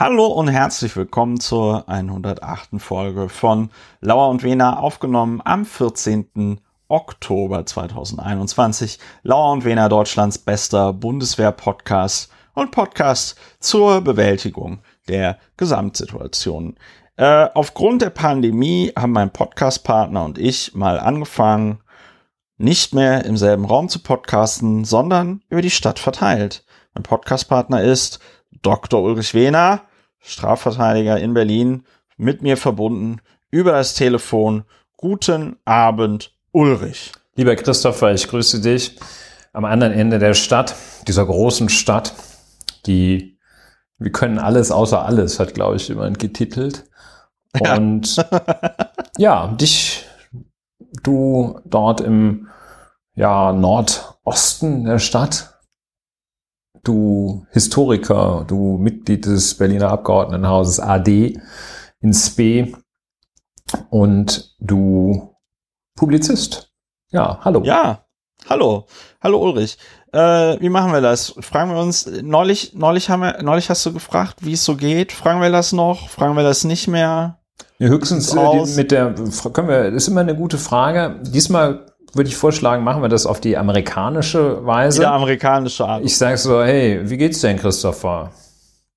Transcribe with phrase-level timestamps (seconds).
[0.00, 2.80] Hallo und herzlich willkommen zur 108.
[2.80, 3.68] Folge von
[4.00, 6.58] Lauer und Wena, aufgenommen am 14.
[6.88, 8.98] Oktober 2021.
[9.22, 16.76] Lauer und Wena, Deutschlands bester Bundeswehr-Podcast und Podcast zur Bewältigung der Gesamtsituation.
[17.16, 21.80] Äh, aufgrund der Pandemie haben mein Podcastpartner und ich mal angefangen,
[22.56, 26.64] nicht mehr im selben Raum zu podcasten, sondern über die Stadt verteilt.
[26.94, 28.18] Mein Podcastpartner ist
[28.62, 29.02] Dr.
[29.02, 29.82] Ulrich Wehner,
[30.20, 31.84] Strafverteidiger in Berlin,
[32.16, 34.64] mit mir verbunden über das Telefon.
[34.96, 37.12] Guten Abend, Ulrich.
[37.34, 38.96] Lieber Christopher, ich grüße dich
[39.52, 40.76] am anderen Ende der Stadt,
[41.08, 42.12] dieser großen Stadt,
[42.86, 43.38] die
[44.00, 46.84] wir können alles außer alles, hat, glaube ich, jemand getitelt.
[47.58, 48.16] Und
[49.18, 50.06] ja, dich,
[51.02, 52.48] du dort im
[53.14, 55.49] ja, Nordosten der Stadt,
[56.82, 61.38] du Historiker, du Mitglied des Berliner Abgeordnetenhauses AD
[62.00, 62.72] in SPE
[63.90, 65.34] und du
[65.96, 66.72] Publizist.
[67.10, 67.62] Ja, hallo.
[67.64, 68.04] Ja,
[68.48, 68.86] hallo.
[69.22, 69.76] Hallo Ulrich.
[70.12, 71.34] Äh, wie machen wir das?
[71.40, 75.12] Fragen wir uns, neulich, neulich haben wir, neulich hast du gefragt, wie es so geht.
[75.12, 76.08] Fragen wir das noch?
[76.08, 77.38] Fragen wir das nicht mehr?
[77.78, 78.34] Ja, höchstens
[78.76, 79.14] mit der,
[79.52, 81.20] können wir, das ist immer eine gute Frage.
[81.22, 85.00] Diesmal würde ich vorschlagen, machen wir das auf die amerikanische Weise.
[85.00, 86.04] Die amerikanische Art.
[86.04, 88.30] Ich sage so, hey, wie geht's denn, Christopher?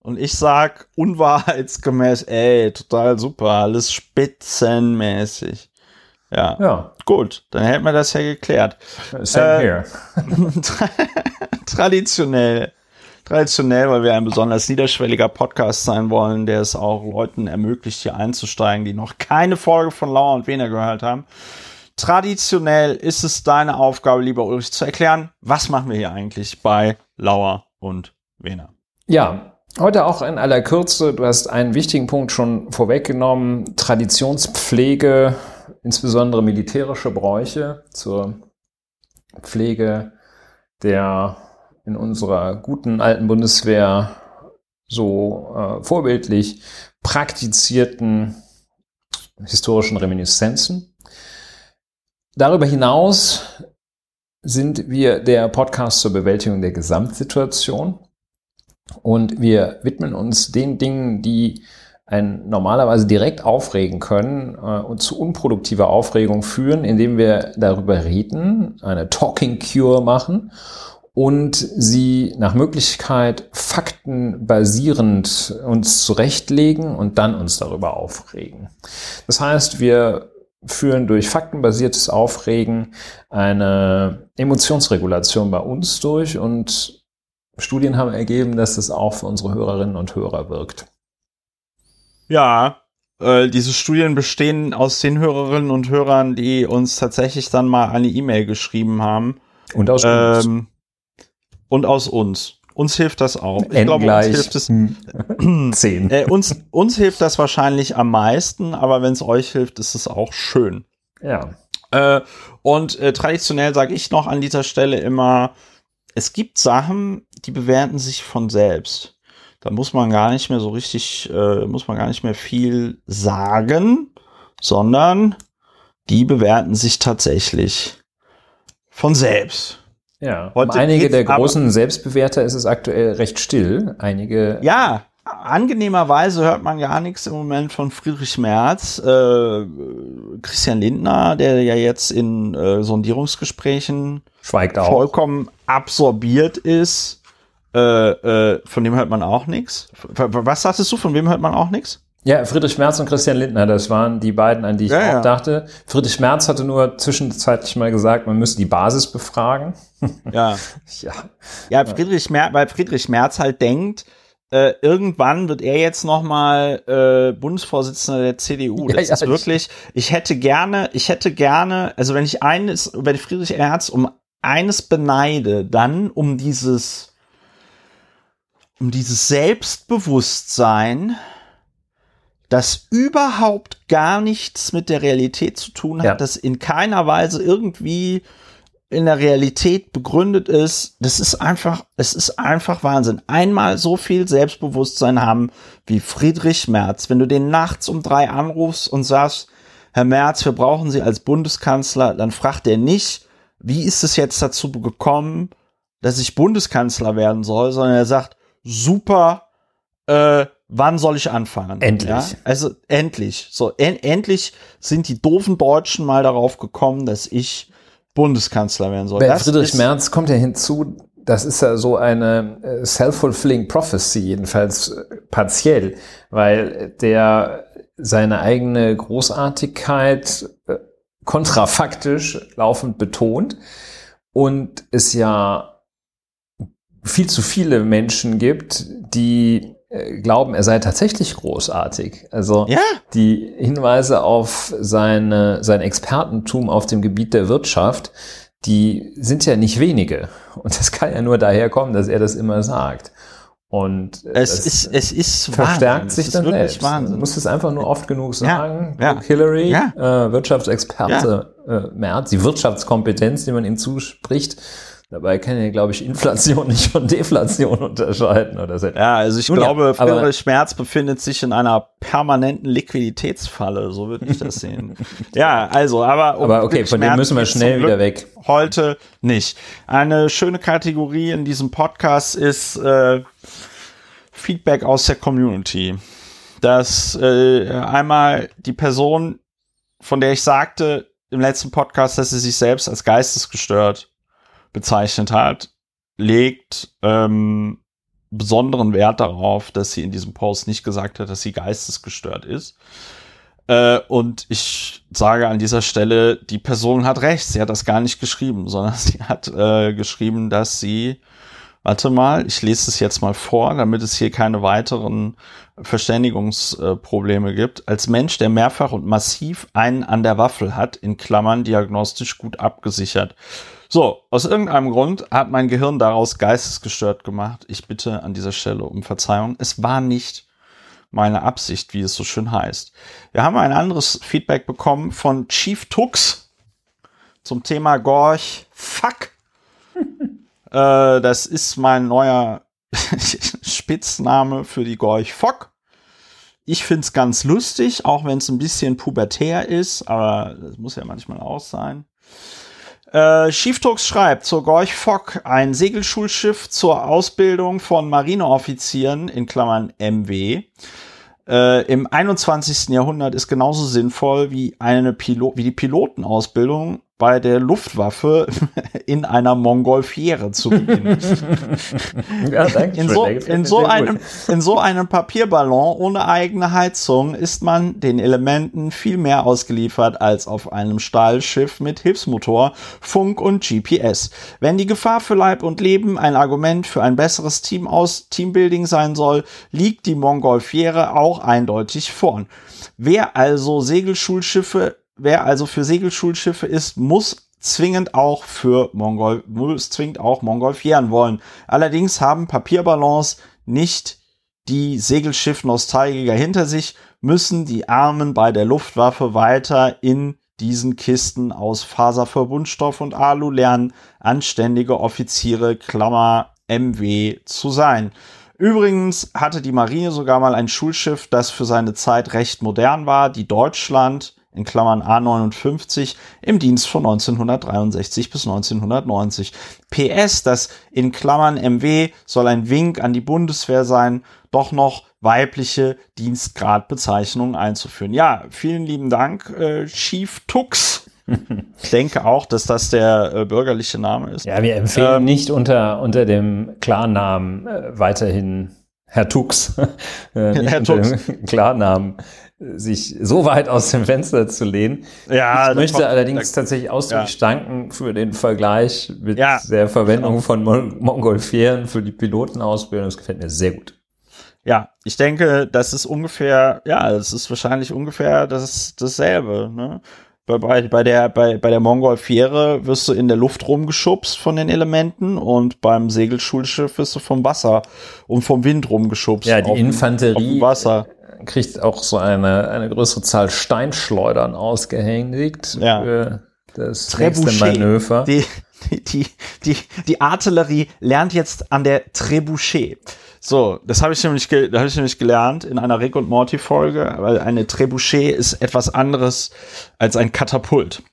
[0.02, 5.70] Und ich sag unwahrheitsgemäß, ey, total super, alles spitzenmäßig.
[6.30, 6.58] Ja.
[6.60, 6.92] Ja.
[7.06, 8.78] Gut, dann hätten wir das ja geklärt.
[9.22, 9.84] Same äh, here.
[11.66, 12.74] traditionell.
[13.24, 18.18] Traditionell, weil wir ein besonders niederschwelliger Podcast sein wollen, der es auch Leuten ermöglicht, hier
[18.18, 21.26] einzusteigen, die noch keine Folge von Lauer und Wiener gehört haben.
[21.96, 26.98] Traditionell ist es deine Aufgabe, lieber Ulrich, zu erklären, was machen wir hier eigentlich bei
[27.18, 28.74] Lauer und Wiener.
[29.06, 31.14] Ja, heute auch in aller Kürze.
[31.14, 33.76] Du hast einen wichtigen Punkt schon vorweggenommen.
[33.76, 35.36] Traditionspflege,
[35.84, 38.42] insbesondere militärische Bräuche zur
[39.42, 40.14] Pflege
[40.84, 41.38] der
[41.86, 44.16] in unserer guten alten Bundeswehr
[44.88, 46.62] so äh, vorbildlich
[47.02, 48.36] praktizierten
[49.46, 50.93] historischen Reminiszenzen.
[52.36, 53.44] Darüber hinaus
[54.42, 58.00] sind wir der Podcast zur Bewältigung der Gesamtsituation
[59.04, 61.64] und wir widmen uns den Dingen, die
[62.08, 68.82] einen normalerweise direkt aufregen können äh, und zu unproduktiver Aufregung führen, indem wir darüber reden,
[68.82, 70.52] eine Talking Cure machen
[71.14, 78.70] und sie nach Möglichkeit faktenbasierend uns zurechtlegen und dann uns darüber aufregen.
[79.28, 80.33] Das heißt, wir
[80.66, 82.94] führen durch faktenbasiertes Aufregen
[83.30, 87.04] eine Emotionsregulation bei uns durch und
[87.58, 90.88] Studien haben ergeben, dass es auch für unsere Hörerinnen und Hörer wirkt.
[92.28, 92.82] Ja,
[93.20, 98.08] äh, diese Studien bestehen aus den Hörerinnen und Hörern, die uns tatsächlich dann mal eine
[98.08, 99.40] E-Mail geschrieben haben.
[99.74, 100.46] Und aus uns.
[100.46, 100.68] Ähm,
[101.70, 102.60] und aus uns.
[102.74, 103.64] Uns hilft das auch.
[103.64, 104.66] Ich N glaube, uns hilft es.
[105.80, 106.10] Zehn.
[106.10, 110.08] Äh, uns, uns hilft das wahrscheinlich am meisten, aber wenn es euch hilft, ist es
[110.08, 110.86] auch schön.
[111.22, 111.52] Ja.
[111.92, 112.22] Äh,
[112.64, 115.54] und äh, traditionell sage ich noch an dieser Stelle immer,
[116.16, 119.18] es gibt Sachen, die bewerten sich von selbst.
[119.60, 123.02] Da muss man gar nicht mehr so richtig, äh, muss man gar nicht mehr viel
[123.06, 124.14] sagen,
[124.62, 125.36] sondern
[126.10, 127.98] die bewerten sich tatsächlich
[128.90, 129.83] von selbst.
[130.24, 133.96] Ja, Heute um einige der großen Selbstbewerter ist es aktuell recht still.
[134.00, 134.60] Einige.
[134.62, 139.00] Ja, angenehmerweise hört man gar nichts im Moment von Friedrich Merz.
[139.00, 139.66] Äh,
[140.42, 144.88] Christian Lindner, der ja jetzt in äh, Sondierungsgesprächen Schweigt auch.
[144.88, 147.22] vollkommen absorbiert ist.
[147.76, 149.90] Äh, äh, von dem hört man auch nichts.
[150.08, 152.02] Was sagtest du, von wem hört man auch nichts?
[152.26, 155.14] Ja, Friedrich Merz und Christian Lindner, das waren die beiden, an die ich ja, auch
[155.14, 155.22] ja.
[155.22, 155.66] dachte.
[155.86, 159.74] Friedrich Merz hatte nur zwischenzeitlich mal gesagt, man müsse die Basis befragen.
[160.34, 160.58] Ja.
[161.02, 161.14] ja.
[161.70, 164.04] Ja, Friedrich Merz, weil Friedrich Merz halt denkt,
[164.52, 168.88] äh, irgendwann wird er jetzt noch mal äh, Bundesvorsitzender der CDU.
[168.90, 173.16] Das ja, ist wirklich, ich hätte gerne, ich hätte gerne, also wenn ich eines, wenn
[173.16, 174.12] ich Friedrich Merz um
[174.42, 177.16] eines beneide, dann um dieses,
[178.80, 181.16] um dieses Selbstbewusstsein,
[182.54, 186.14] das überhaupt gar nichts mit der Realität zu tun hat, ja.
[186.14, 188.22] das in keiner Weise irgendwie
[188.92, 193.24] in der Realität begründet ist, das ist einfach, es ist einfach Wahnsinn.
[193.26, 195.50] Einmal so viel Selbstbewusstsein haben
[195.88, 197.10] wie Friedrich Merz.
[197.10, 199.48] Wenn du den nachts um drei anrufst und sagst,
[199.92, 203.28] Herr Merz, wir brauchen Sie als Bundeskanzler, dann fragt er nicht,
[203.58, 205.50] wie ist es jetzt dazu gekommen,
[206.02, 209.48] dass ich Bundeskanzler werden soll, sondern er sagt, super,
[210.06, 211.82] äh, wann soll ich anfangen?
[211.82, 212.10] Endlich.
[212.10, 212.26] Ja?
[212.44, 213.50] Also endlich.
[213.52, 217.72] So, en endlich sind die doofen Deutschen mal darauf gekommen, dass ich
[218.14, 219.20] Bundeskanzler werden soll.
[219.20, 224.90] Bei Friedrich Merz kommt ja hinzu, das ist ja so eine äh, self-fulfilling prophecy, jedenfalls
[224.90, 225.96] äh, partiell,
[226.30, 227.66] weil der
[227.98, 230.76] seine eigene Großartigkeit äh,
[231.24, 233.58] kontrafaktisch laufend betont
[234.34, 235.80] und es ja
[237.04, 239.76] viel zu viele Menschen gibt, die
[240.22, 242.28] glauben, er sei tatsächlich großartig.
[242.32, 242.80] Also ja.
[243.14, 248.12] die Hinweise auf seine, sein Expertentum auf dem Gebiet der Wirtschaft,
[248.66, 250.30] die sind ja nicht wenige.
[250.56, 253.12] Und das kann ja nur daher kommen, dass er das immer sagt.
[253.70, 256.24] Und es ist, es ist verstärkt Wahnsinn.
[256.24, 256.84] sich dann selbst.
[256.84, 257.14] Wahnsinn.
[257.16, 258.98] Du musst es einfach nur oft genug sagen.
[259.00, 259.22] Ja, ja.
[259.22, 259.94] Hillary, ja.
[259.96, 264.58] Äh, Wirtschaftsexperte äh, Merz, die Wirtschaftskompetenz, die man ihm zuspricht,
[265.10, 268.88] Dabei kann er, glaube ich, Inflation nicht von Deflation unterscheiden oder so.
[268.88, 274.26] Ja, also ich Nun glaube, ja, Schmerz befindet sich in einer permanenten Liquiditätsfalle, so würde
[274.26, 274.96] ich das sehen.
[275.36, 278.28] ja, also, aber um aber okay, von dem müssen wir schnell wieder weg.
[278.48, 279.58] Heute nicht.
[279.88, 283.22] Eine schöne Kategorie in diesem Podcast ist äh,
[284.32, 285.96] Feedback aus der Community.
[286.60, 289.40] Dass äh, einmal die Person,
[290.02, 294.13] von der ich sagte im letzten Podcast, dass sie sich selbst als geistesgestört
[294.74, 295.72] bezeichnet hat,
[296.18, 297.80] legt ähm,
[298.32, 302.78] besonderen Wert darauf, dass sie in diesem Post nicht gesagt hat, dass sie geistesgestört ist.
[303.68, 307.46] Äh, und ich sage an dieser Stelle, die Person hat recht.
[307.46, 311.22] Sie hat das gar nicht geschrieben, sondern sie hat äh, geschrieben, dass sie,
[311.84, 315.38] warte mal, ich lese es jetzt mal vor, damit es hier keine weiteren
[315.82, 317.88] Verständigungsprobleme äh, gibt.
[317.88, 322.60] Als Mensch, der mehrfach und massiv einen an der Waffel hat, in Klammern diagnostisch gut
[322.60, 323.36] abgesichert,
[323.94, 327.64] so, aus irgendeinem Grund hat mein Gehirn daraus geistesgestört gemacht.
[327.68, 329.56] Ich bitte an dieser Stelle um Verzeihung.
[329.60, 330.48] Es war nicht
[331.12, 332.92] meine Absicht, wie es so schön heißt.
[333.34, 336.50] Wir haben ein anderes Feedback bekommen von Chief Tux
[337.44, 338.66] zum Thema Gorch.
[338.72, 339.30] Fuck.
[340.72, 342.66] äh, das ist mein neuer
[343.62, 345.72] Spitzname für die Gorch Fock.
[346.66, 351.06] Ich find's ganz lustig, auch wenn es ein bisschen pubertär ist, aber das muss ja
[351.06, 352.06] manchmal auch sein.
[353.14, 360.64] Äh, Schieftox schreibt zur Gorch Fock, ein Segelschulschiff zur Ausbildung von Marineoffizieren in Klammern MW.
[361.48, 362.90] Äh, Im 21.
[362.90, 368.48] Jahrhundert ist genauso sinnvoll wie eine Pilot, wie die Pilotenausbildung bei der Luftwaffe
[369.06, 371.18] in einer Montgolfiere zu beginnen.
[372.52, 377.64] ja, danke in, so, in, so einem, in so einem Papierballon ohne eigene Heizung ist
[377.64, 384.30] man den Elementen viel mehr ausgeliefert als auf einem Stahlschiff mit Hilfsmotor, Funk und GPS.
[384.60, 388.86] Wenn die Gefahr für Leib und Leben ein Argument für ein besseres Team aus Teambuilding
[388.86, 392.48] sein soll, liegt die Montgolfiere auch eindeutig vorn.
[392.98, 400.20] Wer also Segelschulschiffe wer also für Segelschulschiffe ist, muss zwingend auch für Mongol, muss zwingend
[400.20, 401.42] auch Mongolfieren wollen.
[401.68, 404.20] Allerdings haben Papierballons nicht
[404.68, 411.84] die Segelschiff-Nostalgiker hinter sich, müssen die Armen bei der Luftwaffe weiter in diesen Kisten aus
[411.84, 418.12] Faserverbundstoff und Alu lernen, anständige Offiziere, Klammer, MW zu sein.
[418.58, 423.30] Übrigens hatte die Marine sogar mal ein Schulschiff, das für seine Zeit recht modern war,
[423.30, 429.54] die Deutschland, in Klammern A59 im Dienst von 1963 bis 1990.
[429.90, 435.98] PS, das in Klammern MW soll ein Wink an die Bundeswehr sein, doch noch weibliche
[436.18, 438.14] Dienstgradbezeichnungen einzuführen.
[438.14, 441.10] Ja, vielen lieben Dank, äh, Chief Tux.
[441.82, 444.46] ich denke auch, dass das der äh, bürgerliche Name ist.
[444.46, 448.72] Ja, wir empfehlen ähm, nicht unter, unter dem Klarnamen äh, weiterhin
[449.06, 449.78] Herr Tux,
[450.34, 451.14] äh, Herr Tux.
[451.48, 452.18] Klarnamen
[452.76, 455.06] sich so weit aus dem Fenster zu lehnen.
[455.30, 457.48] Ja, ich möchte allerdings tatsächlich ausdrücklich ja.
[457.48, 463.08] danken für den Vergleich mit ja, der Verwendung von Mon Mongolfieren für die Pilotenausbildung.
[463.08, 464.00] Das gefällt mir sehr gut.
[464.66, 469.70] Ja, ich denke, das ist ungefähr, ja, das ist wahrscheinlich ungefähr das, dasselbe.
[469.74, 470.02] Ne?
[470.46, 474.68] Bei, bei, der, bei, bei der Mongolfiere wirst du in der Luft rumgeschubst von den
[474.70, 477.82] Elementen und beim Segelschulschiff wirst du vom Wasser
[478.28, 479.50] und vom Wind rumgeschubst.
[479.50, 481.08] Ja, die Infanterie Wasser
[481.46, 486.02] kriegt auch so eine, eine größere Zahl Steinschleudern ausgehändigt ja.
[486.02, 486.44] für
[486.76, 487.46] das Trebuchet.
[487.46, 488.24] nächste Manöver.
[488.26, 488.46] Die,
[488.92, 489.28] die,
[489.66, 493.00] die, die Artillerie lernt jetzt an der Trebuchet.
[493.40, 496.58] So, das habe ich nämlich, das habe ich nämlich gelernt in einer Rick und Morty
[496.58, 499.52] Folge, weil eine Trebuchet ist etwas anderes
[499.98, 501.04] als ein Katapult.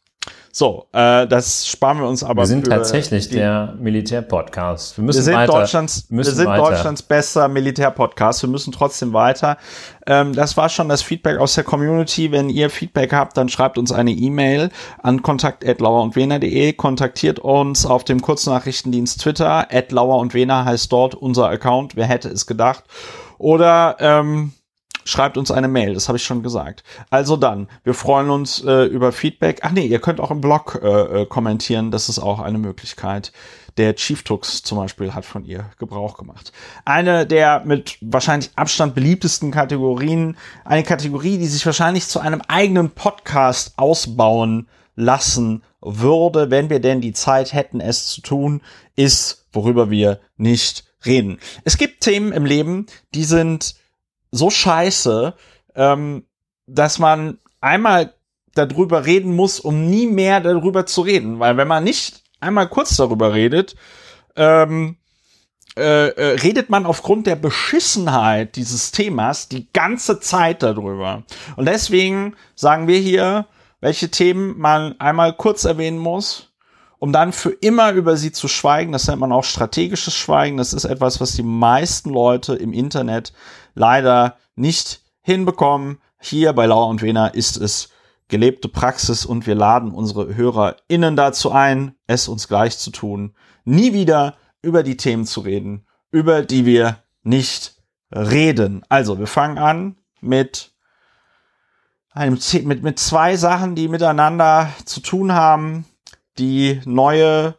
[0.53, 2.43] So, äh, das sparen wir uns aber.
[2.43, 4.99] Wir sind tatsächlich der Militärpodcast.
[4.99, 5.53] Wir müssen wir sind weiter.
[5.53, 6.71] Deutschlands, wir sind weiter.
[6.71, 8.43] Deutschlands bester Militärpodcast.
[8.43, 9.59] Wir müssen trotzdem weiter.
[10.07, 12.33] Ähm, das war schon das Feedback aus der Community.
[12.33, 16.73] Wenn ihr Feedback habt, dann schreibt uns eine E-Mail an kontakt@lauerundwener.de.
[16.73, 19.69] Kontaktiert uns auf dem Kurznachrichtendienst Twitter.
[19.91, 21.95] @lauer und heißt dort unser Account.
[21.95, 22.85] Wer hätte es gedacht?
[23.39, 24.53] Oder ähm,
[25.05, 26.85] schreibt uns eine Mail, das habe ich schon gesagt.
[27.11, 29.61] Also dann, wir freuen uns äh, über Feedback.
[29.63, 33.33] Ach nee, ihr könnt auch im Blog äh, äh, kommentieren, das ist auch eine Möglichkeit.
[33.77, 36.53] Der Chief Tux zum Beispiel hat von ihr Gebrauch gemacht.
[36.85, 42.91] Eine der mit wahrscheinlich Abstand beliebtesten Kategorien, eine Kategorie, die sich wahrscheinlich zu einem eigenen
[42.91, 48.61] Podcast ausbauen lassen würde, wenn wir denn die Zeit hätten, es zu tun,
[48.97, 51.39] ist, worüber wir nicht reden.
[51.65, 53.77] Es gibt Themen im Leben, die sind
[54.31, 55.35] so scheiße,
[55.75, 56.25] ähm,
[56.67, 58.15] dass man einmal
[58.55, 61.39] darüber reden muss, um nie mehr darüber zu reden.
[61.39, 63.77] Weil wenn man nicht einmal kurz darüber redet,
[64.37, 64.97] ähm,
[65.77, 71.23] äh, äh, redet man aufgrund der Beschissenheit dieses Themas die ganze Zeit darüber.
[71.57, 73.47] Und deswegen sagen wir hier,
[73.81, 76.50] welche Themen man einmal kurz erwähnen muss,
[77.01, 78.93] um dann für immer über sie zu schweigen.
[78.93, 80.59] Das nennt man auch strategisches Schweigen.
[80.59, 83.33] Das ist etwas, was die meisten Leute im Internet
[83.75, 85.99] leider nicht hinbekommen.
[86.21, 87.89] Hier bei Lauer und Wena ist es
[88.29, 93.95] gelebte Praxis und wir laden unsere HörerInnen dazu ein, es uns gleich zu tun, nie
[93.95, 97.77] wieder über die Themen zu reden, über die wir nicht
[98.13, 98.83] reden.
[98.91, 100.73] Also, wir fangen an mit
[102.13, 105.87] einem, mit, mit zwei Sachen, die miteinander zu tun haben.
[106.39, 107.57] Die neue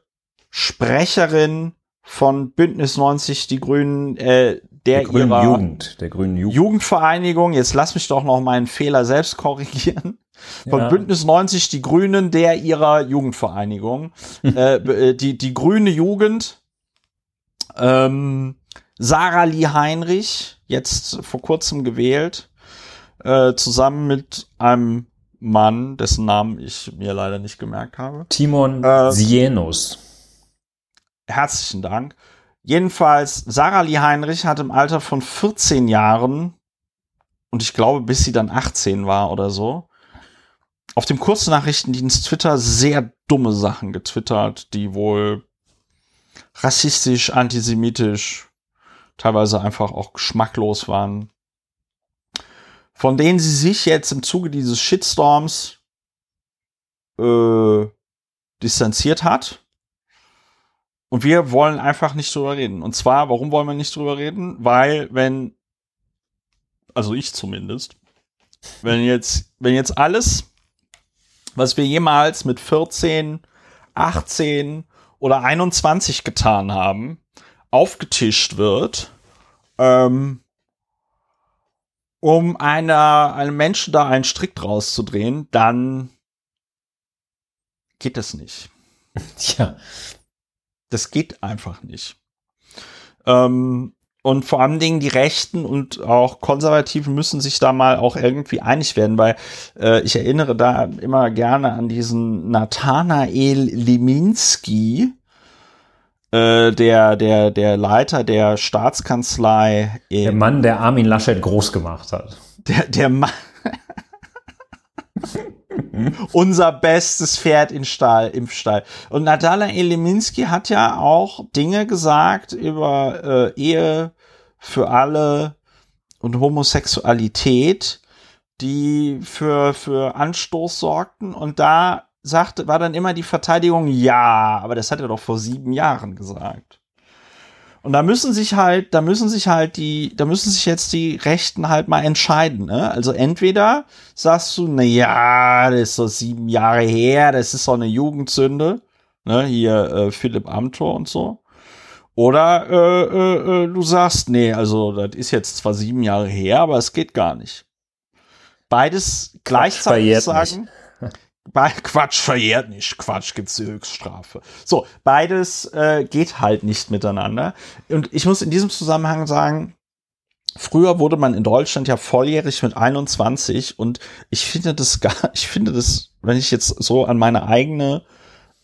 [0.49, 6.55] Sprecherin von Bündnis 90 Die Grünen, äh, der, der ihrer Jugend, der grünen Jugend.
[6.55, 10.17] Jugendvereinigung, jetzt lass mich doch noch meinen Fehler selbst korrigieren,
[10.67, 10.89] von ja.
[10.89, 14.11] Bündnis 90 Die Grünen, der ihrer Jugendvereinigung,
[14.43, 16.61] äh, äh, die, die grüne Jugend,
[17.77, 18.55] ähm,
[18.97, 22.49] Sarah Lee Heinrich, jetzt vor kurzem gewählt,
[23.23, 25.07] äh, zusammen mit einem
[25.41, 28.27] Mann, dessen Namen ich mir leider nicht gemerkt habe.
[28.29, 29.97] Timon äh, Sienus.
[31.27, 32.15] Herzlichen Dank.
[32.61, 36.53] Jedenfalls, Sarah Lee Heinrich hat im Alter von 14 Jahren,
[37.49, 39.89] und ich glaube, bis sie dann 18 war oder so,
[40.93, 45.43] auf dem Kurznachrichtendienst Twitter sehr dumme Sachen getwittert, die wohl
[46.53, 48.49] rassistisch, antisemitisch,
[49.17, 51.30] teilweise einfach auch geschmacklos waren,
[53.01, 55.79] von denen sie sich jetzt im Zuge dieses Shitstorms
[57.17, 57.87] äh,
[58.61, 59.65] distanziert hat
[61.09, 62.83] und wir wollen einfach nicht drüber reden.
[62.83, 64.57] Und zwar, warum wollen wir nicht drüber reden?
[64.59, 65.55] Weil, wenn,
[66.93, 67.95] also ich zumindest,
[68.83, 70.53] wenn jetzt, wenn jetzt alles,
[71.55, 73.39] was wir jemals mit 14,
[73.95, 74.83] 18
[75.17, 77.19] oder 21 getan haben,
[77.71, 79.11] aufgetischt wird,
[79.79, 80.43] ähm,
[82.21, 86.09] um einer, einem Menschen da einen Strick draus zu drehen, dann
[87.99, 88.69] geht das nicht.
[89.37, 89.75] Tja,
[90.89, 92.15] das geht einfach nicht.
[93.25, 98.15] Ähm, und vor allen Dingen die Rechten und auch Konservativen müssen sich da mal auch
[98.15, 99.35] irgendwie einig werden, weil
[99.79, 105.13] äh, ich erinnere da immer gerne an diesen Nathanael Liminski,
[106.31, 110.01] äh, der, der, der Leiter der Staatskanzlei.
[110.09, 112.37] der Mann, der Armin Laschet groß gemacht hat.
[112.67, 113.29] Der, der Mann.
[116.31, 118.83] Unser bestes Pferd in Stall, im Stall.
[119.09, 124.13] Und Nadala Eleminski hat ja auch Dinge gesagt über äh, Ehe
[124.57, 125.55] für alle
[126.19, 128.01] und Homosexualität,
[128.61, 131.33] die für, für Anstoß sorgten.
[131.33, 135.37] Und da sagte, war dann immer die Verteidigung, ja, aber das hat er doch vor
[135.37, 136.79] sieben Jahren gesagt.
[137.83, 141.15] Und da müssen sich halt, da müssen sich halt die, da müssen sich jetzt die
[141.15, 142.67] Rechten halt mal entscheiden.
[142.67, 142.91] Ne?
[142.91, 147.73] Also entweder sagst du, na ja, das ist so sieben Jahre her, das ist so
[147.73, 148.81] eine Jugendsünde,
[149.25, 149.45] ne?
[149.45, 151.39] hier äh, Philipp Amthor und so.
[152.13, 156.59] Oder äh, äh, äh, du sagst, nee, also das ist jetzt zwar sieben Jahre her,
[156.59, 157.65] aber es geht gar nicht.
[158.69, 160.61] Beides gleichzeitig sagen.
[160.61, 160.71] Nicht.
[161.53, 162.97] Quatsch verjährt nicht.
[162.97, 164.41] Quatsch gibt's die Höchststrafe.
[164.65, 167.53] So, beides äh, geht halt nicht miteinander.
[167.89, 169.75] Und ich muss in diesem Zusammenhang sagen,
[170.55, 175.47] früher wurde man in Deutschland ja volljährig mit 21 und ich finde das gar, ich
[175.47, 178.03] finde das, wenn ich jetzt so an meine eigene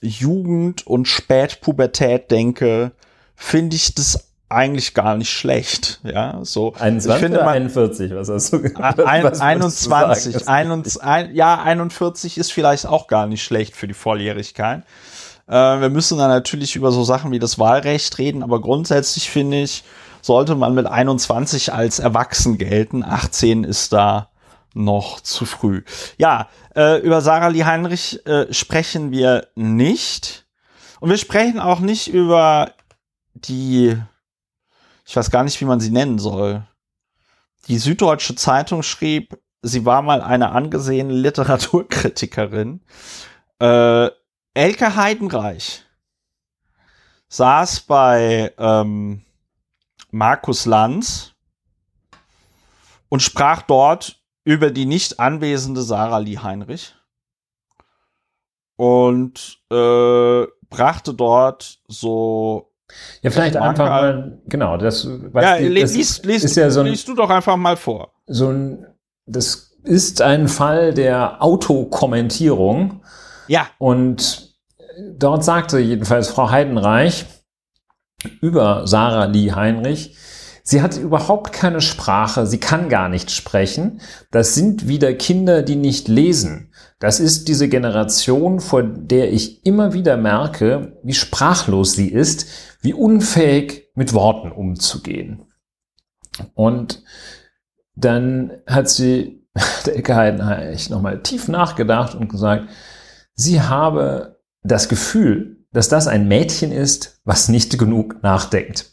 [0.02, 2.92] Jugend und Spätpubertät denke,
[3.36, 6.00] finde ich das eigentlich gar nicht schlecht.
[6.04, 6.74] Ja, so.
[6.74, 9.00] 21 ich finde, man, 41, was hast du gesagt?
[9.01, 14.84] Ein, 21, 21 ein, ja, 41 ist vielleicht auch gar nicht schlecht für die Volljährigkeit.
[15.48, 19.62] Äh, wir müssen dann natürlich über so Sachen wie das Wahlrecht reden, aber grundsätzlich finde
[19.62, 19.84] ich,
[20.22, 23.04] sollte man mit 21 als erwachsen gelten.
[23.04, 24.30] 18 ist da
[24.74, 25.84] noch zu früh.
[26.18, 30.46] Ja, äh, über Sarah Lee Heinrich äh, sprechen wir nicht.
[31.00, 32.72] Und wir sprechen auch nicht über
[33.34, 33.98] die,
[35.08, 36.68] ich weiß gar nicht, wie man sie nennen soll.
[37.70, 42.82] Die Süddeutsche Zeitung schrieb, sie war mal eine angesehene Literaturkritikerin.
[43.60, 44.10] Äh,
[44.54, 45.86] Elke Heidenreich
[47.30, 49.24] saß bei ähm,
[50.12, 51.34] Markus Lanz
[53.08, 56.96] und sprach dort über die nicht anwesende Sarah Lee Heinrich
[58.76, 62.67] und äh, brachte dort so
[63.22, 65.03] ja, vielleicht einfach mal, genau, das,
[65.34, 68.13] ja, die, das liest, liest, ist ja so ein, liest du doch einfach mal vor.
[68.27, 68.86] So ein,
[69.25, 73.01] das ist ein Fall der Autokommentierung.
[73.48, 73.67] Ja.
[73.77, 74.56] Und
[75.17, 77.25] dort sagte jedenfalls Frau Heidenreich
[78.41, 80.15] über Sarah Lee Heinrich,
[80.70, 84.01] Sie hat überhaupt keine Sprache, sie kann gar nicht sprechen.
[84.32, 86.74] Das sind wieder Kinder, die nicht lesen.
[87.00, 92.48] Das ist diese Generation, vor der ich immer wieder merke, wie sprachlos sie ist,
[92.82, 95.46] wie unfähig mit Worten umzugehen.
[96.54, 97.04] Und
[97.96, 99.48] dann hat sie,
[99.86, 102.70] der Ecke Heidenreich, nochmal tief nachgedacht und gesagt,
[103.34, 108.92] sie habe das Gefühl, dass das ein Mädchen ist, was nicht genug nachdenkt.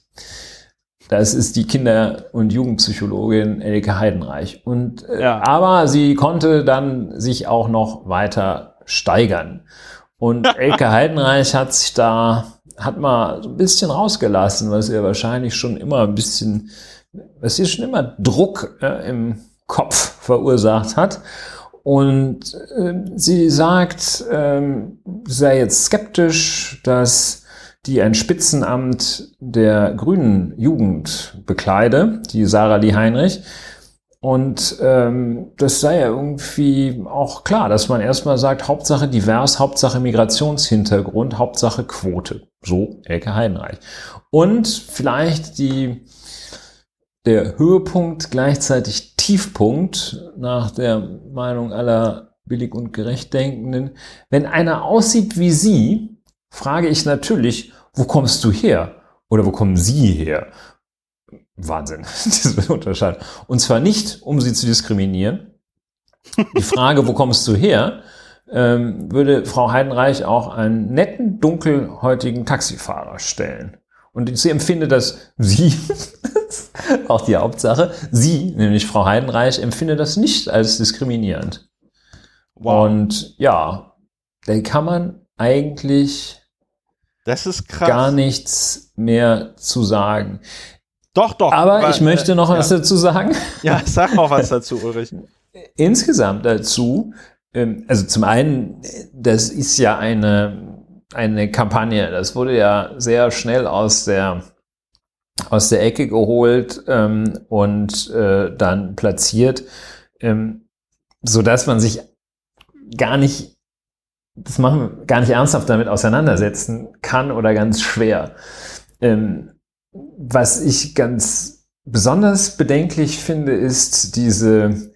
[1.09, 4.67] Das ist die Kinder- und Jugendpsychologin Elke Heidenreich.
[4.67, 5.47] Und, äh, ja.
[5.47, 9.67] aber sie konnte dann sich auch noch weiter steigern.
[10.17, 15.54] Und Elke Heidenreich hat sich da, hat mal so ein bisschen rausgelassen, was ihr wahrscheinlich
[15.54, 16.71] schon immer ein bisschen,
[17.40, 21.21] was ihr schon immer Druck äh, im Kopf verursacht hat.
[21.83, 27.45] Und äh, sie sagt, ähm, sei jetzt skeptisch, dass
[27.87, 33.43] die ein Spitzenamt der grünen Jugend bekleide, die Sarah Lee Heinrich.
[34.25, 40.01] Und ähm, das sei ja irgendwie auch klar, dass man erstmal sagt, Hauptsache divers, Hauptsache
[40.01, 42.48] Migrationshintergrund, Hauptsache Quote.
[42.62, 43.77] So Elke Heidenreich.
[44.31, 46.07] Und vielleicht die,
[47.27, 53.90] der Höhepunkt, gleichzeitig Tiefpunkt nach der Meinung aller billig und gerecht Denkenden.
[54.31, 56.16] Wenn einer aussieht wie sie,
[56.48, 59.03] frage ich natürlich, wo kommst du her?
[59.29, 60.46] Oder wo kommen sie her?
[61.57, 63.23] Wahnsinn, diese Unterscheidung.
[63.47, 65.51] Und zwar nicht, um sie zu diskriminieren.
[66.57, 68.03] Die Frage, wo kommst du her,
[68.51, 73.77] ähm, würde Frau Heidenreich auch einen netten, dunkelhäutigen Taxifahrer stellen.
[74.12, 75.77] Und sie empfindet das, sie,
[77.09, 81.69] auch die Hauptsache, sie, nämlich Frau Heidenreich, empfindet das nicht als diskriminierend.
[82.55, 82.87] Wow.
[82.87, 83.97] Und ja,
[84.47, 86.40] da kann man eigentlich
[87.25, 87.88] das ist krass.
[87.88, 90.40] Gar nichts mehr zu sagen.
[91.14, 91.53] Doch, doch.
[91.53, 92.59] Aber, aber ich möchte äh, noch ja.
[92.59, 93.35] was dazu sagen.
[93.62, 95.14] Ja, sag noch was dazu, Ulrich.
[95.77, 97.14] Insgesamt dazu,
[97.55, 103.66] ähm, also zum einen, das ist ja eine, eine Kampagne, das wurde ja sehr schnell
[103.66, 104.42] aus der,
[105.50, 109.62] aus der Ecke geholt ähm, und äh, dann platziert,
[110.20, 110.68] ähm,
[111.22, 112.00] so dass man sich
[112.96, 113.55] gar nicht
[114.37, 118.33] das machen gar nicht ernsthaft damit auseinandersetzen kann oder ganz schwer.
[119.00, 119.54] Ähm,
[119.94, 124.90] was ich ganz besonders bedenklich finde, ist diese,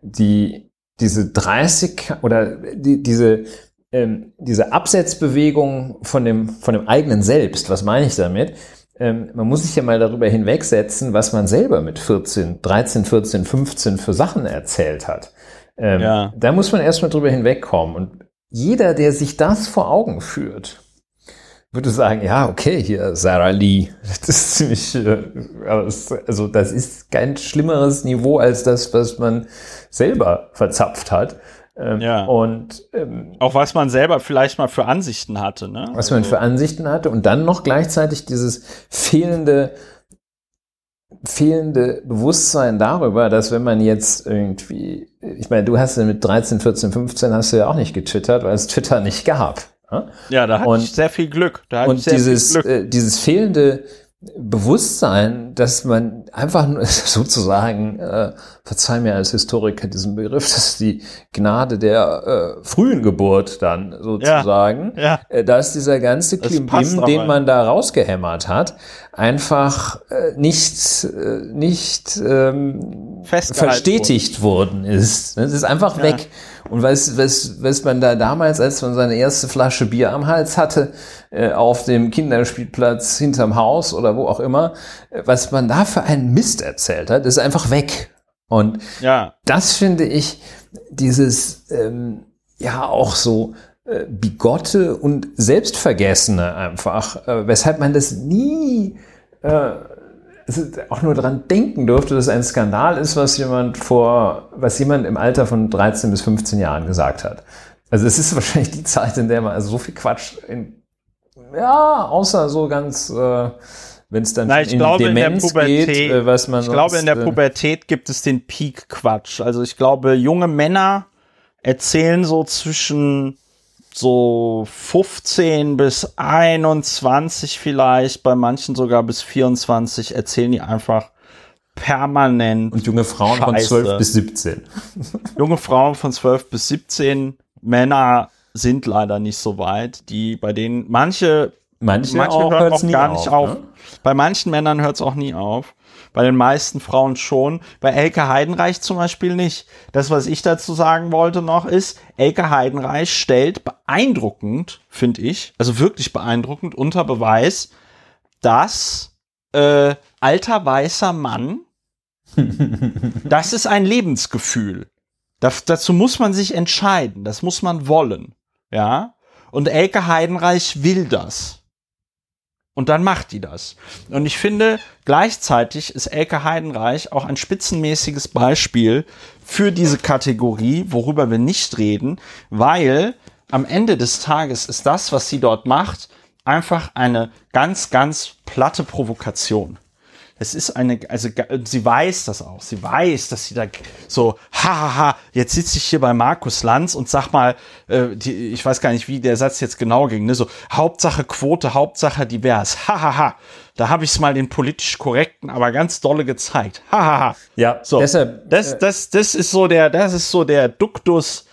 [0.00, 3.44] die, diese 30 oder die, diese,
[3.92, 7.70] ähm, diese Absetzbewegung von dem, von dem eigenen Selbst.
[7.70, 8.54] Was meine ich damit?
[8.98, 13.44] Ähm, man muss sich ja mal darüber hinwegsetzen, was man selber mit 14, 13, 14,
[13.44, 15.32] 15 für Sachen erzählt hat.
[15.76, 16.32] Ähm, ja.
[16.36, 17.96] Da muss man erstmal drüber hinwegkommen.
[17.96, 20.81] Und jeder, der sich das vor Augen führt,
[21.72, 25.24] würde sagen, ja, okay, hier Sarah Lee, das ist ziemlich, äh,
[25.66, 29.46] also das ist kein schlimmeres Niveau als das, was man
[29.90, 31.36] selber verzapft hat.
[31.74, 32.26] Ähm, ja.
[32.26, 35.90] Und ähm, auch was man selber vielleicht mal für Ansichten hatte, ne?
[35.94, 39.72] Was man für Ansichten hatte und dann noch gleichzeitig dieses fehlende
[41.24, 46.60] fehlende Bewusstsein darüber, dass wenn man jetzt irgendwie, ich meine, du hast ja mit 13,
[46.60, 49.62] 14, 15 hast du ja auch nicht getwittert, weil es Twitter nicht gab.
[50.28, 51.62] Ja, da hatte ich sehr viel Glück.
[51.86, 53.84] Und dieses, äh, dieses fehlende
[54.38, 61.02] Bewusstsein, dass man einfach nur sozusagen, äh, verzeih mir als Historiker diesen Begriff, dass die
[61.32, 65.20] Gnade der äh, frühen Geburt dann sozusagen, ja, ja.
[65.28, 68.76] Äh, da ist dieser ganze Klimbim, den man da rausgehämmert hat.
[69.12, 75.36] einfach äh, nicht, äh, nicht ähm, verstetigt worden ist.
[75.36, 76.04] Es ist einfach ja.
[76.04, 76.28] weg.
[76.70, 80.56] Und was, was, was man da damals, als man seine erste Flasche Bier am Hals
[80.56, 80.92] hatte,
[81.30, 84.74] äh, auf dem Kinderspielplatz hinterm Haus oder wo auch immer,
[85.10, 88.10] äh, was man da für einen Mist erzählt hat, ist einfach weg.
[88.48, 89.34] Und ja.
[89.44, 90.40] das finde ich,
[90.90, 92.24] dieses, ähm,
[92.58, 98.98] ja, auch so äh, bigotte und selbstvergessene einfach, äh, weshalb man das nie
[99.42, 99.72] äh,
[100.88, 105.06] auch nur daran denken durfte, dass es ein Skandal ist, was jemand vor, was jemand
[105.06, 107.44] im Alter von 13 bis 15 Jahren gesagt hat.
[107.90, 110.82] Also es ist wahrscheinlich die Zeit, in der man also so viel Quatsch in,
[111.54, 113.50] ja, außer so ganz, äh,
[114.10, 116.60] wenn es dann Na, ich in glaube, Demenz in der Pubertät, geht, äh, was man
[116.60, 119.40] Ich sonst, glaube, in der äh, Pubertät gibt es den Peak-Quatsch.
[119.40, 121.06] Also ich glaube, junge Männer
[121.62, 123.38] erzählen so zwischen
[123.94, 131.10] so 15 bis 21 vielleicht, bei manchen sogar bis 24 erzählen die einfach
[131.74, 132.72] permanent.
[132.72, 133.68] Und junge Frauen Scheiße.
[133.68, 134.62] von 12 bis 17.
[135.38, 140.86] junge Frauen von 12 bis 17, Männer sind leider nicht so weit, die bei denen
[140.88, 143.54] manche manche, manche auch hören auch gar nicht auf.
[143.54, 143.60] Ne?
[144.02, 145.74] Bei manchen Männern hört es auch nie auf.
[146.12, 147.60] Bei den meisten Frauen schon.
[147.80, 149.66] Bei Elke Heidenreich zum Beispiel nicht.
[149.92, 155.78] Das, was ich dazu sagen wollte noch, ist, Elke Heidenreich stellt beeindruckend, finde ich, also
[155.78, 157.70] wirklich beeindruckend unter Beweis,
[158.40, 159.16] dass
[159.52, 161.60] äh, alter weißer Mann,
[163.24, 164.88] das ist ein Lebensgefühl.
[165.40, 167.24] Das, dazu muss man sich entscheiden.
[167.24, 168.34] Das muss man wollen.
[168.70, 169.14] Ja.
[169.50, 171.61] Und Elke Heidenreich will das.
[172.74, 173.76] Und dann macht die das.
[174.08, 179.04] Und ich finde, gleichzeitig ist Elke Heidenreich auch ein spitzenmäßiges Beispiel
[179.44, 183.14] für diese Kategorie, worüber wir nicht reden, weil
[183.50, 186.08] am Ende des Tages ist das, was sie dort macht,
[186.44, 189.78] einfach eine ganz, ganz platte Provokation
[190.38, 191.28] es ist eine, also
[191.64, 192.60] sie weiß das auch.
[192.60, 193.66] Sie weiß, dass sie da
[194.08, 197.54] so, hahaha, jetzt sitze ich hier bei Markus Lanz und sag mal,
[197.88, 200.34] äh, die, ich weiß gar nicht, wie der Satz jetzt genau ging, ne?
[200.34, 202.88] So, Hauptsache Quote, Hauptsache divers.
[202.88, 203.36] Hahaha.
[203.76, 206.82] Da habe ich es mal den politisch korrekten, aber ganz dolle gezeigt.
[206.90, 207.36] Hahaha.
[207.56, 208.00] ja, so.
[208.00, 211.46] Deshalb, das, äh, das, das ist so der, das ist so der Duktus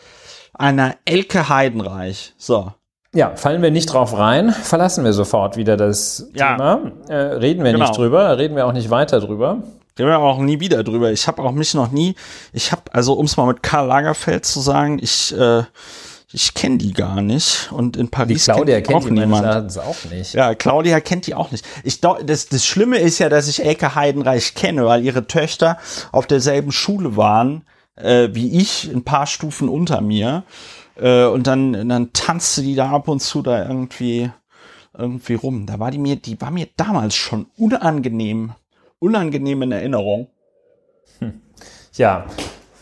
[0.53, 2.33] einer Elke Heidenreich.
[2.37, 2.73] So.
[3.13, 6.51] Ja, fallen wir nicht drauf rein, verlassen wir sofort wieder das ja.
[6.51, 6.91] Thema.
[7.07, 7.85] Äh, reden wir genau.
[7.85, 9.63] nicht drüber, reden wir auch nicht weiter drüber.
[9.97, 11.11] Reden wir auch nie wieder drüber.
[11.11, 12.15] Ich habe auch mich noch nie,
[12.53, 15.63] ich habe, also um es mal mit Karl Lagerfeld zu sagen, ich, äh,
[16.31, 19.79] ich kenne die gar nicht und in Paris die Claudia kennt, kennt auch niemand.
[19.79, 20.33] auch nicht.
[20.35, 21.65] Ja, Claudia kennt die auch nicht.
[21.83, 25.79] Ich das, das Schlimme ist ja, dass ich Elke Heidenreich kenne, weil ihre Töchter
[26.11, 27.63] auf derselben Schule waren
[27.99, 30.43] äh, wie ich, ein paar Stufen unter mir.
[30.99, 34.29] Äh, und dann, dann tanzte die da ab und zu da irgendwie,
[34.97, 35.65] irgendwie rum.
[35.65, 38.51] Da war die mir, die war mir damals schon unangenehm,
[38.99, 40.27] unangenehm in Erinnerung.
[41.19, 41.41] Hm.
[41.93, 42.25] Ja.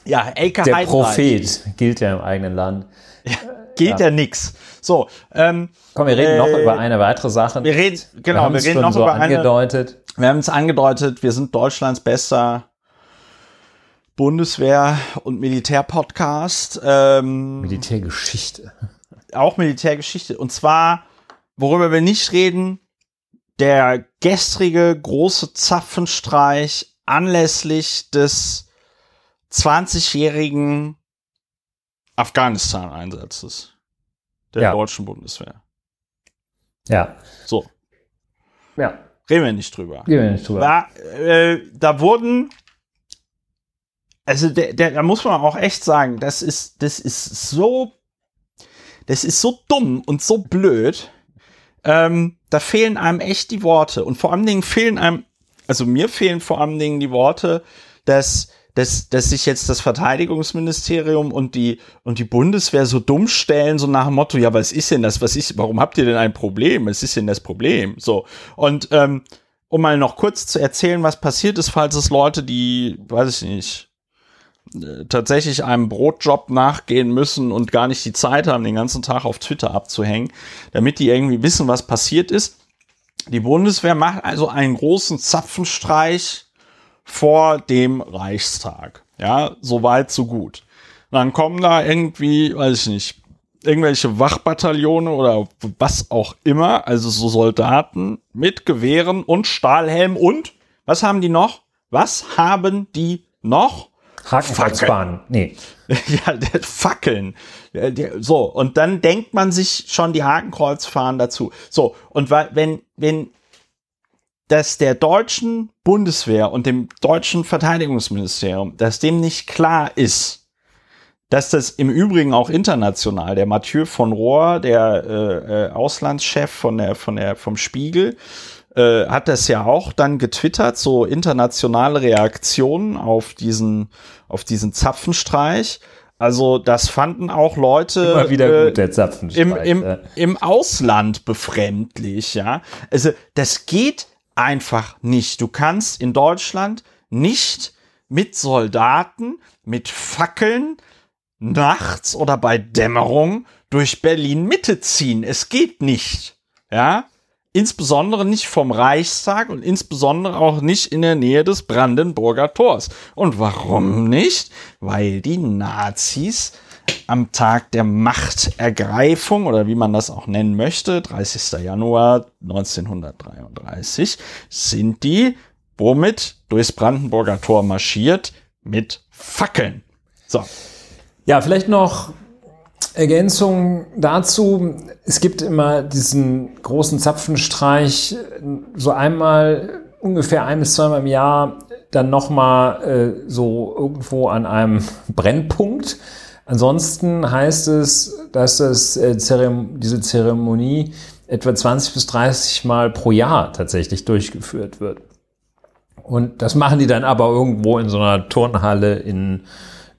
[0.06, 0.90] Ja, Elke Der Heidenreich.
[0.90, 2.86] Prophet gilt ja im eigenen Land.
[3.26, 3.36] Ja,
[3.76, 4.08] gilt ja.
[4.08, 4.54] ja nix.
[4.82, 7.64] So, ähm, Komm, wir reden äh, noch über eine weitere Sache.
[7.64, 9.98] Wir reden, genau, wir, wir reden noch so über angedeutet.
[10.16, 12.67] Eine, wir haben es angedeutet, wir sind Deutschlands bester
[14.18, 16.82] Bundeswehr- und Militärpodcast.
[16.84, 18.74] Ähm, Militärgeschichte.
[19.32, 20.38] Auch Militärgeschichte.
[20.38, 21.06] Und zwar,
[21.56, 22.80] worüber wir nicht reden,
[23.60, 28.70] der gestrige große Zapfenstreich anlässlich des
[29.52, 30.98] 20-jährigen
[32.16, 33.76] Afghanistan-Einsatzes
[34.54, 34.72] der ja.
[34.72, 35.62] deutschen Bundeswehr.
[36.88, 37.18] Ja.
[37.46, 37.70] So.
[38.76, 38.98] Ja.
[39.30, 40.08] Reden wir nicht drüber.
[40.08, 40.60] Reden wir nicht drüber.
[40.60, 42.50] Da, äh, da wurden
[44.28, 47.94] also der, der, da muss man auch echt sagen, das ist, das ist so,
[49.06, 51.12] das ist so dumm und so blöd.
[51.86, 54.04] Ähm, da fehlen einem echt die Worte.
[54.04, 55.24] Und vor allen Dingen fehlen einem,
[55.66, 57.64] also mir fehlen vor allen Dingen die Worte,
[58.04, 63.80] dass, dass, dass sich jetzt das Verteidigungsministerium und die, und die Bundeswehr so dumm stellen,
[63.80, 65.22] so nach dem Motto, ja, was ist denn das?
[65.22, 66.88] Was ist, warum habt ihr denn ein Problem?
[66.88, 67.96] Was ist denn das Problem?
[67.98, 68.26] So.
[68.58, 69.24] Und, ähm,
[69.70, 73.48] um mal noch kurz zu erzählen, was passiert ist, falls es Leute, die, weiß ich
[73.50, 73.87] nicht,
[75.10, 79.40] tatsächlich einem Brotjob nachgehen müssen und gar nicht die Zeit haben, den ganzen Tag auf
[79.40, 80.32] Twitter abzuhängen,
[80.72, 82.58] damit die irgendwie wissen, was passiert ist.
[83.30, 86.46] Die Bundeswehr macht also einen großen Zapfenstreich
[87.04, 89.04] vor dem Reichstag.
[89.18, 90.64] Ja, so weit, so gut.
[91.10, 93.16] dann kommen da irgendwie, weiß ich nicht,
[93.64, 95.48] irgendwelche Wachbataillone oder
[95.80, 100.54] was auch immer, also so Soldaten mit Gewehren und Stahlhelm und
[100.86, 101.62] was haben die noch?
[101.90, 103.90] Was haben die noch?
[104.32, 105.22] Hakenkreuzbahn.
[105.30, 105.56] Nee.
[105.88, 107.36] ja, Fackeln.
[108.20, 111.52] So, und dann denkt man sich schon die Hakenkreuzfahren dazu.
[111.70, 113.30] So, und wenn, wenn
[114.48, 120.48] dass der deutschen Bundeswehr und dem deutschen Verteidigungsministerium, dass dem nicht klar ist,
[121.30, 126.78] dass das im Übrigen auch international, der Mathieu von Rohr, der äh, äh, Auslandschef von
[126.78, 128.16] der, von der, vom Spiegel,
[128.78, 133.90] äh, hat das ja auch dann getwittert, so internationale Reaktionen auf diesen,
[134.28, 135.80] auf diesen Zapfenstreich.
[136.20, 140.00] Also das fanden auch Leute Immer wieder gut, der Zapfenstreich, im, im, ja.
[140.16, 142.62] im Ausland befremdlich, ja.
[142.92, 145.42] Also das geht einfach nicht.
[145.42, 147.74] Du kannst in Deutschland nicht
[148.10, 150.78] mit Soldaten, mit Fackeln
[151.40, 155.24] nachts oder bei Dämmerung durch Berlin Mitte ziehen.
[155.24, 156.38] Es geht nicht.
[156.72, 157.06] Ja?
[157.54, 162.90] Insbesondere nicht vom Reichstag und insbesondere auch nicht in der Nähe des Brandenburger Tors.
[163.16, 164.52] Und warum nicht?
[164.80, 166.54] Weil die Nazis
[167.08, 171.64] am Tag der Machtergreifung oder wie man das auch nennen möchte, 30.
[171.64, 174.18] Januar 1933,
[174.50, 175.36] sind die
[175.78, 178.34] womit durchs Brandenburger Tor marschiert
[178.64, 179.84] mit Fackeln.
[180.28, 180.44] So.
[181.26, 182.14] Ja, vielleicht noch
[182.94, 184.76] Ergänzung dazu.
[185.04, 188.16] Es gibt immer diesen großen Zapfenstreich,
[188.76, 191.60] so einmal ungefähr ein bis zweimal im Jahr,
[191.92, 194.84] dann nochmal äh, so irgendwo an einem
[195.16, 195.98] Brennpunkt.
[196.46, 200.94] Ansonsten heißt es, dass das, äh, Zerem diese Zeremonie
[201.28, 205.00] etwa 20 bis 30 Mal pro Jahr tatsächlich durchgeführt wird.
[206.04, 209.44] Und das machen die dann aber irgendwo in so einer Turnhalle in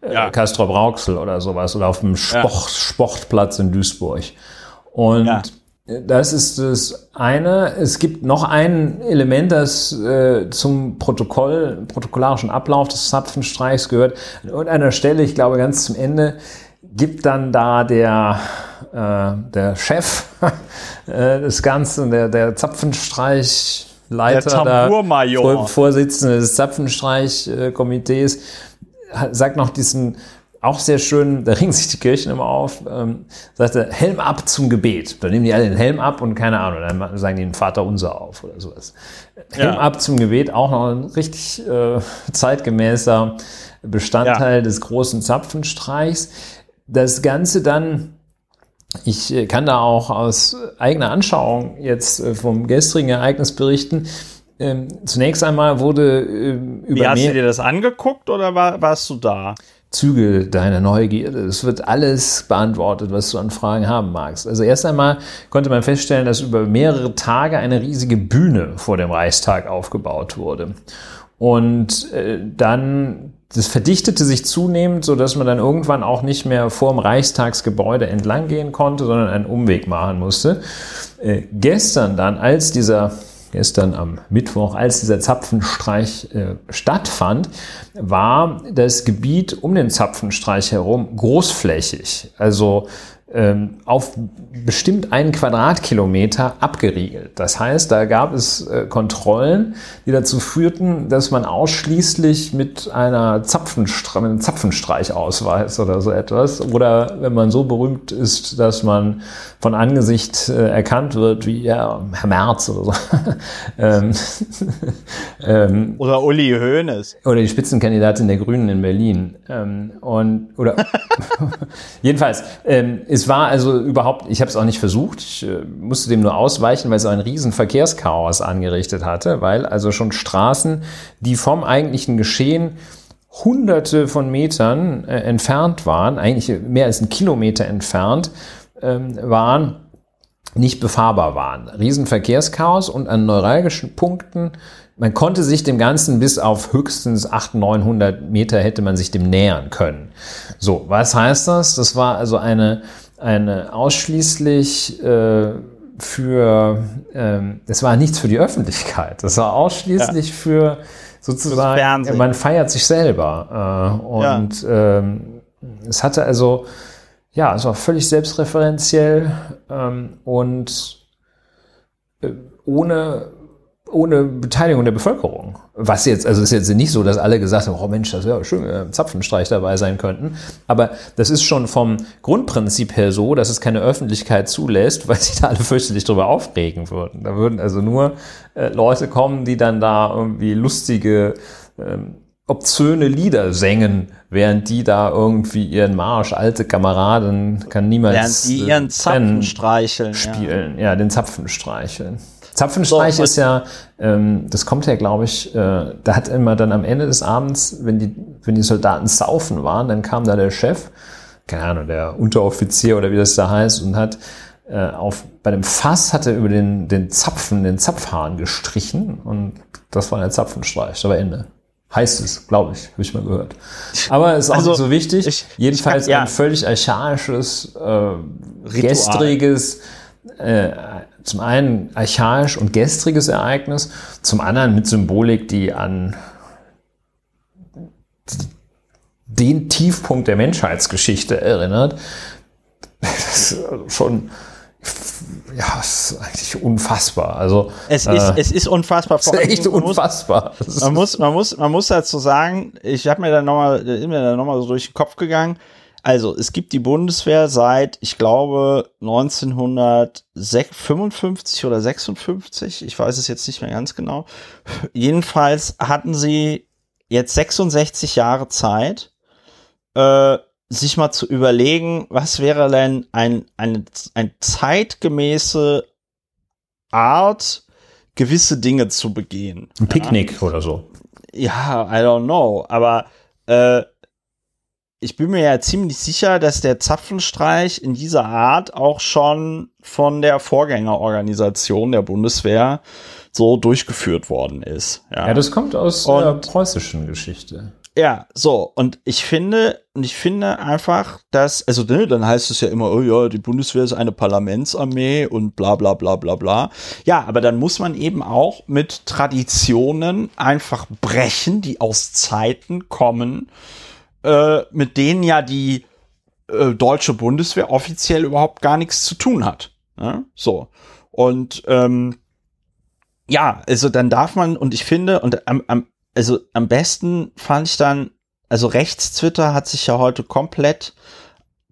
[0.02, 0.30] ja.
[0.30, 2.70] Castrop Rauxel oder sowas oder auf dem Sport.
[2.70, 4.22] Sportplatz in Duisburg.
[4.92, 5.42] Und ja.
[5.86, 7.74] das ist das eine.
[7.76, 14.16] Es gibt noch ein Element, das äh, zum Protokoll, protokollarischen Ablauf des Zapfenstreichs gehört.
[14.42, 16.38] An irgendeiner Stelle, ich glaube ganz zum Ende,
[16.82, 18.40] gibt dann da der,
[18.92, 20.24] äh, der Chef
[21.06, 28.40] äh, des Ganzen, der, der Zapfenstreich Leiter, der Vorsitzende des Zapfenstreichkomitees,
[29.32, 30.16] sagt noch diesen
[30.60, 34.68] auch sehr schön, da ringen sich die Kirchen immer auf, ähm, sagte, Helm ab zum
[34.68, 35.22] Gebet.
[35.22, 37.84] Da nehmen die alle den Helm ab und keine Ahnung, dann sagen die den Vater
[37.84, 38.94] unser auf oder sowas.
[39.52, 39.78] Helm ja.
[39.78, 42.00] ab zum Gebet, auch noch ein richtig äh,
[42.32, 43.36] zeitgemäßer
[43.82, 44.62] Bestandteil ja.
[44.62, 46.30] des großen Zapfenstreichs.
[46.88, 48.16] Das Ganze dann,
[49.04, 54.08] ich äh, kann da auch aus eigener Anschauung jetzt äh, vom gestrigen Ereignis berichten,
[54.60, 57.00] ähm, zunächst einmal wurde ähm, über.
[57.00, 59.54] Wie hast du dir das angeguckt oder war, warst du da?
[59.90, 61.46] Zügel deiner Neugierde.
[61.46, 64.46] Es wird alles beantwortet, was du an Fragen haben magst.
[64.46, 65.18] Also erst einmal
[65.48, 70.74] konnte man feststellen, dass über mehrere Tage eine riesige Bühne vor dem Reichstag aufgebaut wurde.
[71.38, 76.68] Und äh, dann, das verdichtete sich zunehmend, so dass man dann irgendwann auch nicht mehr
[76.68, 80.60] vor dem Reichstagsgebäude entlang gehen konnte, sondern einen Umweg machen musste.
[81.22, 83.12] Äh, gestern dann, als dieser
[83.52, 87.48] gestern am Mittwoch, als dieser Zapfenstreich äh, stattfand,
[87.94, 92.30] war das Gebiet um den Zapfenstreich herum großflächig.
[92.38, 92.88] Also
[93.32, 94.12] ähm, auf
[94.64, 97.32] bestimmt einen Quadratkilometer abgeriegelt.
[97.34, 99.74] Das heißt, da gab es äh, Kontrollen,
[100.06, 107.18] die dazu führten, dass man ausschließlich mit einer Zapfenstre einem Zapfenstreichausweis oder so etwas oder
[107.20, 109.22] wenn man so berühmt ist, dass man
[109.60, 112.92] von Angesicht äh, erkannt wird, wie ja, Herr Merz oder so.
[113.78, 114.12] ähm,
[115.44, 117.18] ähm, oder Uli Hoeneß.
[117.24, 119.36] Oder die Spitzenkandidatin der Grünen in Berlin.
[119.48, 120.76] Ähm, und oder
[122.02, 126.08] jedenfalls ähm, es war also überhaupt, ich habe es auch nicht versucht, ich äh, musste
[126.08, 130.82] dem nur ausweichen, weil es ein riesen Verkehrschaos angerichtet hatte, weil also schon Straßen,
[131.20, 132.76] die vom eigentlichen Geschehen
[133.44, 138.30] hunderte von Metern äh, entfernt waren, eigentlich mehr als ein Kilometer entfernt,
[138.80, 139.80] ähm, waren,
[140.54, 141.68] nicht befahrbar waren.
[141.68, 144.52] Riesenverkehrschaos und an neuralgischen Punkten,
[144.96, 149.30] man konnte sich dem Ganzen bis auf höchstens 800, 900 Meter hätte man sich dem
[149.30, 150.10] nähern können.
[150.58, 151.76] So, was heißt das?
[151.76, 152.82] Das war also eine
[153.18, 155.52] eine ausschließlich äh,
[155.98, 160.34] für, ähm, das war nichts für die Öffentlichkeit, das war ausschließlich ja.
[160.34, 160.78] für
[161.20, 164.00] sozusagen, man feiert sich selber.
[164.00, 164.98] Äh, und ja.
[164.98, 165.40] ähm,
[165.88, 166.66] es hatte also,
[167.32, 169.32] ja, es war völlig selbstreferenziell
[169.68, 171.06] ähm, und
[172.20, 172.30] äh,
[172.64, 173.32] ohne
[173.90, 175.58] ohne Beteiligung der Bevölkerung.
[175.80, 178.44] Was jetzt, also ist jetzt nicht so, dass alle gesagt haben, oh Mensch, das wäre
[178.44, 180.36] schön, wir Zapfenstreich dabei sein könnten.
[180.66, 185.40] Aber das ist schon vom Grundprinzip her so, dass es keine Öffentlichkeit zulässt, weil sich
[185.40, 187.22] da alle fürchterlich drüber aufregen würden.
[187.22, 188.14] Da würden also nur
[188.54, 191.34] äh, Leute kommen, die dann da irgendwie lustige,
[191.78, 192.16] ähm,
[192.48, 198.68] obszöne Lieder singen, während die da irgendwie ihren Marsch, alte Kameraden, kann niemals während die
[198.68, 200.86] ihren Zapfen streicheln, spielen, ja.
[200.86, 202.18] ja, den Zapfen streicheln.
[202.58, 203.62] Zapfenstreich so, ist ja,
[204.00, 207.78] ähm, das kommt ja, glaube ich, äh, da hat immer dann am Ende des Abends,
[207.82, 210.90] wenn die, wenn die Soldaten saufen waren, dann kam da der Chef,
[211.46, 214.18] keine Ahnung, der Unteroffizier oder wie das da heißt, und hat
[214.68, 219.54] äh, auf, bei dem Fass hat er über den, den Zapfen, den Zapfhahn gestrichen und
[219.92, 221.46] das war der Zapfenstreich, war Ende.
[221.94, 223.54] Heißt es, glaube ich, habe ich mal gehört.
[224.10, 225.26] Aber ist auch also, nicht so wichtig.
[225.26, 226.20] Ich, Jedenfalls ich kann, ja.
[226.22, 229.80] ein völlig archaisches, äh, gestriges,
[230.38, 230.70] äh,
[231.28, 233.90] zum einen archaisch und gestriges Ereignis,
[234.22, 236.16] zum anderen mit Symbolik, die an
[239.26, 241.98] den Tiefpunkt der Menschheitsgeschichte erinnert.
[243.00, 244.30] Das ist schon
[245.56, 247.36] ja, es ist eigentlich unfassbar.
[247.36, 249.18] Also es ist, äh, es ist unfassbar.
[249.18, 250.52] Es ist echt unfassbar.
[250.80, 254.36] Man muss, man muss, man muss dazu sagen, ich habe mir da nochmal, mir da
[254.36, 255.58] noch mal so durch den Kopf gegangen.
[256.02, 262.84] Also es gibt die Bundeswehr seit, ich glaube, 1955 oder 56.
[262.84, 264.26] Ich weiß es jetzt nicht mehr ganz genau.
[264.92, 266.66] Jedenfalls hatten sie
[267.08, 269.12] jetzt 66 Jahre Zeit,
[269.94, 270.38] äh,
[270.70, 273.84] sich mal zu überlegen, was wäre denn ein, eine,
[274.14, 275.86] ein zeitgemäße
[276.90, 277.64] Art,
[278.14, 279.70] gewisse Dinge zu begehen.
[279.80, 280.42] Ein Picknick ja?
[280.42, 280.90] oder so.
[281.32, 282.66] Ja, I don't know.
[282.68, 283.06] Aber
[283.46, 283.82] äh,
[285.00, 290.22] ich bin mir ja ziemlich sicher, dass der Zapfenstreich in dieser Art auch schon von
[290.22, 292.80] der Vorgängerorganisation der Bundeswehr
[293.30, 295.04] so durchgeführt worden ist.
[295.14, 297.72] Ja, ja das kommt aus der preußischen Geschichte.
[297.96, 302.60] Ja, so, und ich finde, und ich finde einfach, dass, also ne, dann heißt es
[302.60, 306.70] ja immer, oh ja, die Bundeswehr ist eine Parlamentsarmee und bla bla bla bla bla.
[307.04, 313.48] Ja, aber dann muss man eben auch mit Traditionen einfach brechen, die aus Zeiten kommen,
[314.22, 315.86] äh, mit denen ja die
[316.48, 319.72] äh, deutsche Bundeswehr offiziell überhaupt gar nichts zu tun hat.
[319.96, 320.24] Ne?
[320.34, 320.68] So.
[321.10, 322.18] Und ähm,
[323.28, 327.68] ja, also dann darf man, und ich finde, und am, am also am besten fand
[327.68, 328.10] ich dann,
[328.48, 330.94] also Rechts-Twitter hat sich ja heute komplett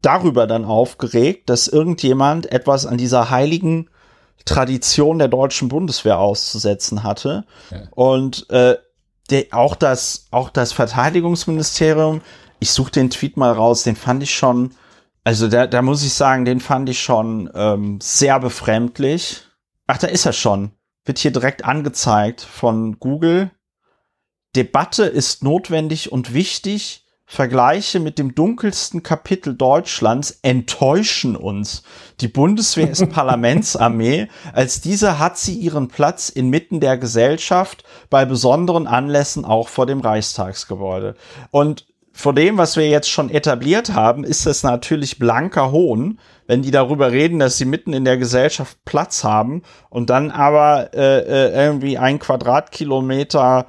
[0.02, 3.90] darüber dann aufgeregt, dass irgendjemand etwas an dieser heiligen
[4.44, 7.44] Tradition der deutschen Bundeswehr auszusetzen hatte.
[7.70, 7.82] Ja.
[7.90, 8.76] Und äh,
[9.30, 12.20] der, auch das, auch das Verteidigungsministerium,
[12.58, 14.74] ich suche den Tweet mal raus, den fand ich schon,
[15.24, 19.42] also da, da muss ich sagen, den fand ich schon ähm, sehr befremdlich.
[19.86, 20.72] Ach, da ist er schon.
[21.04, 23.50] Wird hier direkt angezeigt von Google.
[24.54, 27.05] Debatte ist notwendig und wichtig.
[27.28, 31.82] Vergleiche mit dem dunkelsten Kapitel Deutschlands enttäuschen uns.
[32.20, 34.28] Die Bundeswehr ist Parlamentsarmee.
[34.52, 40.00] Als diese hat sie ihren Platz inmitten der Gesellschaft, bei besonderen Anlässen auch vor dem
[40.00, 41.16] Reichstagsgebäude.
[41.50, 46.62] Und vor dem, was wir jetzt schon etabliert haben, ist es natürlich blanker Hohn, wenn
[46.62, 51.18] die darüber reden, dass sie mitten in der Gesellschaft Platz haben und dann aber äh,
[51.18, 53.66] äh irgendwie ein Quadratkilometer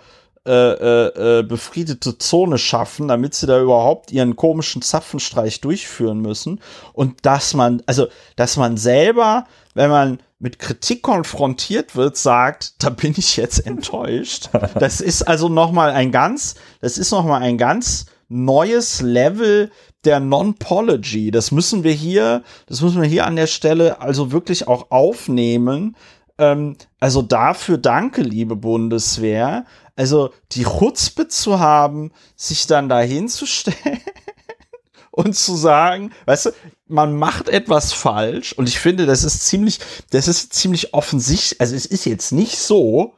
[0.48, 6.62] äh, äh, äh, befriedete Zone schaffen, damit sie da überhaupt ihren komischen Zapfenstreich durchführen müssen.
[6.94, 8.08] Und dass man, also,
[8.38, 14.50] dass man selber, wenn man mit Kritik konfrontiert wird, sagt, da bin ich jetzt enttäuscht.
[14.80, 19.70] Das ist also noch mal ein ganz, das ist noch mal ein ganz neues Level
[20.06, 21.32] der Non-Pology.
[21.32, 25.98] Das müssen wir hier, das müssen wir hier an der Stelle also wirklich auch aufnehmen.
[26.38, 29.66] Ähm, also dafür danke, liebe Bundeswehr.
[29.98, 34.00] Also die Chutzpe zu haben, sich dann da hinzustellen
[35.12, 36.52] und zu sagen, weißt du,
[36.88, 39.80] man macht etwas falsch und ich finde, das ist ziemlich,
[40.12, 41.60] das ist ziemlich offensichtlich.
[41.60, 43.16] Also es ist jetzt nicht so,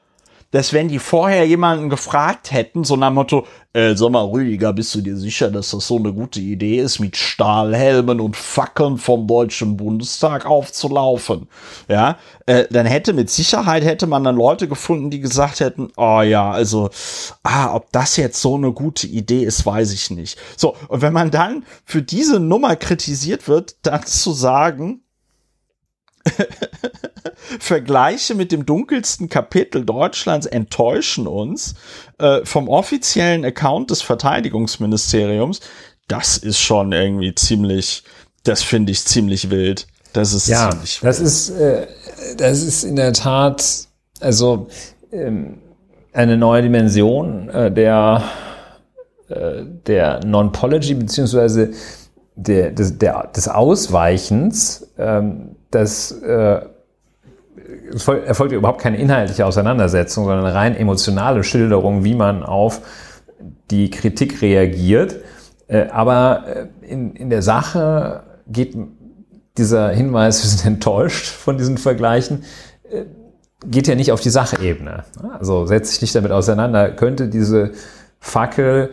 [0.51, 4.95] dass wenn die vorher jemanden gefragt hätten, so nach Motto, äh, sag mal, Rüdiger, bist
[4.95, 9.27] du dir sicher, dass das so eine gute Idee ist, mit Stahlhelmen und Fackeln vom
[9.27, 11.47] Deutschen Bundestag aufzulaufen?
[11.87, 16.21] Ja, äh, dann hätte mit Sicherheit hätte man dann Leute gefunden, die gesagt hätten, oh
[16.21, 16.89] ja, also,
[17.43, 20.39] ah, ob das jetzt so eine gute Idee ist, weiß ich nicht.
[20.57, 25.03] So, und wenn man dann für diese Nummer kritisiert wird, dann zu sagen,
[27.59, 31.75] Vergleiche mit dem dunkelsten Kapitel Deutschlands enttäuschen uns
[32.17, 35.61] äh, vom offiziellen Account des Verteidigungsministeriums.
[36.07, 38.03] Das ist schon irgendwie ziemlich,
[38.43, 39.87] das finde ich ziemlich wild.
[40.13, 41.87] Das ist ja, ziemlich das ist, äh,
[42.37, 43.87] das ist in der Tat,
[44.19, 44.67] also
[45.11, 45.59] ähm,
[46.13, 48.23] eine neue Dimension äh, der
[49.29, 51.71] äh, der Non-Pology beziehungsweise
[52.35, 56.61] der, des, der, des Ausweichens ähm, das äh,
[58.25, 62.81] erfolgt überhaupt keine inhaltliche Auseinandersetzung, sondern eine rein emotionale Schilderung, wie man auf
[63.69, 65.17] die Kritik reagiert.
[65.67, 68.75] Äh, aber äh, in, in der Sache geht
[69.57, 72.43] dieser Hinweis, wir sind enttäuscht von diesen Vergleichen,
[72.89, 73.05] äh,
[73.65, 75.03] geht ja nicht auf die Sachebene.
[75.37, 76.91] Also setzt sich nicht damit auseinander.
[76.91, 77.71] Könnte diese
[78.19, 78.91] Fackel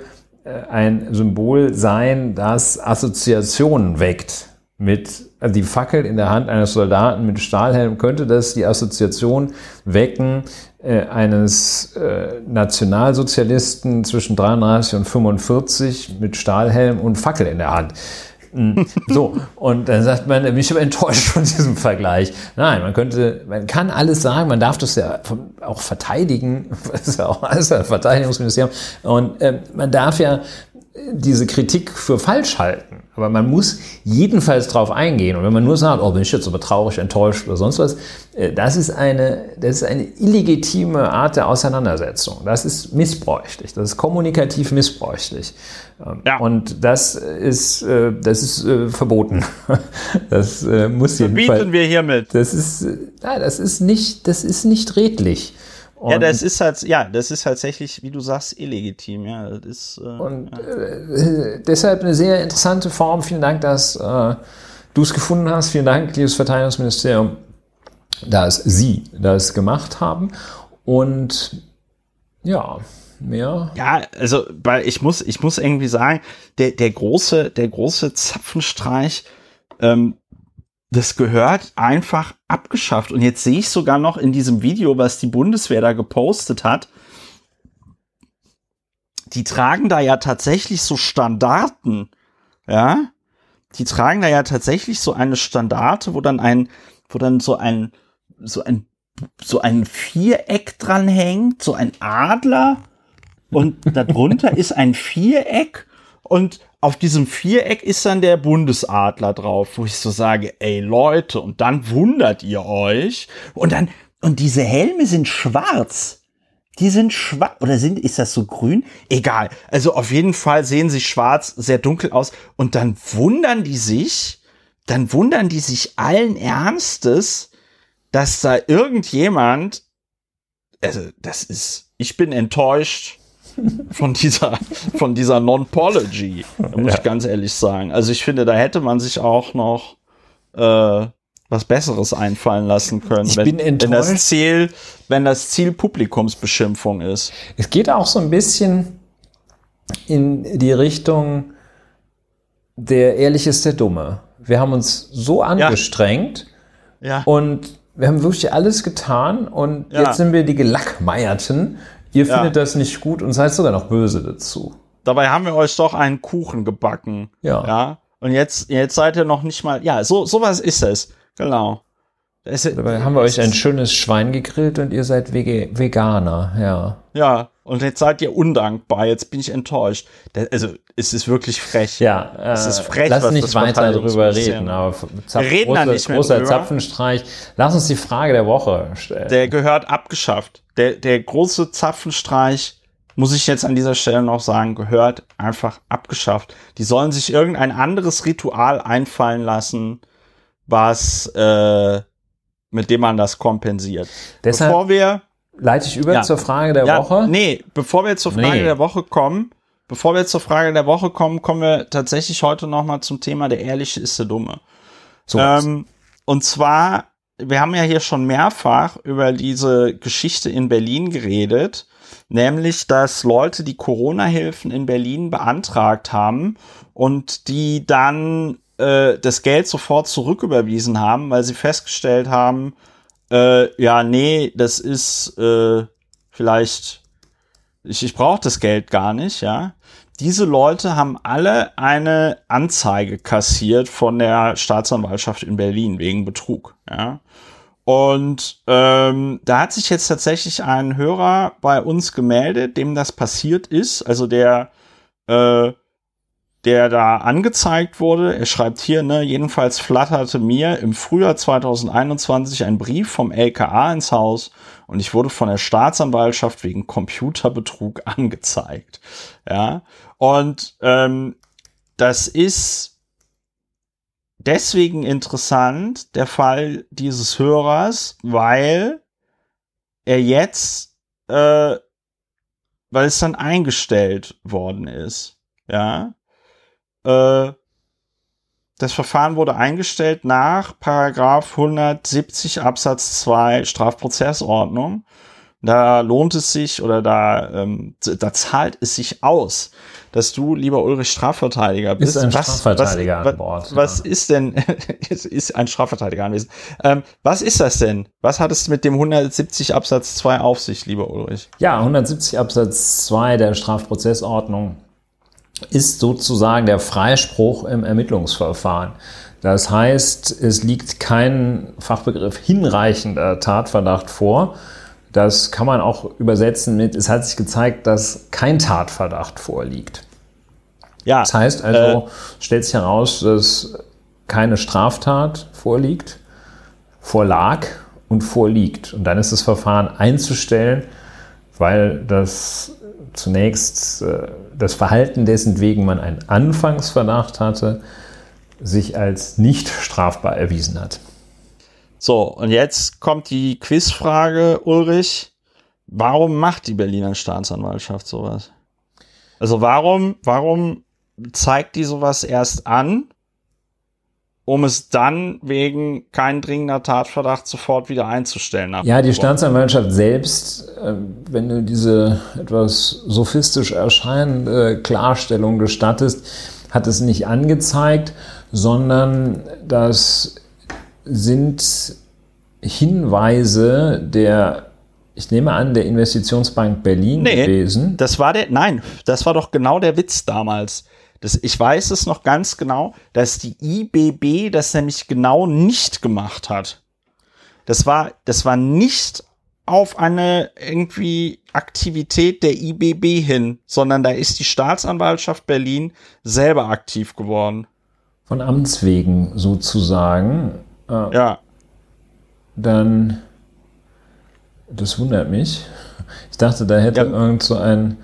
[0.70, 4.48] ein Symbol sein, das Assoziationen weckt
[4.78, 9.54] mit also die Fackel in der Hand eines Soldaten mit Stahlhelm könnte das die Assoziation
[9.86, 10.42] wecken
[10.82, 17.94] äh, eines äh, Nationalsozialisten zwischen 33 und 45 mit Stahlhelm und Fackel in der Hand.
[18.52, 18.86] Hm.
[19.08, 22.32] So, und dann sagt man, bin ich aber enttäuscht von diesem Vergleich.
[22.56, 25.20] Nein, man könnte, man kann alles sagen, man darf das ja
[25.60, 28.72] auch verteidigen, das ist ja auch alles ein Verteidigungsministerium,
[29.02, 30.40] und äh, man darf ja
[31.12, 33.02] diese Kritik für falsch halten.
[33.16, 35.36] Aber man muss jedenfalls drauf eingehen.
[35.36, 37.96] Und wenn man nur sagt, oh, bin ich jetzt aber traurig, enttäuscht oder sonst was,
[38.34, 42.42] äh, das ist eine, das ist eine illegitime Art der Auseinandersetzung.
[42.44, 43.72] Das ist missbräuchlich.
[43.72, 45.54] Das ist kommunikativ missbräuchlich.
[46.04, 46.38] Ähm, ja.
[46.38, 49.44] Und das ist, äh, das ist äh, verboten.
[50.30, 51.46] Das muss jedenfalls.
[51.46, 52.28] Verbieten wir hiermit.
[52.32, 52.86] Das ist,
[53.20, 55.54] das ist nicht, das ist nicht redlich.
[55.96, 59.24] Und ja, das ist halt, ja, das ist tatsächlich, wie du sagst, illegitim.
[59.24, 59.98] Ja, das ist.
[59.98, 60.58] Äh, und ja.
[60.58, 63.22] äh, deshalb eine sehr interessante Form.
[63.22, 64.34] Vielen Dank, dass äh,
[64.94, 65.70] du es gefunden hast.
[65.70, 67.38] Vielen Dank, liebes Verteidigungsministerium,
[68.26, 70.32] dass Sie das gemacht haben.
[70.84, 71.62] Und
[72.42, 72.78] ja,
[73.18, 73.72] mehr.
[73.74, 76.20] Ja, also, weil ich muss, ich muss irgendwie sagen,
[76.58, 79.24] der, der große, der große Zapfenstreich,
[79.80, 80.18] ähm,
[80.90, 83.12] das gehört einfach abgeschafft.
[83.12, 86.88] Und jetzt sehe ich sogar noch in diesem Video, was die Bundeswehr da gepostet hat,
[89.26, 92.10] die tragen da ja tatsächlich so Standarten,
[92.66, 93.10] ja.
[93.74, 96.68] Die tragen da ja tatsächlich so eine Standarte, wo dann ein,
[97.08, 97.92] wo dann so ein,
[98.38, 98.86] so ein,
[99.42, 102.78] so ein Viereck dran hängt, so ein Adler
[103.50, 105.86] und darunter ist ein Viereck
[106.28, 111.40] und auf diesem Viereck ist dann der Bundesadler drauf, wo ich so sage, ey Leute,
[111.40, 113.28] und dann wundert ihr euch.
[113.54, 113.88] Und dann,
[114.22, 116.22] und diese Helme sind schwarz.
[116.78, 118.84] Die sind schwarz, oder sind, ist das so grün?
[119.08, 119.48] Egal.
[119.68, 122.32] Also auf jeden Fall sehen sie schwarz, sehr dunkel aus.
[122.56, 124.42] Und dann wundern die sich,
[124.86, 127.50] dann wundern die sich allen Ernstes,
[128.12, 129.84] dass da irgendjemand,
[130.80, 133.18] also das ist, ich bin enttäuscht
[133.90, 134.58] von dieser,
[134.96, 136.94] von dieser Non-Pology, muss ja.
[136.94, 137.92] ich ganz ehrlich sagen.
[137.92, 139.96] Also ich finde, da hätte man sich auch noch
[140.54, 141.06] äh,
[141.48, 143.92] was Besseres einfallen lassen können, ich wenn, bin enttäuscht.
[143.92, 144.70] wenn das Ziel,
[145.08, 147.32] wenn das Ziel Publikumsbeschimpfung ist.
[147.56, 148.98] Es geht auch so ein bisschen
[150.06, 151.52] in die Richtung,
[152.74, 154.20] der Ehrlich ist der Dumme.
[154.38, 156.46] Wir haben uns so angestrengt
[157.00, 157.08] ja.
[157.08, 157.22] ja.
[157.24, 160.02] und wir haben wirklich alles getan und ja.
[160.02, 161.78] jetzt sind wir die Gelackmeierten,
[162.16, 162.34] Ihr ja.
[162.36, 164.74] findet das nicht gut und seid sogar noch böse dazu.
[165.04, 167.30] Dabei haben wir euch doch einen Kuchen gebacken.
[167.42, 167.66] Ja.
[167.66, 167.98] Ja.
[168.20, 169.84] Und jetzt, jetzt seid ihr noch nicht mal.
[169.84, 171.12] Ja, so sowas ist es.
[171.36, 171.82] Genau.
[172.46, 176.96] Es, Dabei haben wir euch ein schönes Schwein gegrillt und ihr seid Wege Veganer, ja.
[177.12, 180.06] Ja, und jetzt seid ihr undankbar, jetzt bin ich enttäuscht.
[180.34, 181.98] Das, also, es ist wirklich frech.
[181.98, 184.94] Ja, äh, es ist frech, lass was nicht weiter darüber reden, aber
[185.26, 186.48] Zapf, wir reden große, nicht mehr großer drüber.
[186.48, 187.24] Zapfenstreich.
[187.56, 189.28] Lass uns die Frage der Woche stellen.
[189.28, 190.62] Der gehört abgeschafft.
[190.76, 192.80] Der, der große Zapfenstreich,
[193.16, 196.54] muss ich jetzt an dieser Stelle noch sagen, gehört einfach abgeschafft.
[196.78, 200.00] Die sollen sich irgendein anderes Ritual einfallen lassen,
[200.66, 202.02] was äh,
[202.70, 204.08] mit dem man das kompensiert.
[204.44, 205.22] Deshalb bevor wir
[205.58, 207.26] leite ich über ja, zur Frage der ja, Woche.
[207.28, 208.64] Nee, bevor wir zur Frage nee.
[208.64, 209.50] der Woche kommen,
[209.88, 213.48] bevor wir zur Frage der Woche kommen, kommen wir tatsächlich heute noch mal zum Thema
[213.48, 214.60] der ehrliche ist der dumme.
[215.26, 215.86] So ähm,
[216.24, 217.04] und zwar
[217.38, 221.86] wir haben ja hier schon mehrfach über diese Geschichte in Berlin geredet,
[222.28, 226.56] nämlich dass Leute die Corona-Hilfen in Berlin beantragt haben
[226.94, 232.74] und die dann äh, das Geld sofort zurücküberwiesen haben, weil sie festgestellt haben,
[233.30, 235.86] äh, ja, nee, das ist äh,
[236.30, 237.02] vielleicht,
[237.84, 239.74] ich, ich brauche das Geld gar nicht, ja.
[240.20, 247.20] Diese Leute haben alle eine Anzeige kassiert von der Staatsanwaltschaft in Berlin wegen Betrug, ja.
[247.84, 253.68] Und ähm, da hat sich jetzt tatsächlich ein Hörer bei uns gemeldet, dem das passiert
[253.68, 254.02] ist.
[254.02, 254.72] Also der
[255.28, 255.72] äh,
[256.66, 258.36] der da angezeigt wurde.
[258.36, 264.10] Er schreibt hier, ne, jedenfalls flatterte mir im Frühjahr 2021 ein Brief vom LKA ins
[264.10, 264.50] Haus
[264.88, 269.00] und ich wurde von der Staatsanwaltschaft wegen Computerbetrug angezeigt.
[269.48, 269.82] Ja,
[270.18, 271.36] und ähm,
[271.96, 273.00] das ist
[274.38, 279.02] deswegen interessant, der Fall dieses Hörers, weil
[280.04, 280.96] er jetzt,
[281.28, 281.76] äh,
[282.90, 285.38] weil es dann eingestellt worden ist.
[285.68, 286.14] Ja,
[287.06, 287.52] äh,
[288.78, 295.04] das Verfahren wurde eingestellt nach Paragraph 170 Absatz 2 Strafprozessordnung.
[295.62, 299.70] Da lohnt es sich oder da, ähm, da zahlt es sich aus,
[300.12, 302.16] dass du, lieber Ulrich, Strafverteidiger bist.
[302.16, 303.74] Ist ein was, Strafverteidiger was, an Bord.
[303.74, 304.04] Was, ja.
[304.04, 304.54] ist denn,
[305.08, 306.52] ist ein Strafverteidiger anwesend.
[306.84, 308.06] Ähm, was ist das denn?
[308.20, 311.48] Was hat es mit dem 170 Absatz 2 auf sich, lieber Ulrich?
[311.58, 314.76] Ja, 170 Absatz 2 der Strafprozessordnung
[315.70, 318.92] ist sozusagen der Freispruch im Ermittlungsverfahren.
[319.40, 324.56] Das heißt, es liegt kein Fachbegriff hinreichender Tatverdacht vor.
[325.12, 330.02] Das kann man auch übersetzen mit, es hat sich gezeigt, dass kein Tatverdacht vorliegt.
[331.04, 333.78] Ja, das heißt also, äh, stellt sich heraus, dass
[334.26, 336.18] keine Straftat vorliegt,
[337.00, 337.66] vorlag
[338.08, 338.92] und vorliegt.
[338.92, 340.84] Und dann ist das Verfahren einzustellen,
[341.58, 342.72] weil das
[343.18, 347.82] zunächst äh, das Verhalten dessen, wegen man einen Anfangsverdacht hatte,
[348.60, 351.00] sich als nicht strafbar erwiesen hat.
[351.98, 355.32] So, und jetzt kommt die Quizfrage, Ulrich.
[355.86, 358.52] Warum macht die Berliner Staatsanwaltschaft sowas?
[359.38, 360.84] Also warum, warum
[361.32, 363.08] zeigt die sowas erst an
[364.46, 368.76] um es dann wegen kein dringender Tatverdacht sofort wieder einzustellen.
[368.84, 370.94] Ja, die Staatsanwaltschaft selbst, äh,
[371.28, 376.24] wenn du diese etwas sophistisch erscheinende Klarstellung gestattest,
[376.70, 378.12] hat es nicht angezeigt,
[378.52, 380.36] sondern das
[381.04, 381.96] sind
[382.62, 384.66] Hinweise der
[385.18, 387.96] ich nehme an, der Investitionsbank Berlin nee, gewesen.
[387.96, 390.84] Das war der, nein, das war doch genau der Witz damals.
[391.26, 396.50] Das, ich weiß es noch ganz genau, dass die IBB das nämlich genau nicht gemacht
[396.50, 396.84] hat.
[397.64, 399.24] Das war, das war nicht
[399.66, 407.16] auf eine irgendwie Aktivität der IBB hin, sondern da ist die Staatsanwaltschaft Berlin selber aktiv
[407.16, 407.66] geworden.
[408.22, 410.60] Von Amts wegen sozusagen.
[410.88, 411.40] Äh, ja.
[412.54, 413.20] Dann,
[414.70, 415.66] das wundert mich.
[416.30, 417.06] Ich dachte, da hätte ja.
[417.06, 417.96] irgend so ein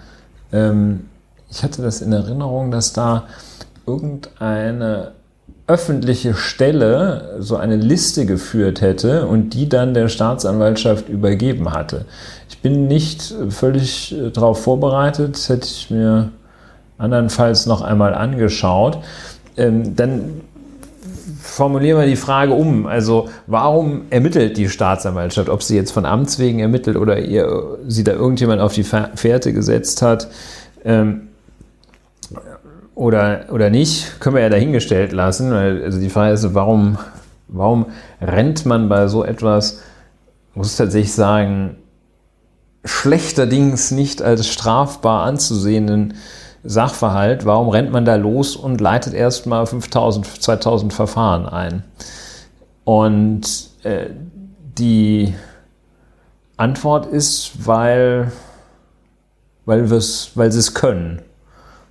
[0.50, 1.08] ähm,
[1.53, 3.24] ich hatte das in Erinnerung, dass da
[3.86, 5.12] irgendeine
[5.66, 12.07] öffentliche Stelle so eine Liste geführt hätte und die dann der Staatsanwaltschaft übergeben hatte.
[12.48, 16.30] Ich bin nicht völlig äh, darauf vorbereitet, hätte ich mir
[16.98, 18.98] andernfalls noch einmal angeschaut.
[19.57, 20.40] Ähm, dann
[21.40, 22.86] formulieren wir die Frage um.
[22.86, 28.05] Also warum ermittelt die Staatsanwaltschaft, ob sie jetzt von Amts wegen ermittelt oder ihr, sie
[28.05, 30.28] da irgendjemand auf die Fährte gesetzt hat?
[30.84, 31.28] Ähm,
[32.95, 35.53] oder, oder nicht, können wir ja dahingestellt lassen.
[35.53, 36.99] Also die Frage ist, warum,
[37.49, 37.86] warum
[38.20, 39.80] rennt man bei so etwas,
[40.55, 41.76] muss ich tatsächlich sagen,
[42.84, 46.14] schlechterdings nicht als strafbar anzusehenden
[46.64, 51.84] Sachverhalt, warum rennt man da los und leitet erstmal 5000, 2000 Verfahren ein?
[52.84, 54.11] Und äh,
[54.78, 55.34] die
[56.57, 58.32] Antwort ist, weil,
[59.64, 61.22] weil, weil sie es können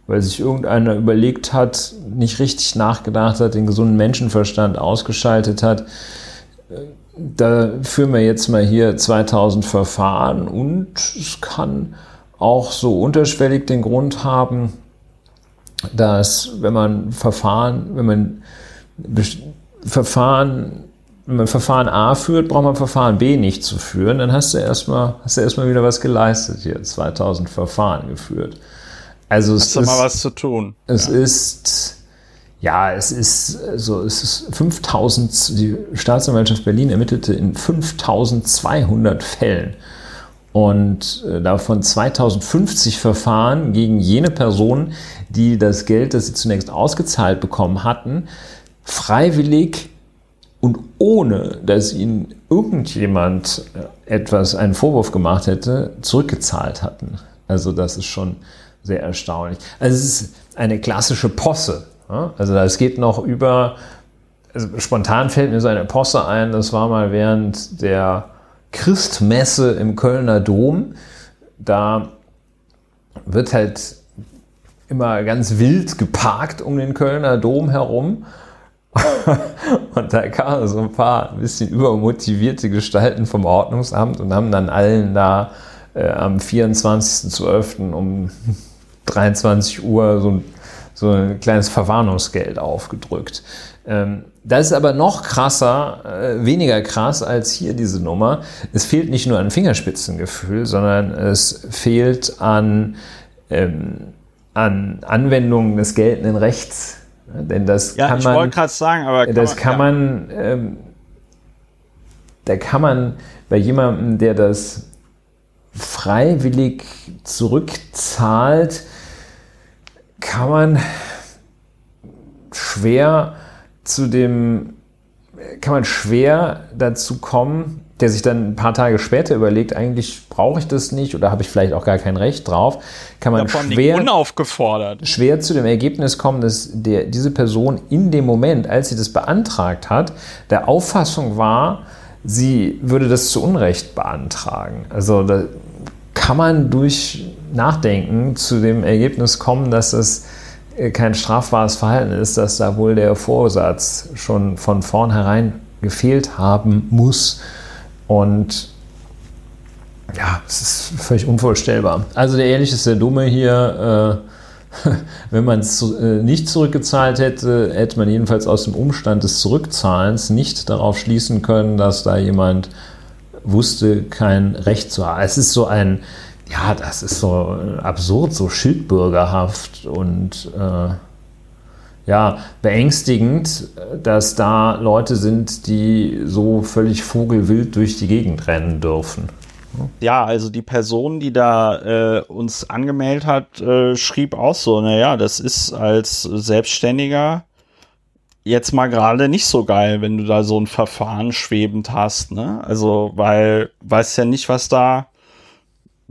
[0.07, 5.85] weil sich irgendeiner überlegt hat, nicht richtig nachgedacht hat, den gesunden Menschenverstand ausgeschaltet hat.
[7.17, 11.95] Da führen wir jetzt mal hier 2000 Verfahren und es kann
[12.37, 14.73] auch so unterschwellig den Grund haben,
[15.93, 18.43] dass wenn man Verfahren, wenn man
[19.83, 20.83] Verfahren,
[21.25, 24.57] wenn man Verfahren A führt, braucht man Verfahren B nicht zu führen, dann hast du
[24.57, 28.57] erstmal, hast du erstmal wieder was geleistet hier, 2000 Verfahren geführt.
[29.31, 30.75] Also es ist, mal was zu tun.
[30.87, 31.13] Es ja.
[31.13, 31.97] ist
[32.59, 39.75] ja, es ist so, es ist 5000, die Staatsanwaltschaft Berlin ermittelte in 5200 Fällen
[40.51, 44.91] und äh, davon 2050 Verfahren gegen jene Personen,
[45.29, 48.27] die das Geld, das sie zunächst ausgezahlt bekommen hatten,
[48.83, 49.89] freiwillig
[50.59, 53.63] und ohne, dass ihnen irgendjemand
[54.07, 57.17] äh, etwas, einen Vorwurf gemacht hätte, zurückgezahlt hatten.
[57.47, 58.35] Also das ist schon
[58.83, 59.59] sehr erstaunlich.
[59.79, 61.87] Also es ist eine klassische Posse.
[62.37, 63.77] Also es geht noch über,
[64.53, 68.25] also spontan fällt mir so eine Posse ein, das war mal während der
[68.71, 70.95] Christmesse im Kölner Dom.
[71.57, 72.09] Da
[73.25, 73.95] wird halt
[74.89, 78.25] immer ganz wild geparkt um den Kölner Dom herum.
[79.95, 84.67] und da kamen so ein paar ein bisschen übermotivierte Gestalten vom Ordnungsamt und haben dann
[84.67, 85.51] allen da
[85.93, 87.91] äh, am 24.12.
[87.91, 88.29] um
[89.05, 90.45] 23 Uhr so ein,
[90.93, 93.43] so ein kleines Verwarnungsgeld aufgedrückt.
[93.85, 98.41] Ähm, das ist aber noch krasser, äh, weniger krass als hier diese Nummer.
[98.73, 102.95] Es fehlt nicht nur an Fingerspitzengefühl, sondern es fehlt an,
[103.49, 104.13] ähm,
[104.53, 106.97] an Anwendung des geltenden Rechts.
[107.27, 108.33] Denn das ja, kann ich man.
[108.33, 109.77] Ich wollte gerade sagen, aber kann das man, kann ja.
[109.77, 110.29] man.
[110.31, 110.77] Ähm,
[112.45, 113.13] da kann man
[113.49, 114.87] bei jemandem, der das
[115.73, 116.83] freiwillig
[117.23, 118.83] zurückzahlt,
[120.21, 120.79] kann man
[122.53, 123.35] schwer
[123.83, 124.75] zu dem,
[125.59, 130.59] kann man schwer dazu kommen, der sich dann ein paar Tage später überlegt, eigentlich brauche
[130.59, 132.83] ich das nicht oder habe ich vielleicht auch gar kein Recht drauf,
[133.19, 133.97] kann man schwer,
[135.03, 139.09] schwer zu dem Ergebnis kommen, dass der, diese Person in dem Moment, als sie das
[139.13, 140.13] beantragt hat,
[140.49, 141.83] der Auffassung war,
[142.23, 144.85] sie würde das zu Unrecht beantragen.
[144.89, 145.43] Also da
[146.13, 150.25] kann man durch Nachdenken zu dem Ergebnis kommen, dass das
[150.77, 156.87] äh, kein strafbares Verhalten ist, dass da wohl der Vorsatz schon von vornherein gefehlt haben
[156.89, 157.41] muss
[158.07, 158.69] und
[160.15, 162.05] ja, es ist völlig unvorstellbar.
[162.15, 164.21] Also der Ehrliche ist der Dumme hier.
[164.25, 164.31] Äh,
[165.31, 170.29] wenn man es äh, nicht zurückgezahlt hätte, hätte man jedenfalls aus dem Umstand des Zurückzahlens
[170.29, 172.69] nicht darauf schließen können, dass da jemand
[173.43, 175.21] wusste, kein Recht zu haben.
[175.21, 176.01] Es ist so ein,
[176.51, 180.93] ja, das ist so absurd, so schildbürgerhaft und äh,
[182.07, 183.69] ja, beängstigend,
[184.01, 189.29] dass da Leute sind, die so völlig vogelwild durch die Gegend rennen dürfen.
[190.01, 195.15] Ja, also die Person, die da äh, uns angemeldet hat, äh, schrieb auch so, naja,
[195.15, 197.45] das ist als Selbstständiger
[198.43, 202.61] jetzt mal gerade nicht so geil, wenn du da so ein Verfahren schwebend hast, ne?
[202.65, 205.07] Also, weil weißt ja nicht, was da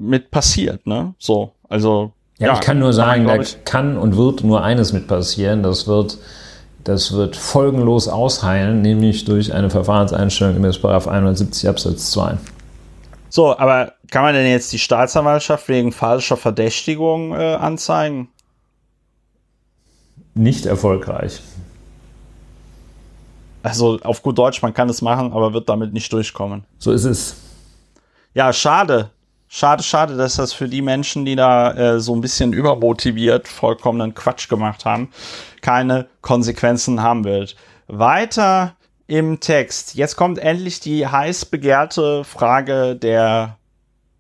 [0.01, 1.15] mit passiert, ne?
[1.19, 5.07] So, also ja, ja, ich kann nur sagen, da kann und wird nur eines mit
[5.07, 5.63] passieren.
[5.63, 6.17] Das wird,
[6.85, 12.39] das wird folgenlos ausheilen, nämlich durch eine Verfahrenseinstellung im 170 Absatz 2.
[13.29, 18.31] So, aber kann man denn jetzt die Staatsanwaltschaft wegen falscher Verdächtigung äh, anzeigen?
[20.35, 21.43] Nicht erfolgreich.
[23.63, 26.65] Also auf gut Deutsch, man kann es machen, aber wird damit nicht durchkommen.
[26.79, 27.37] So ist es.
[28.33, 29.11] Ja, schade.
[29.53, 34.15] Schade, schade, dass das für die Menschen, die da äh, so ein bisschen übermotiviert vollkommenen
[34.15, 35.11] Quatsch gemacht haben,
[35.61, 37.57] keine Konsequenzen haben wird.
[37.89, 38.77] Weiter
[39.09, 39.97] im Text.
[39.97, 43.57] Jetzt kommt endlich die heiß begehrte Frage der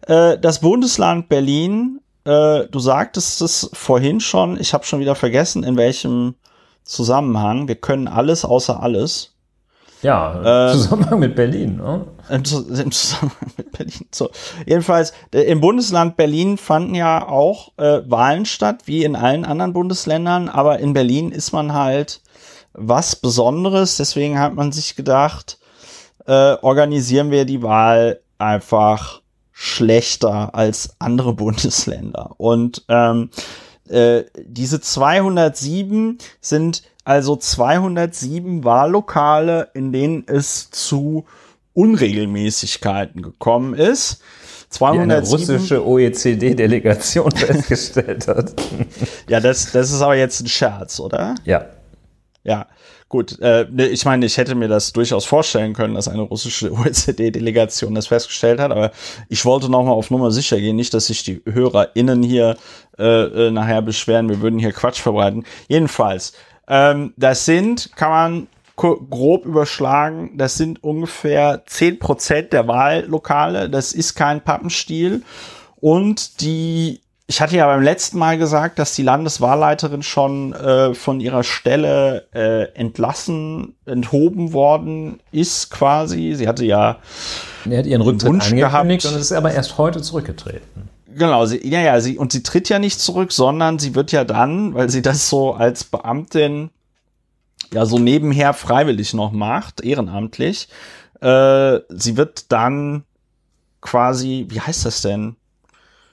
[0.06, 5.64] Äh, das Bundesland Berlin, äh, du sagtest es vorhin schon, ich habe schon wieder vergessen,
[5.64, 6.36] in welchem
[6.84, 7.68] Zusammenhang.
[7.68, 9.30] Wir können alles außer alles.
[10.02, 11.76] Ja, im Zusammenhang mit Berlin.
[11.76, 12.04] Ne?
[12.28, 14.06] Im, Zusammenhang mit Berlin.
[14.10, 14.30] So.
[14.66, 20.48] Jedenfalls, im Bundesland Berlin fanden ja auch äh, Wahlen statt, wie in allen anderen Bundesländern,
[20.48, 22.20] aber in Berlin ist man halt
[22.72, 23.96] was Besonderes.
[23.96, 25.58] Deswegen hat man sich gedacht,
[26.26, 29.20] äh, organisieren wir die Wahl einfach
[29.52, 32.32] schlechter als andere Bundesländer.
[32.38, 33.30] Und ähm,
[33.92, 41.24] äh, diese 207 sind also 207 Wahllokale, in denen es zu
[41.74, 44.22] Unregelmäßigkeiten gekommen ist.
[44.70, 48.54] 207, Wie eine russische OECD-Delegation festgestellt hat.
[49.28, 51.34] ja, das, das ist aber jetzt ein Scherz, oder?
[51.44, 51.66] Ja.
[52.44, 52.66] Ja.
[53.12, 56.72] Gut, äh, ne, ich meine, ich hätte mir das durchaus vorstellen können, dass eine russische
[56.72, 58.90] OECD-Delegation das festgestellt hat, aber
[59.28, 62.56] ich wollte nochmal auf Nummer sicher gehen, nicht, dass sich die HörerInnen hier
[62.98, 65.44] äh, äh, nachher beschweren, wir würden hier Quatsch verbreiten.
[65.68, 66.32] Jedenfalls,
[66.66, 68.46] ähm, das sind, kann man
[68.76, 75.22] grob überschlagen, das sind ungefähr zehn Prozent der Wahllokale, das ist kein Pappenstiel
[75.82, 77.02] und die
[77.32, 82.26] ich hatte ja beim letzten Mal gesagt, dass die Landeswahlleiterin schon äh, von ihrer Stelle
[82.34, 86.34] äh, entlassen, enthoben worden ist quasi.
[86.34, 86.98] Sie hatte ja
[87.64, 89.14] er hat ihren Rücktritt Wunsch angekündigt gehabt.
[89.14, 90.90] und ist aber erst heute zurückgetreten.
[91.06, 94.24] Genau, sie, ja, ja, sie, und sie tritt ja nicht zurück, sondern sie wird ja
[94.24, 96.68] dann, weil sie das so als Beamtin
[97.72, 100.68] ja so nebenher freiwillig noch macht, ehrenamtlich,
[101.22, 103.04] äh, sie wird dann
[103.80, 105.36] quasi, wie heißt das denn?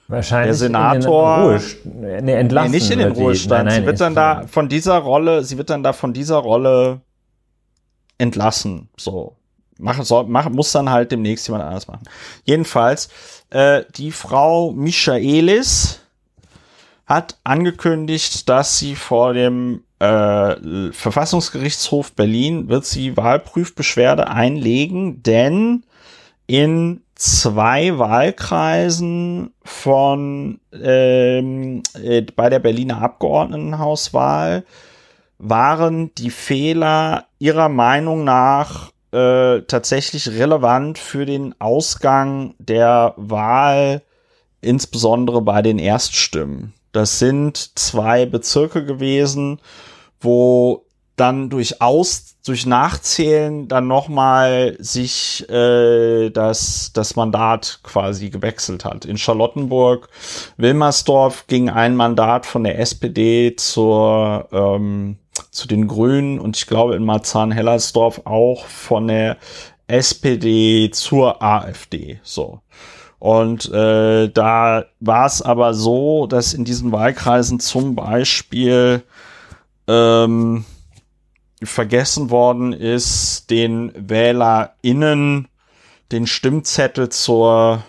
[0.10, 3.66] Wahrscheinlich der Senator in den nee, entlassen nee, nicht in den Ruhestand.
[3.66, 6.38] Nein, nein, sie wird dann da von dieser Rolle, sie wird dann da von dieser
[6.38, 7.02] Rolle
[8.18, 8.90] entlassen.
[8.98, 9.36] So
[9.78, 12.04] machen soll, machen muss dann halt demnächst jemand anders machen.
[12.44, 13.10] Jedenfalls
[13.52, 16.02] äh, die Frau Michaelis
[17.06, 25.84] hat angekündigt, dass sie vor dem äh, Verfassungsgerichtshof Berlin wird sie Wahlprüfbeschwerde einlegen, denn
[26.48, 34.64] in zwei Wahlkreisen von ähm, äh, bei der Berliner Abgeordnetenhauswahl
[35.38, 44.02] waren die Fehler ihrer Meinung nach äh, tatsächlich relevant für den Ausgang der Wahl,
[44.62, 46.74] insbesondere bei den Erststimmen.
[46.94, 49.60] Das sind zwei Bezirke gewesen,
[50.22, 50.86] wo
[51.20, 59.06] dann durchaus durch Nachzählen dann nochmal sich äh, das, das Mandat quasi gewechselt hat.
[59.06, 60.10] In Charlottenburg,
[60.58, 65.18] Wilmersdorf ging ein Mandat von der SPD zur, ähm,
[65.52, 69.38] zu den Grünen und ich glaube in Marzahn-Hellersdorf auch von der
[69.88, 72.20] SPD zur AfD.
[72.24, 72.62] So.
[73.20, 79.04] Und äh, da war es aber so, dass in diesen Wahlkreisen zum Beispiel
[79.88, 80.64] ähm,
[81.64, 85.48] vergessen worden ist, den WählerInnen
[86.12, 87.84] den Stimmzettel zur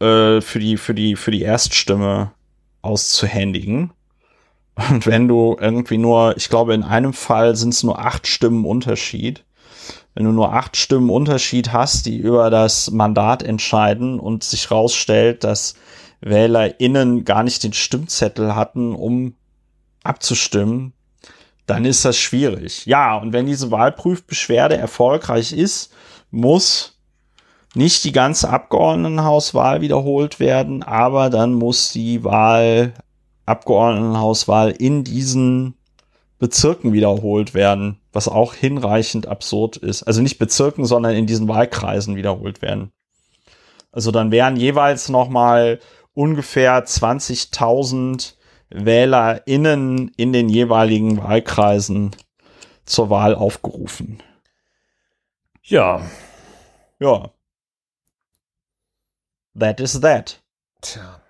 [0.00, 2.32] äh, für die für die für die Erststimme
[2.80, 3.92] auszuhändigen.
[4.90, 8.64] Und wenn du irgendwie nur, ich glaube, in einem Fall sind es nur acht Stimmen
[8.64, 9.44] Unterschied.
[10.14, 15.44] Wenn du nur acht Stimmen Unterschied hast, die über das Mandat entscheiden und sich rausstellt,
[15.44, 15.74] dass
[16.20, 19.34] WählerInnen gar nicht den Stimmzettel hatten, um
[20.04, 20.92] abzustimmen,
[21.66, 22.86] dann ist das schwierig.
[22.86, 25.92] Ja, und wenn diese Wahlprüfbeschwerde erfolgreich ist,
[26.30, 26.98] muss
[27.74, 32.92] nicht die ganze Abgeordnetenhauswahl wiederholt werden, aber dann muss die Wahl,
[33.46, 35.74] Abgeordnetenhauswahl in diesen
[36.38, 40.02] Bezirken wiederholt werden, was auch hinreichend absurd ist.
[40.02, 42.90] Also nicht Bezirken, sondern in diesen Wahlkreisen wiederholt werden.
[43.92, 45.78] Also dann wären jeweils noch mal
[46.14, 48.34] ungefähr 20.000
[48.74, 52.14] WählerInnen in den jeweiligen Wahlkreisen
[52.84, 54.22] zur Wahl aufgerufen.
[55.62, 56.02] Ja.
[56.98, 57.30] Ja.
[59.58, 60.42] That is that.
[60.80, 61.20] Tja.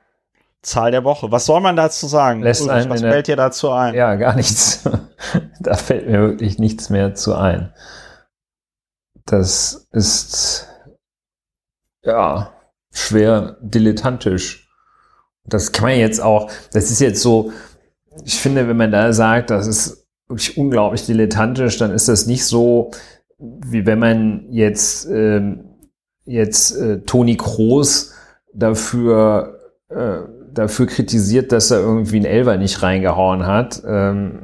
[0.63, 1.33] Zahl der Woche.
[1.33, 2.43] Was soll man dazu sagen?
[2.43, 3.95] Lässt Ulrich, was fällt dir dazu ein?
[3.95, 4.89] Ja, gar nichts.
[5.61, 7.75] da fällt mir wirklich nichts mehr zu ein.
[9.27, 10.69] Das ist
[12.05, 12.53] ja
[12.93, 14.72] schwer dilettantisch
[15.45, 17.53] das kann man jetzt auch, das ist jetzt so,
[18.25, 22.45] ich finde, wenn man da sagt, das ist wirklich unglaublich dilettantisch, dann ist das nicht
[22.45, 22.91] so,
[23.39, 25.65] wie wenn man jetzt, ähm,
[26.25, 28.13] jetzt äh, Toni Kroos
[28.55, 30.19] dafür, äh,
[30.53, 34.41] dafür kritisiert, dass er irgendwie einen Elver nicht reingehauen hat, ähm,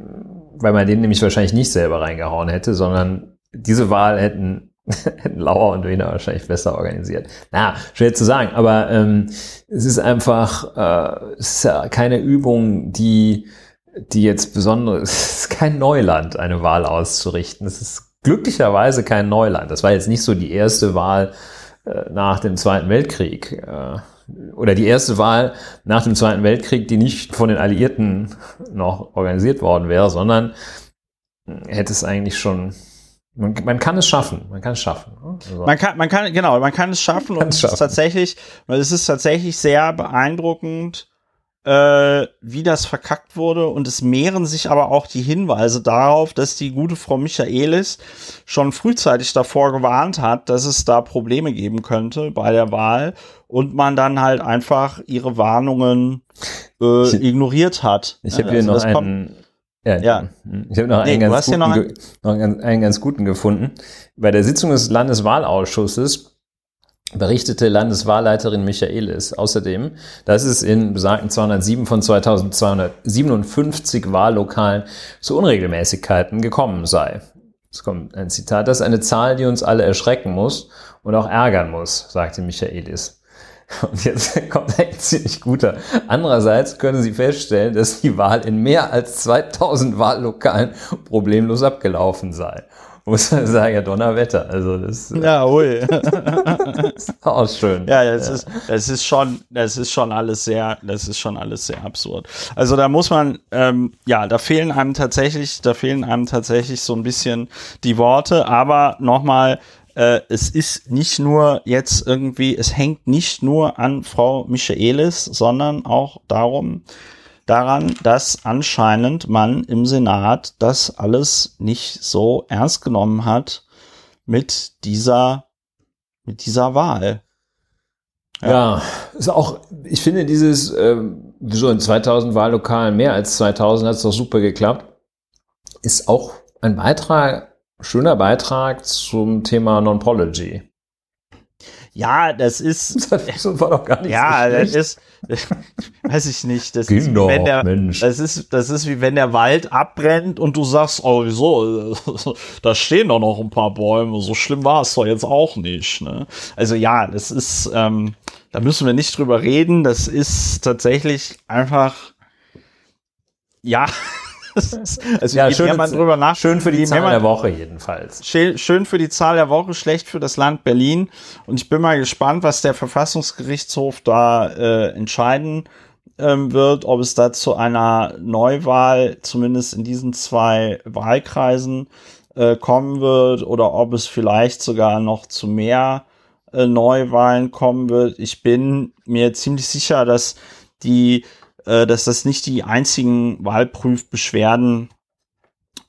[0.56, 4.67] weil man den nämlich wahrscheinlich nicht selber reingehauen hätte, sondern diese Wahl hätten
[5.36, 7.28] Lauer und Wiener wahrscheinlich besser organisiert.
[7.50, 9.26] Na, schwer zu sagen, aber ähm,
[9.68, 13.48] es ist einfach, äh, es ist ja keine Übung, die,
[14.12, 17.66] die jetzt besonders, es ist kein Neuland, eine Wahl auszurichten.
[17.66, 19.70] Es ist glücklicherweise kein Neuland.
[19.70, 21.32] Das war jetzt nicht so die erste Wahl
[21.84, 23.52] äh, nach dem Zweiten Weltkrieg.
[23.52, 23.96] Äh,
[24.54, 28.36] oder die erste Wahl nach dem Zweiten Weltkrieg, die nicht von den Alliierten
[28.70, 30.52] noch organisiert worden wäre, sondern
[31.66, 32.74] hätte es eigentlich schon
[33.38, 35.12] man, man, kann es schaffen, man kann es schaffen.
[35.22, 35.38] Ne?
[35.50, 35.64] Also.
[35.64, 37.74] Man kann, man kann, genau, man kann es schaffen und es, schaffen.
[37.74, 38.36] ist tatsächlich,
[38.66, 41.08] es ist tatsächlich sehr beeindruckend,
[41.64, 46.56] äh, wie das verkackt wurde und es mehren sich aber auch die Hinweise darauf, dass
[46.56, 47.98] die gute Frau Michaelis
[48.44, 53.14] schon frühzeitig davor gewarnt hat, dass es da Probleme geben könnte bei der Wahl
[53.46, 56.22] und man dann halt einfach ihre Warnungen
[56.80, 58.18] äh, ich, ignoriert hat.
[58.24, 59.36] Ich habe hier also noch einen
[59.84, 60.28] ja, ja.
[60.68, 61.94] Ich habe noch, nee, einen, ganz guten, noch, einen?
[62.22, 63.72] noch einen ganz guten gefunden.
[64.16, 66.38] Bei der Sitzung des Landeswahlausschusses
[67.14, 69.92] berichtete Landeswahlleiterin Michaelis außerdem,
[70.24, 74.84] dass es in besagten 207 von 2257 Wahllokalen
[75.20, 77.22] zu Unregelmäßigkeiten gekommen sei.
[77.70, 80.68] Es kommt ein Zitat, das ist eine Zahl, die uns alle erschrecken muss
[81.02, 83.17] und auch ärgern muss, sagte Michaelis.
[83.82, 85.76] Und jetzt kommt ein ziemlich guter.
[86.06, 90.70] Andererseits können Sie feststellen, dass die Wahl in mehr als 2000 Wahllokalen
[91.04, 92.64] problemlos abgelaufen sei.
[93.04, 94.48] muss man sagen, ja, Donnerwetter.
[94.50, 95.66] Also das ja, ui.
[96.96, 97.86] ist auch schön.
[97.86, 98.34] Ja, das ja.
[98.34, 102.26] ist, das ist schon, das ist schon alles sehr, das ist schon alles sehr absurd.
[102.56, 106.94] Also da muss man, ähm, ja, da fehlen einem tatsächlich, da fehlen einem tatsächlich so
[106.94, 107.48] ein bisschen
[107.84, 109.58] die Worte, aber nochmal,
[109.98, 115.84] äh, es ist nicht nur jetzt irgendwie, es hängt nicht nur an Frau Michaelis, sondern
[115.84, 116.84] auch darum,
[117.46, 123.64] daran, dass anscheinend man im Senat das alles nicht so ernst genommen hat
[124.24, 125.46] mit dieser,
[126.24, 127.24] mit dieser Wahl.
[128.40, 128.82] Ja, ja
[129.18, 134.02] ist auch, ich finde dieses, ähm, so in 2000 Wahllokalen, mehr als 2000 hat es
[134.02, 134.84] doch super geklappt,
[135.82, 137.47] ist auch ein Beitrag,
[137.80, 140.62] schöner Beitrag zum Thema Non-Pology.
[141.98, 143.10] Ja, das ist.
[143.26, 145.00] Das war doch gar nicht Ja, so das ist.
[146.04, 146.76] Weiß ich nicht.
[146.76, 147.98] Das ist, doch, wenn der, Mensch.
[147.98, 151.96] das ist, das ist wie wenn der Wald abbrennt und du sagst, oh, wieso?
[152.62, 154.20] Da stehen doch noch ein paar Bäume.
[154.20, 156.00] So schlimm war es doch jetzt auch nicht.
[156.00, 156.28] Ne?
[156.54, 157.68] Also ja, das ist.
[157.74, 158.14] Ähm,
[158.52, 159.82] da müssen wir nicht drüber reden.
[159.82, 161.96] Das ist tatsächlich einfach.
[163.62, 163.86] Ja,
[165.20, 168.26] also ja, schön, man drüber nach, schön für die Zahl der Woche jedenfalls.
[168.26, 171.10] Schön für die Zahl der Woche, schlecht für das Land Berlin.
[171.46, 175.64] Und ich bin mal gespannt, was der Verfassungsgerichtshof da äh, entscheiden
[176.18, 181.88] ähm, wird, ob es da zu einer Neuwahl, zumindest in diesen zwei Wahlkreisen,
[182.34, 186.04] äh, kommen wird oder ob es vielleicht sogar noch zu mehr
[186.52, 188.18] äh, Neuwahlen kommen wird.
[188.18, 190.36] Ich bin mir ziemlich sicher, dass
[190.82, 191.24] die
[191.68, 194.88] äh, dass das nicht die einzigen Wahlprüfbeschwerden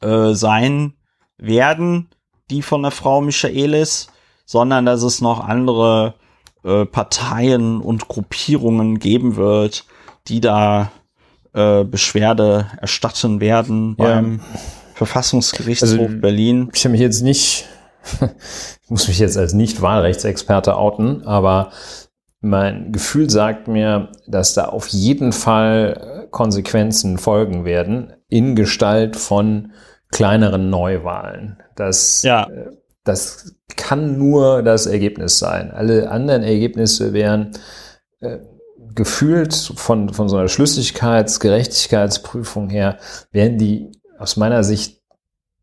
[0.01, 0.93] äh, sein
[1.37, 2.09] werden,
[2.49, 4.07] die von der Frau Michaelis,
[4.45, 6.15] sondern dass es noch andere
[6.65, 9.85] äh, Parteien und Gruppierungen geben wird,
[10.27, 10.91] die da
[11.53, 14.05] äh, Beschwerde erstatten werden ja.
[14.05, 14.41] beim
[14.95, 16.69] Verfassungsgerichtshof also, Berlin.
[16.73, 17.65] Ich habe mich jetzt nicht,
[18.21, 21.71] ich muss mich jetzt als Nicht-Wahlrechtsexperte outen, aber
[22.41, 29.73] mein Gefühl sagt mir, dass da auf jeden Fall Konsequenzen folgen werden in Gestalt von
[30.11, 31.57] kleineren Neuwahlen.
[31.75, 32.49] Das, ja.
[32.49, 32.71] Äh,
[33.03, 35.71] das kann nur das Ergebnis sein.
[35.71, 37.51] Alle anderen Ergebnisse wären
[38.19, 38.39] äh,
[38.95, 42.97] gefühlt von, von so einer Schlüssigkeits-, Gerechtigkeitsprüfung her,
[43.31, 45.01] wären die aus meiner Sicht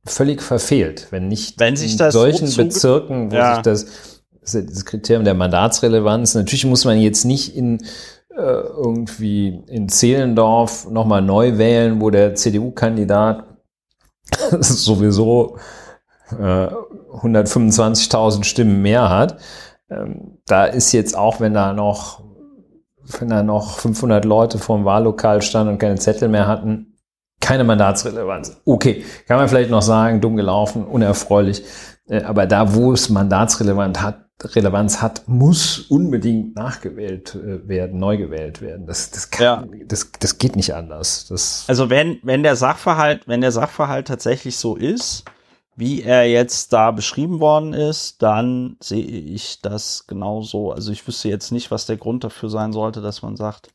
[0.05, 3.55] völlig verfehlt, wenn nicht wenn in solchen Bezirken, wo ja.
[3.55, 4.16] sich das
[4.55, 6.35] das Kriterium der Mandatsrelevanz.
[6.35, 7.79] Natürlich muss man jetzt nicht in
[8.31, 13.45] äh, irgendwie in Zehlendorf nochmal neu wählen, wo der CDU-Kandidat
[14.61, 15.57] sowieso
[16.31, 19.39] äh, 125.000 Stimmen mehr hat.
[19.91, 22.25] Ähm, da ist jetzt auch, wenn da noch
[23.21, 26.99] wenn da noch 500 Leute vor dem Wahllokal standen und keine Zettel mehr hatten,
[27.41, 28.61] keine Mandatsrelevanz.
[28.65, 31.63] Okay, kann man vielleicht noch sagen, dumm gelaufen, unerfreulich.
[32.09, 38.19] Äh, aber da, wo es Mandatsrelevanz hat, Relevanz hat, muss unbedingt nachgewählt äh, werden, neu
[38.19, 38.87] gewählt werden.
[38.87, 39.85] Das, das, kann, ja.
[39.87, 41.27] das, das geht nicht anders.
[41.29, 45.25] Das also wenn, wenn der Sachverhalt, wenn der Sachverhalt tatsächlich so ist,
[45.75, 50.73] wie er jetzt da beschrieben worden ist, dann sehe ich das genauso.
[50.73, 53.69] Also ich wüsste jetzt nicht, was der Grund dafür sein sollte, dass man sagt,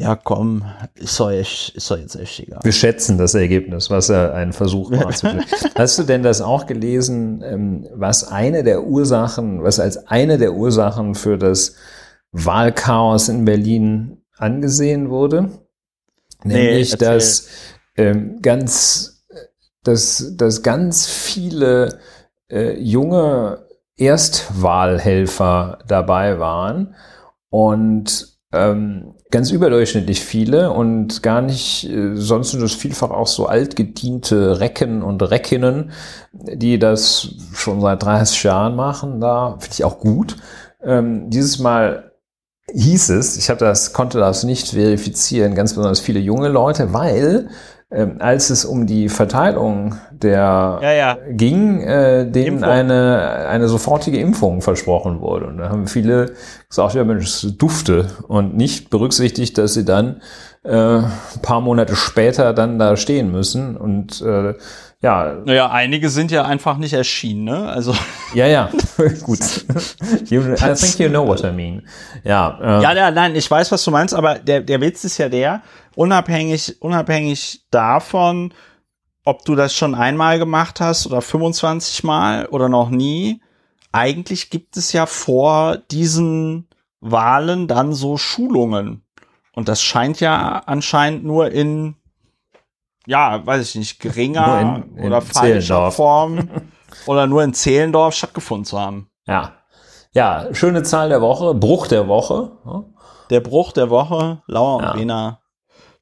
[0.00, 2.60] ja komm, ist doch, echt, ist doch jetzt echt egal.
[2.62, 5.12] Wir schätzen das Ergebnis, was ja ein Versuch war.
[5.74, 10.54] Hast du denn das auch gelesen, ähm, was eine der Ursachen, was als eine der
[10.54, 11.74] Ursachen für das
[12.32, 15.50] Wahlchaos in Berlin angesehen wurde?
[16.44, 17.48] Nämlich, nee, dass
[17.96, 19.26] ähm, ganz,
[19.82, 21.98] dass, dass ganz viele
[22.50, 23.66] äh, junge
[23.98, 26.94] Erstwahlhelfer dabei waren
[27.50, 33.46] und ähm, ganz überdurchschnittlich viele und gar nicht, äh, sonst sind es vielfach auch so
[33.46, 35.92] altgediente Recken und Reckinnen,
[36.32, 39.20] die das schon seit 30 Jahren machen.
[39.20, 40.36] Da finde ich auch gut.
[40.82, 42.12] Ähm, dieses Mal
[42.72, 47.48] hieß es, ich habe das, konnte das nicht verifizieren, ganz besonders viele junge Leute, weil
[47.92, 51.18] ähm, als es um die Verteilung der ja, ja.
[51.28, 55.46] ging, äh, denen eine, eine sofortige Impfung versprochen wurde.
[55.46, 56.34] Und da haben viele
[56.68, 60.20] gesagt, ja Mensch, es dufte und nicht berücksichtigt, dass sie dann
[60.62, 64.54] äh, ein paar Monate später dann da stehen müssen und äh,
[65.02, 65.34] ja.
[65.46, 67.68] Naja, einige sind ja einfach nicht erschienen, ne?
[67.68, 67.94] Also.
[68.34, 68.70] Ja, ja,
[69.22, 69.40] gut.
[70.28, 71.86] You, I think you know what I mean.
[72.22, 75.16] Ja, äh, ja, ja, nein, ich weiß, was du meinst, aber der, der Witz ist
[75.16, 75.62] ja der,
[75.94, 78.52] unabhängig, unabhängig davon,
[79.24, 83.40] ob du das schon einmal gemacht hast oder 25 Mal oder noch nie,
[83.92, 86.68] eigentlich gibt es ja vor diesen
[87.00, 89.02] Wahlen dann so Schulungen.
[89.52, 91.96] Und das scheint ja anscheinend nur in
[93.06, 96.48] ja, weiß ich nicht, geringer in, in oder falscher Form
[97.06, 99.10] oder nur in Zehlendorf stattgefunden zu haben.
[99.26, 99.54] Ja.
[100.12, 102.50] Ja, schöne Zahl der Woche, Bruch der Woche.
[103.30, 104.90] Der Bruch der Woche, Lauer ja.
[104.90, 105.40] und Wiener,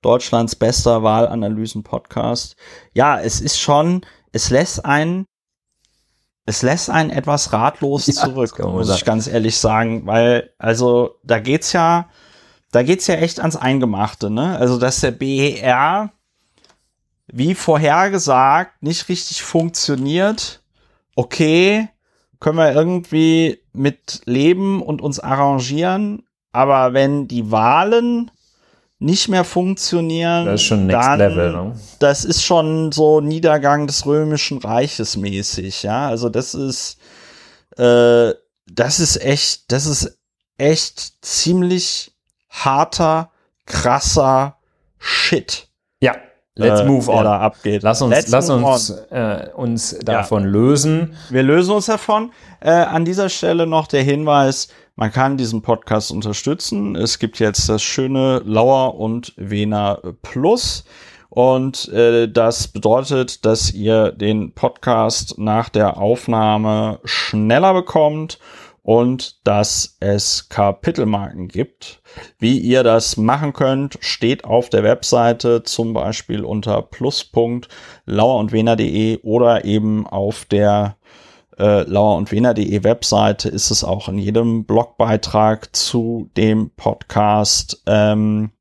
[0.01, 2.57] Deutschlands bester Wahlanalysen-Podcast.
[2.95, 4.01] Ja, es ist schon,
[4.33, 5.27] es lässt einen,
[6.47, 11.39] es lässt einen etwas ratlos ja, zurück, muss ich ganz ehrlich sagen, weil, also, da
[11.39, 12.09] geht's ja,
[12.73, 14.59] da geht's ja echt ans Eingemachte, ne?
[14.59, 16.11] Also, dass der BER,
[17.27, 20.63] wie vorhergesagt, nicht richtig funktioniert,
[21.17, 21.89] okay,
[22.41, 28.31] können wir irgendwie mit leben und uns arrangieren, aber wenn die Wahlen
[29.01, 31.81] nicht mehr funktionieren, das ist schon Next dann, Level, ne?
[32.01, 36.09] das ist schon so Niedergang des römischen Reiches mäßig, ja.
[36.09, 36.99] Also das ist,
[37.77, 38.33] äh,
[38.67, 40.19] das ist echt, das ist
[40.57, 42.13] echt ziemlich
[42.49, 43.31] harter,
[43.67, 44.57] krasser
[44.99, 45.69] Shit.
[46.01, 46.17] Ja,
[46.57, 47.25] let's äh, move on.
[47.25, 47.83] Da abgeht.
[47.83, 50.49] Lass uns, let's lass uns, äh, uns davon ja.
[50.49, 51.17] lösen.
[51.31, 52.33] Wir lösen uns davon.
[52.61, 56.97] Äh, an dieser Stelle noch der Hinweis, man kann diesen Podcast unterstützen.
[56.97, 60.85] Es gibt jetzt das schöne Lauer und Wiener Plus.
[61.31, 68.41] Und äh, das bedeutet, dass ihr den Podcast nach der Aufnahme schneller bekommt
[68.89, 72.01] und dass es Kapitelmarken gibt.
[72.39, 80.07] Wie ihr das machen könnt, steht auf der Webseite zum Beispiel unter plus.lauerundwener.de oder eben
[80.07, 80.97] auf der
[81.59, 88.53] äh, lauer und Wiener.de Webseite ist es auch in jedem Blogbeitrag zu dem Podcast ähm,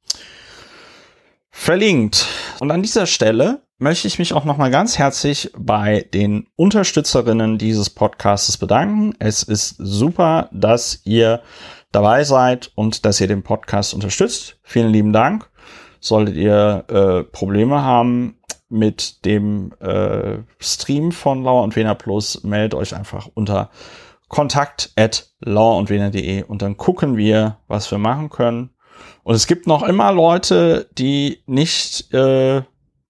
[1.52, 2.28] verlinkt.
[2.60, 7.90] Und an dieser Stelle möchte ich mich auch nochmal ganz herzlich bei den Unterstützerinnen dieses
[7.90, 9.14] Podcasts bedanken.
[9.20, 11.42] Es ist super, dass ihr
[11.92, 14.58] dabei seid und dass ihr den Podcast unterstützt.
[14.64, 15.50] Vielen lieben Dank.
[16.00, 18.38] Solltet ihr äh, Probleme haben,
[18.70, 23.70] mit dem äh, Stream von Lauer und Wiener Plus, meldet euch einfach unter
[24.28, 28.72] kontakt at lauerundwener.de und dann gucken wir, was wir machen können.
[29.24, 32.64] Und es gibt noch immer Leute, die nicht äh,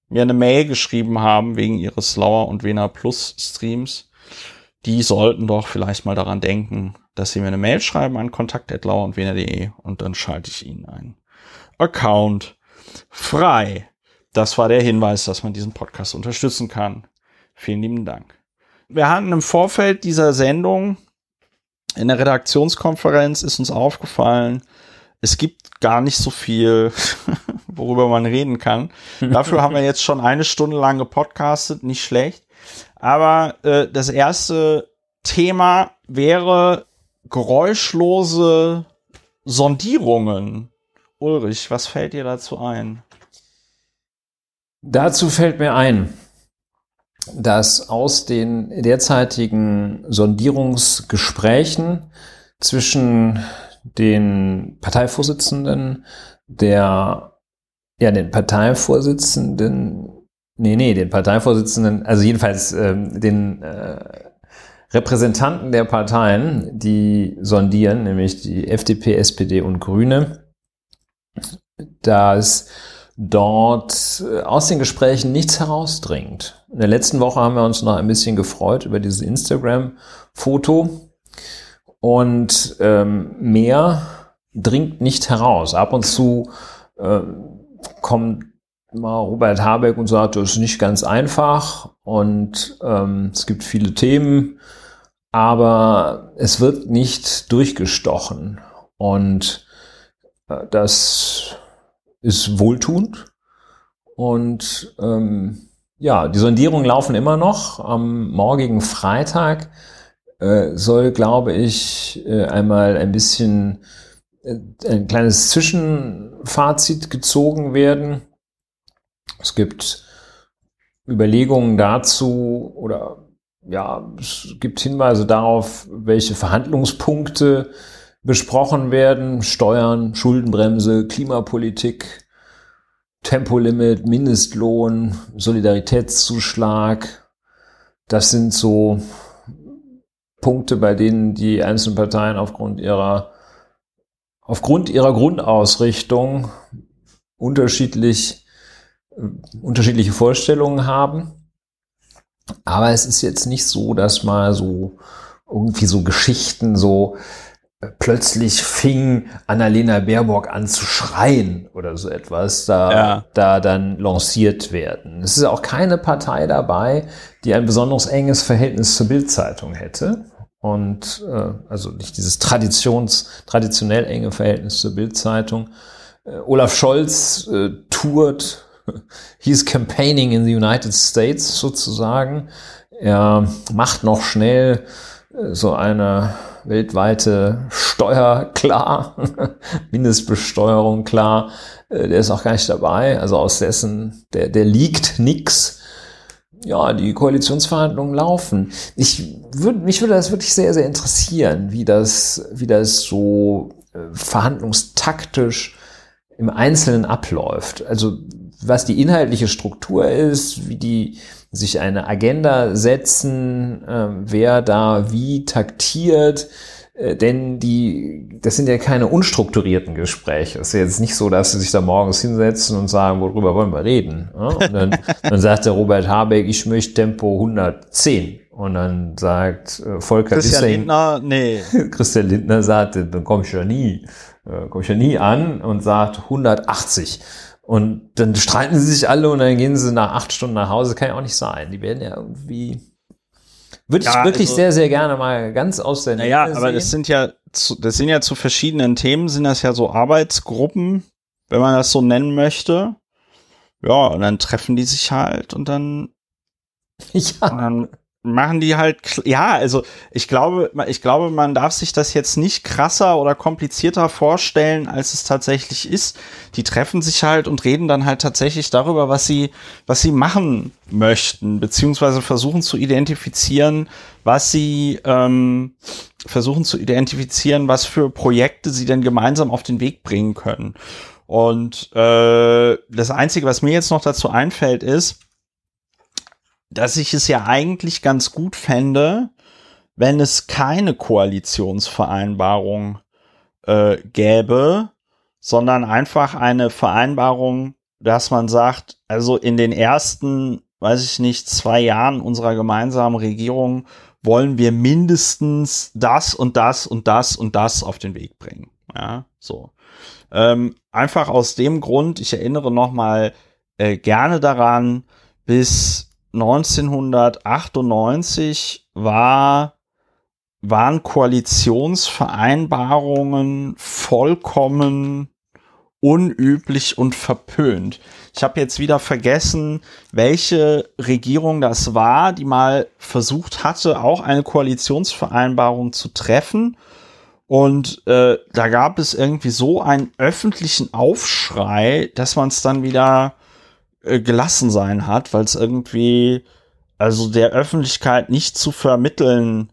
[0.10, 4.10] mir eine Mail geschrieben haben wegen ihres Lauer und Wiener Plus Streams.
[4.86, 9.72] Die sollten doch vielleicht mal daran denken, dass sie mir eine Mail schreiben an kontakt.lauerundwener.de
[9.78, 11.16] und dann schalte ich ihnen einen
[11.78, 12.58] Account
[13.10, 13.90] frei
[14.38, 17.08] das war der Hinweis, dass man diesen Podcast unterstützen kann.
[17.56, 18.36] Vielen lieben Dank.
[18.88, 20.98] Wir hatten im Vorfeld dieser Sendung
[21.96, 24.62] in der Redaktionskonferenz ist uns aufgefallen,
[25.22, 26.92] es gibt gar nicht so viel,
[27.68, 28.92] worüber man reden kann.
[29.20, 32.44] Dafür haben wir jetzt schon eine Stunde lang gepodcastet, nicht schlecht.
[32.96, 34.90] Aber äh, das erste
[35.24, 36.86] Thema wäre
[37.30, 38.86] geräuschlose
[39.46, 40.70] Sondierungen.
[41.20, 43.02] Ulrich, was fällt dir dazu ein?
[44.82, 46.14] Dazu fällt mir ein,
[47.34, 52.12] dass aus den derzeitigen Sondierungsgesprächen
[52.60, 53.44] zwischen
[53.96, 56.06] den Parteivorsitzenden
[56.48, 57.38] der,
[58.00, 60.10] ja, den Parteivorsitzenden,
[60.58, 64.00] nee, nee, den Parteivorsitzenden, also jedenfalls ähm, den äh,
[64.92, 70.46] Repräsentanten der Parteien, die sondieren, nämlich die FDP, SPD und Grüne,
[72.02, 72.70] dass
[73.18, 76.66] dort äh, aus den Gesprächen nichts herausdringt.
[76.72, 81.07] In der letzten Woche haben wir uns noch ein bisschen gefreut über dieses Instagram-Foto
[82.08, 84.02] und ähm, mehr
[84.54, 85.74] dringt nicht heraus.
[85.74, 86.50] Ab und zu
[86.96, 87.20] äh,
[88.00, 88.46] kommt
[88.94, 93.94] mal Robert Habeck und sagt, das ist nicht ganz einfach und ähm, es gibt viele
[93.94, 94.62] Themen,
[95.34, 98.62] aber es wird nicht durchgestochen
[98.96, 99.68] und
[100.48, 101.58] äh, das
[102.22, 103.26] ist wohltuend.
[104.16, 107.82] Und ähm, ja, die Sondierungen laufen immer noch.
[107.82, 109.70] Am morgigen Freitag
[110.40, 113.80] äh, soll, glaube ich, äh, einmal ein bisschen
[114.44, 114.56] äh,
[114.88, 118.22] ein kleines Zwischenfazit gezogen werden.
[119.40, 120.06] Es gibt
[121.08, 123.28] Überlegungen dazu oder
[123.70, 127.72] ja, es gibt Hinweise darauf, welche Verhandlungspunkte
[128.24, 129.42] besprochen werden.
[129.42, 132.28] Steuern, Schuldenbremse, Klimapolitik,
[133.24, 137.28] Tempolimit, Mindestlohn, Solidaritätszuschlag.
[138.08, 139.02] Das sind so
[140.48, 143.32] Punkte, bei denen die einzelnen Parteien aufgrund ihrer,
[144.40, 146.48] aufgrund ihrer Grundausrichtung
[147.36, 148.46] unterschiedlich,
[149.62, 151.34] unterschiedliche Vorstellungen haben.
[152.64, 155.00] Aber es ist jetzt nicht so, dass mal so
[155.52, 157.18] irgendwie so Geschichten so
[158.00, 163.26] plötzlich fing Annalena Baerbock an zu schreien oder so etwas, da, ja.
[163.34, 165.22] da dann lanciert werden.
[165.24, 167.06] Es ist auch keine Partei dabei,
[167.44, 170.24] die ein besonders enges Verhältnis zur Bildzeitung hätte.
[170.60, 175.70] Und äh, also nicht dieses Traditions, traditionell enge Verhältnis zur Bildzeitung.
[176.26, 178.66] Äh, Olaf Scholz äh, tourt,
[179.40, 182.50] he's campaigning in the United States sozusagen.
[183.00, 184.86] Er macht noch schnell
[185.34, 186.34] äh, so eine
[186.64, 189.16] weltweite Steuer klar,
[189.92, 191.52] Mindestbesteuerung klar.
[191.90, 193.20] Äh, der ist auch gar nicht dabei.
[193.20, 195.77] Also aus dessen, der, der liegt nix.
[196.66, 198.72] Ja, die Koalitionsverhandlungen laufen.
[198.96, 204.00] Ich würde, mich würde das wirklich sehr, sehr interessieren, wie das, wie das so äh,
[204.12, 205.78] verhandlungstaktisch
[206.38, 207.86] im Einzelnen abläuft.
[207.86, 208.18] Also
[208.62, 211.20] was die inhaltliche Struktur ist, wie die
[211.52, 216.48] sich eine Agenda setzen, äh, wer da wie taktiert,
[216.98, 220.60] denn die, das sind ja keine unstrukturierten Gespräche.
[220.60, 223.72] Es ist jetzt nicht so, dass sie sich da morgens hinsetzen und sagen, worüber wollen
[223.72, 224.30] wir reden.
[224.34, 224.48] Ja?
[224.48, 228.40] Und dann, dann sagt der Robert Habeck, ich möchte Tempo 110.
[228.50, 231.62] Und dann sagt äh, Volker Christian Wissing, Lindner, nee.
[231.92, 234.08] Christian Lindner sagt, dann komme ich ja nie,
[234.46, 237.20] äh, komme ich ja nie an und sagt 180.
[237.62, 240.96] Und dann streiten sie sich alle und dann gehen sie nach acht Stunden nach Hause.
[240.96, 241.70] Kann ja auch nicht sein.
[241.70, 242.80] Die werden ja irgendwie.
[243.88, 246.74] Würde ja, ich wirklich also, sehr, sehr gerne mal ganz aus der Nähe Naja, aber
[246.74, 251.04] das sind ja, zu, das sind ja zu verschiedenen Themen, sind das ja so Arbeitsgruppen,
[251.48, 252.96] wenn man das so nennen möchte.
[253.82, 256.10] Ja, und dann treffen die sich halt und dann,
[257.14, 257.50] ja.
[257.50, 257.90] Und dann
[258.24, 262.64] machen die halt, ja, also ich glaube, ich glaube, man darf sich das jetzt nicht
[262.64, 266.20] krasser oder komplizierter vorstellen, als es tatsächlich ist.
[266.56, 269.52] Die treffen sich halt und reden dann halt tatsächlich darüber, was sie,
[269.86, 273.90] was sie machen möchten, beziehungsweise versuchen zu identifizieren,
[274.24, 275.76] was sie, ähm,
[276.26, 280.74] versuchen zu identifizieren, was für Projekte sie denn gemeinsam auf den Weg bringen können.
[281.28, 285.20] Und äh, das Einzige, was mir jetzt noch dazu einfällt, ist,
[286.70, 289.30] dass ich es ja eigentlich ganz gut fände,
[289.96, 293.00] wenn es keine Koalitionsvereinbarung
[293.64, 294.92] äh, gäbe,
[295.40, 301.80] sondern einfach eine Vereinbarung, dass man sagt, also in den ersten, weiß ich nicht, zwei
[301.80, 303.88] Jahren unserer gemeinsamen Regierung
[304.24, 308.70] wollen wir mindestens das und das und das und das auf den Weg bringen.
[308.94, 309.72] Ja, so.
[310.32, 313.34] Ähm, einfach aus dem Grund, ich erinnere noch mal
[313.78, 315.04] äh, gerne daran,
[315.46, 316.07] bis
[316.42, 319.74] 1998 war,
[320.62, 325.30] waren Koalitionsvereinbarungen vollkommen
[326.00, 328.00] unüblich und verpönt.
[328.36, 329.82] Ich habe jetzt wieder vergessen,
[330.12, 336.78] welche Regierung das war, die mal versucht hatte, auch eine Koalitionsvereinbarung zu treffen.
[337.48, 343.36] Und äh, da gab es irgendwie so einen öffentlichen Aufschrei, dass man es dann wieder
[344.04, 346.44] äh, gelassen sein hat, weil es irgendwie
[346.98, 349.72] also der Öffentlichkeit nicht zu vermitteln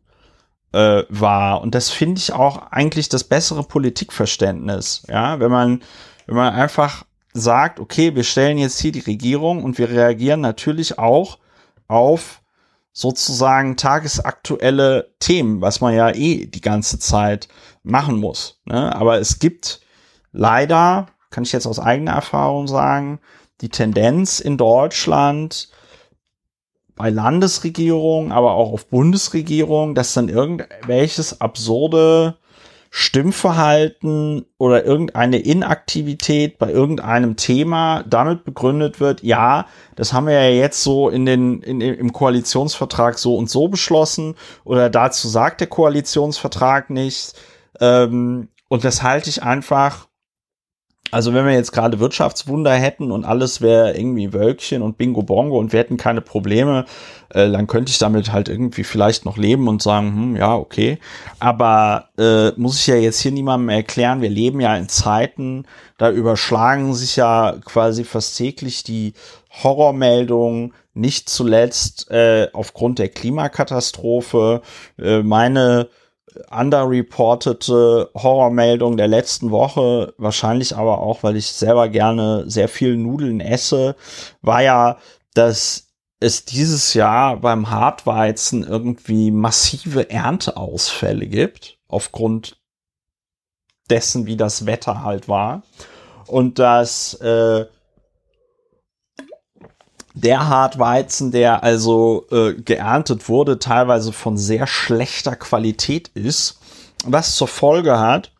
[0.72, 1.62] äh, war.
[1.62, 5.04] Und das finde ich auch eigentlich das bessere Politikverständnis.
[5.08, 5.82] Ja, wenn man,
[6.26, 10.98] wenn man einfach sagt, okay, wir stellen jetzt hier die Regierung und wir reagieren natürlich
[10.98, 11.38] auch
[11.88, 12.42] auf
[12.92, 17.48] sozusagen tagesaktuelle Themen, was man ja eh die ganze Zeit
[17.82, 18.60] machen muss.
[18.66, 18.94] Ne?
[18.94, 19.80] Aber es gibt
[20.32, 23.18] leider, kann ich jetzt aus eigener Erfahrung sagen,
[23.64, 25.70] die Tendenz in Deutschland
[26.94, 32.36] bei Landesregierungen, aber auch auf Bundesregierung, dass dann irgendwelches absurde
[32.90, 40.50] Stimmverhalten oder irgendeine Inaktivität bei irgendeinem Thema damit begründet wird, ja, das haben wir ja
[40.50, 45.68] jetzt so in den, in, im Koalitionsvertrag so und so beschlossen oder dazu sagt der
[45.68, 47.34] Koalitionsvertrag nichts.
[47.80, 50.06] Ähm, und das halte ich einfach
[51.10, 55.58] also wenn wir jetzt gerade Wirtschaftswunder hätten und alles wäre irgendwie Wölkchen und Bingo Bongo
[55.58, 56.86] und wir hätten keine Probleme,
[57.28, 60.98] äh, dann könnte ich damit halt irgendwie vielleicht noch leben und sagen, hm, ja, okay.
[61.38, 65.66] Aber äh, muss ich ja jetzt hier niemandem erklären, wir leben ja in Zeiten,
[65.98, 69.14] da überschlagen sich ja quasi fast täglich die
[69.62, 74.62] Horrormeldungen, nicht zuletzt äh, aufgrund der Klimakatastrophe.
[74.98, 75.88] Äh, meine
[76.50, 83.40] underreportete Horrormeldung der letzten Woche, wahrscheinlich aber auch, weil ich selber gerne sehr viel Nudeln
[83.40, 83.96] esse,
[84.42, 84.98] war ja,
[85.34, 85.88] dass
[86.20, 92.56] es dieses Jahr beim Hartweizen irgendwie massive Ernteausfälle gibt, aufgrund
[93.90, 95.62] dessen, wie das Wetter halt war.
[96.26, 97.66] Und dass äh,
[100.14, 106.60] der Hartweizen, der also äh, geerntet wurde, teilweise von sehr schlechter Qualität ist,
[107.04, 108.32] was zur Folge hat,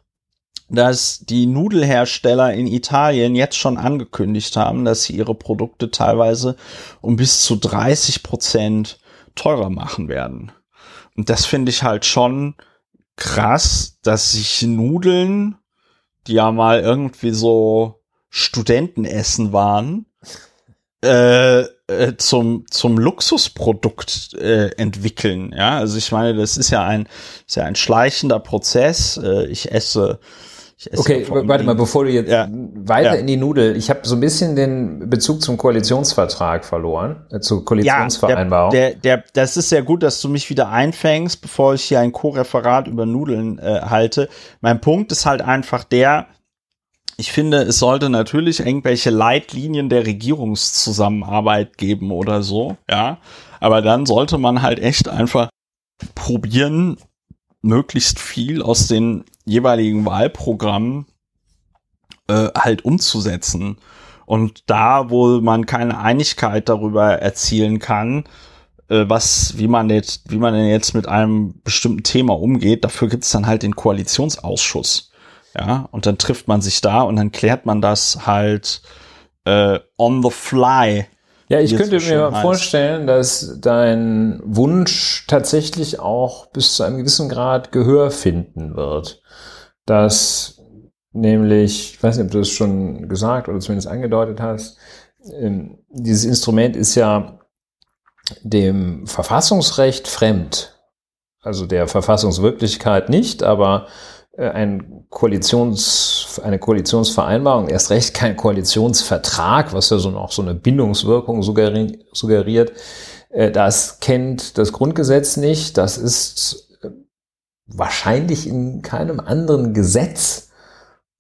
[0.68, 6.56] dass die Nudelhersteller in Italien jetzt schon angekündigt haben, dass sie ihre Produkte teilweise
[7.00, 8.98] um bis zu 30 Prozent
[9.34, 10.52] teurer machen werden.
[11.16, 12.54] Und das finde ich halt schon
[13.16, 15.56] krass, dass sich Nudeln,
[16.26, 20.06] die ja mal irgendwie so Studentenessen waren,
[21.04, 25.54] äh, äh, zum, zum Luxusprodukt äh, entwickeln.
[25.56, 27.08] Ja, also ich meine, das ist ja ein,
[27.46, 29.18] ist ja ein schleichender Prozess.
[29.22, 30.18] Äh, ich esse
[30.96, 32.48] Okay, warte mal, bevor du jetzt ja.
[32.50, 33.20] weiter ja.
[33.20, 37.64] in die Nudel, ich habe so ein bisschen den Bezug zum Koalitionsvertrag verloren, äh, zur
[37.64, 38.74] Koalitionsvereinbarung.
[38.74, 41.84] Ja, der, der, der, das ist sehr gut, dass du mich wieder einfängst, bevor ich
[41.84, 44.28] hier ein Co-Referat über Nudeln äh, halte.
[44.60, 46.26] Mein Punkt ist halt einfach der,
[47.16, 53.18] ich finde, es sollte natürlich irgendwelche Leitlinien der Regierungszusammenarbeit geben oder so, ja.
[53.60, 55.48] Aber dann sollte man halt echt einfach
[56.14, 56.96] probieren,
[57.62, 61.06] möglichst viel aus den jeweiligen Wahlprogrammen
[62.28, 63.78] äh, halt umzusetzen.
[64.26, 68.24] Und da, wo man keine Einigkeit darüber erzielen kann,
[68.88, 73.08] äh, was, wie man jetzt, wie man denn jetzt mit einem bestimmten Thema umgeht, dafür
[73.08, 75.10] gibt es dann halt den Koalitionsausschuss.
[75.56, 78.82] Ja, und dann trifft man sich da und dann klärt man das halt
[79.44, 81.06] äh, on the fly
[81.48, 82.42] ja, ich könnte mir heißt.
[82.42, 89.22] vorstellen, dass dein Wunsch tatsächlich auch bis zu einem gewissen Grad Gehör finden wird.
[89.84, 90.62] Dass
[91.12, 94.78] nämlich, ich weiß nicht, ob du es schon gesagt oder zumindest angedeutet hast,
[95.38, 97.38] ähm, dieses Instrument ist ja
[98.42, 100.74] dem Verfassungsrecht fremd.
[101.42, 103.86] Also der Verfassungswirklichkeit nicht, aber
[104.36, 111.42] ein Koalitions, eine Koalitionsvereinbarung, erst recht kein Koalitionsvertrag, was ja so noch so eine Bindungswirkung
[111.42, 112.72] suggeriert.
[113.30, 115.78] Äh, das kennt das Grundgesetz nicht.
[115.78, 116.88] Das ist äh,
[117.66, 120.50] wahrscheinlich in keinem anderen Gesetz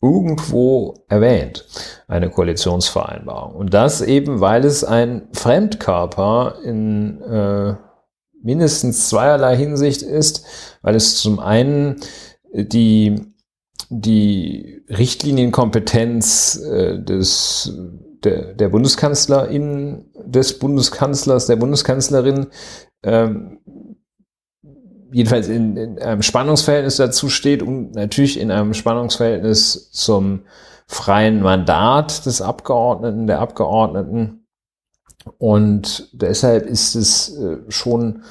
[0.02, 1.66] irgendwo erwähnt,
[2.08, 3.54] eine Koalitionsvereinbarung.
[3.54, 7.74] Und das eben, weil es ein Fremdkörper in äh,
[8.42, 10.44] mindestens zweierlei Hinsicht ist,
[10.82, 11.96] weil es zum einen
[12.54, 13.20] die,
[13.90, 17.76] die Richtlinienkompetenz äh, des,
[18.22, 22.46] der, der Bundeskanzlerin, des Bundeskanzlers, der Bundeskanzlerin,
[23.02, 23.58] ähm,
[25.12, 30.42] jedenfalls in, in einem Spannungsverhältnis dazu steht und natürlich in einem Spannungsverhältnis zum
[30.86, 34.46] freien Mandat des Abgeordneten, der Abgeordneten.
[35.38, 38.22] Und deshalb ist es äh, schon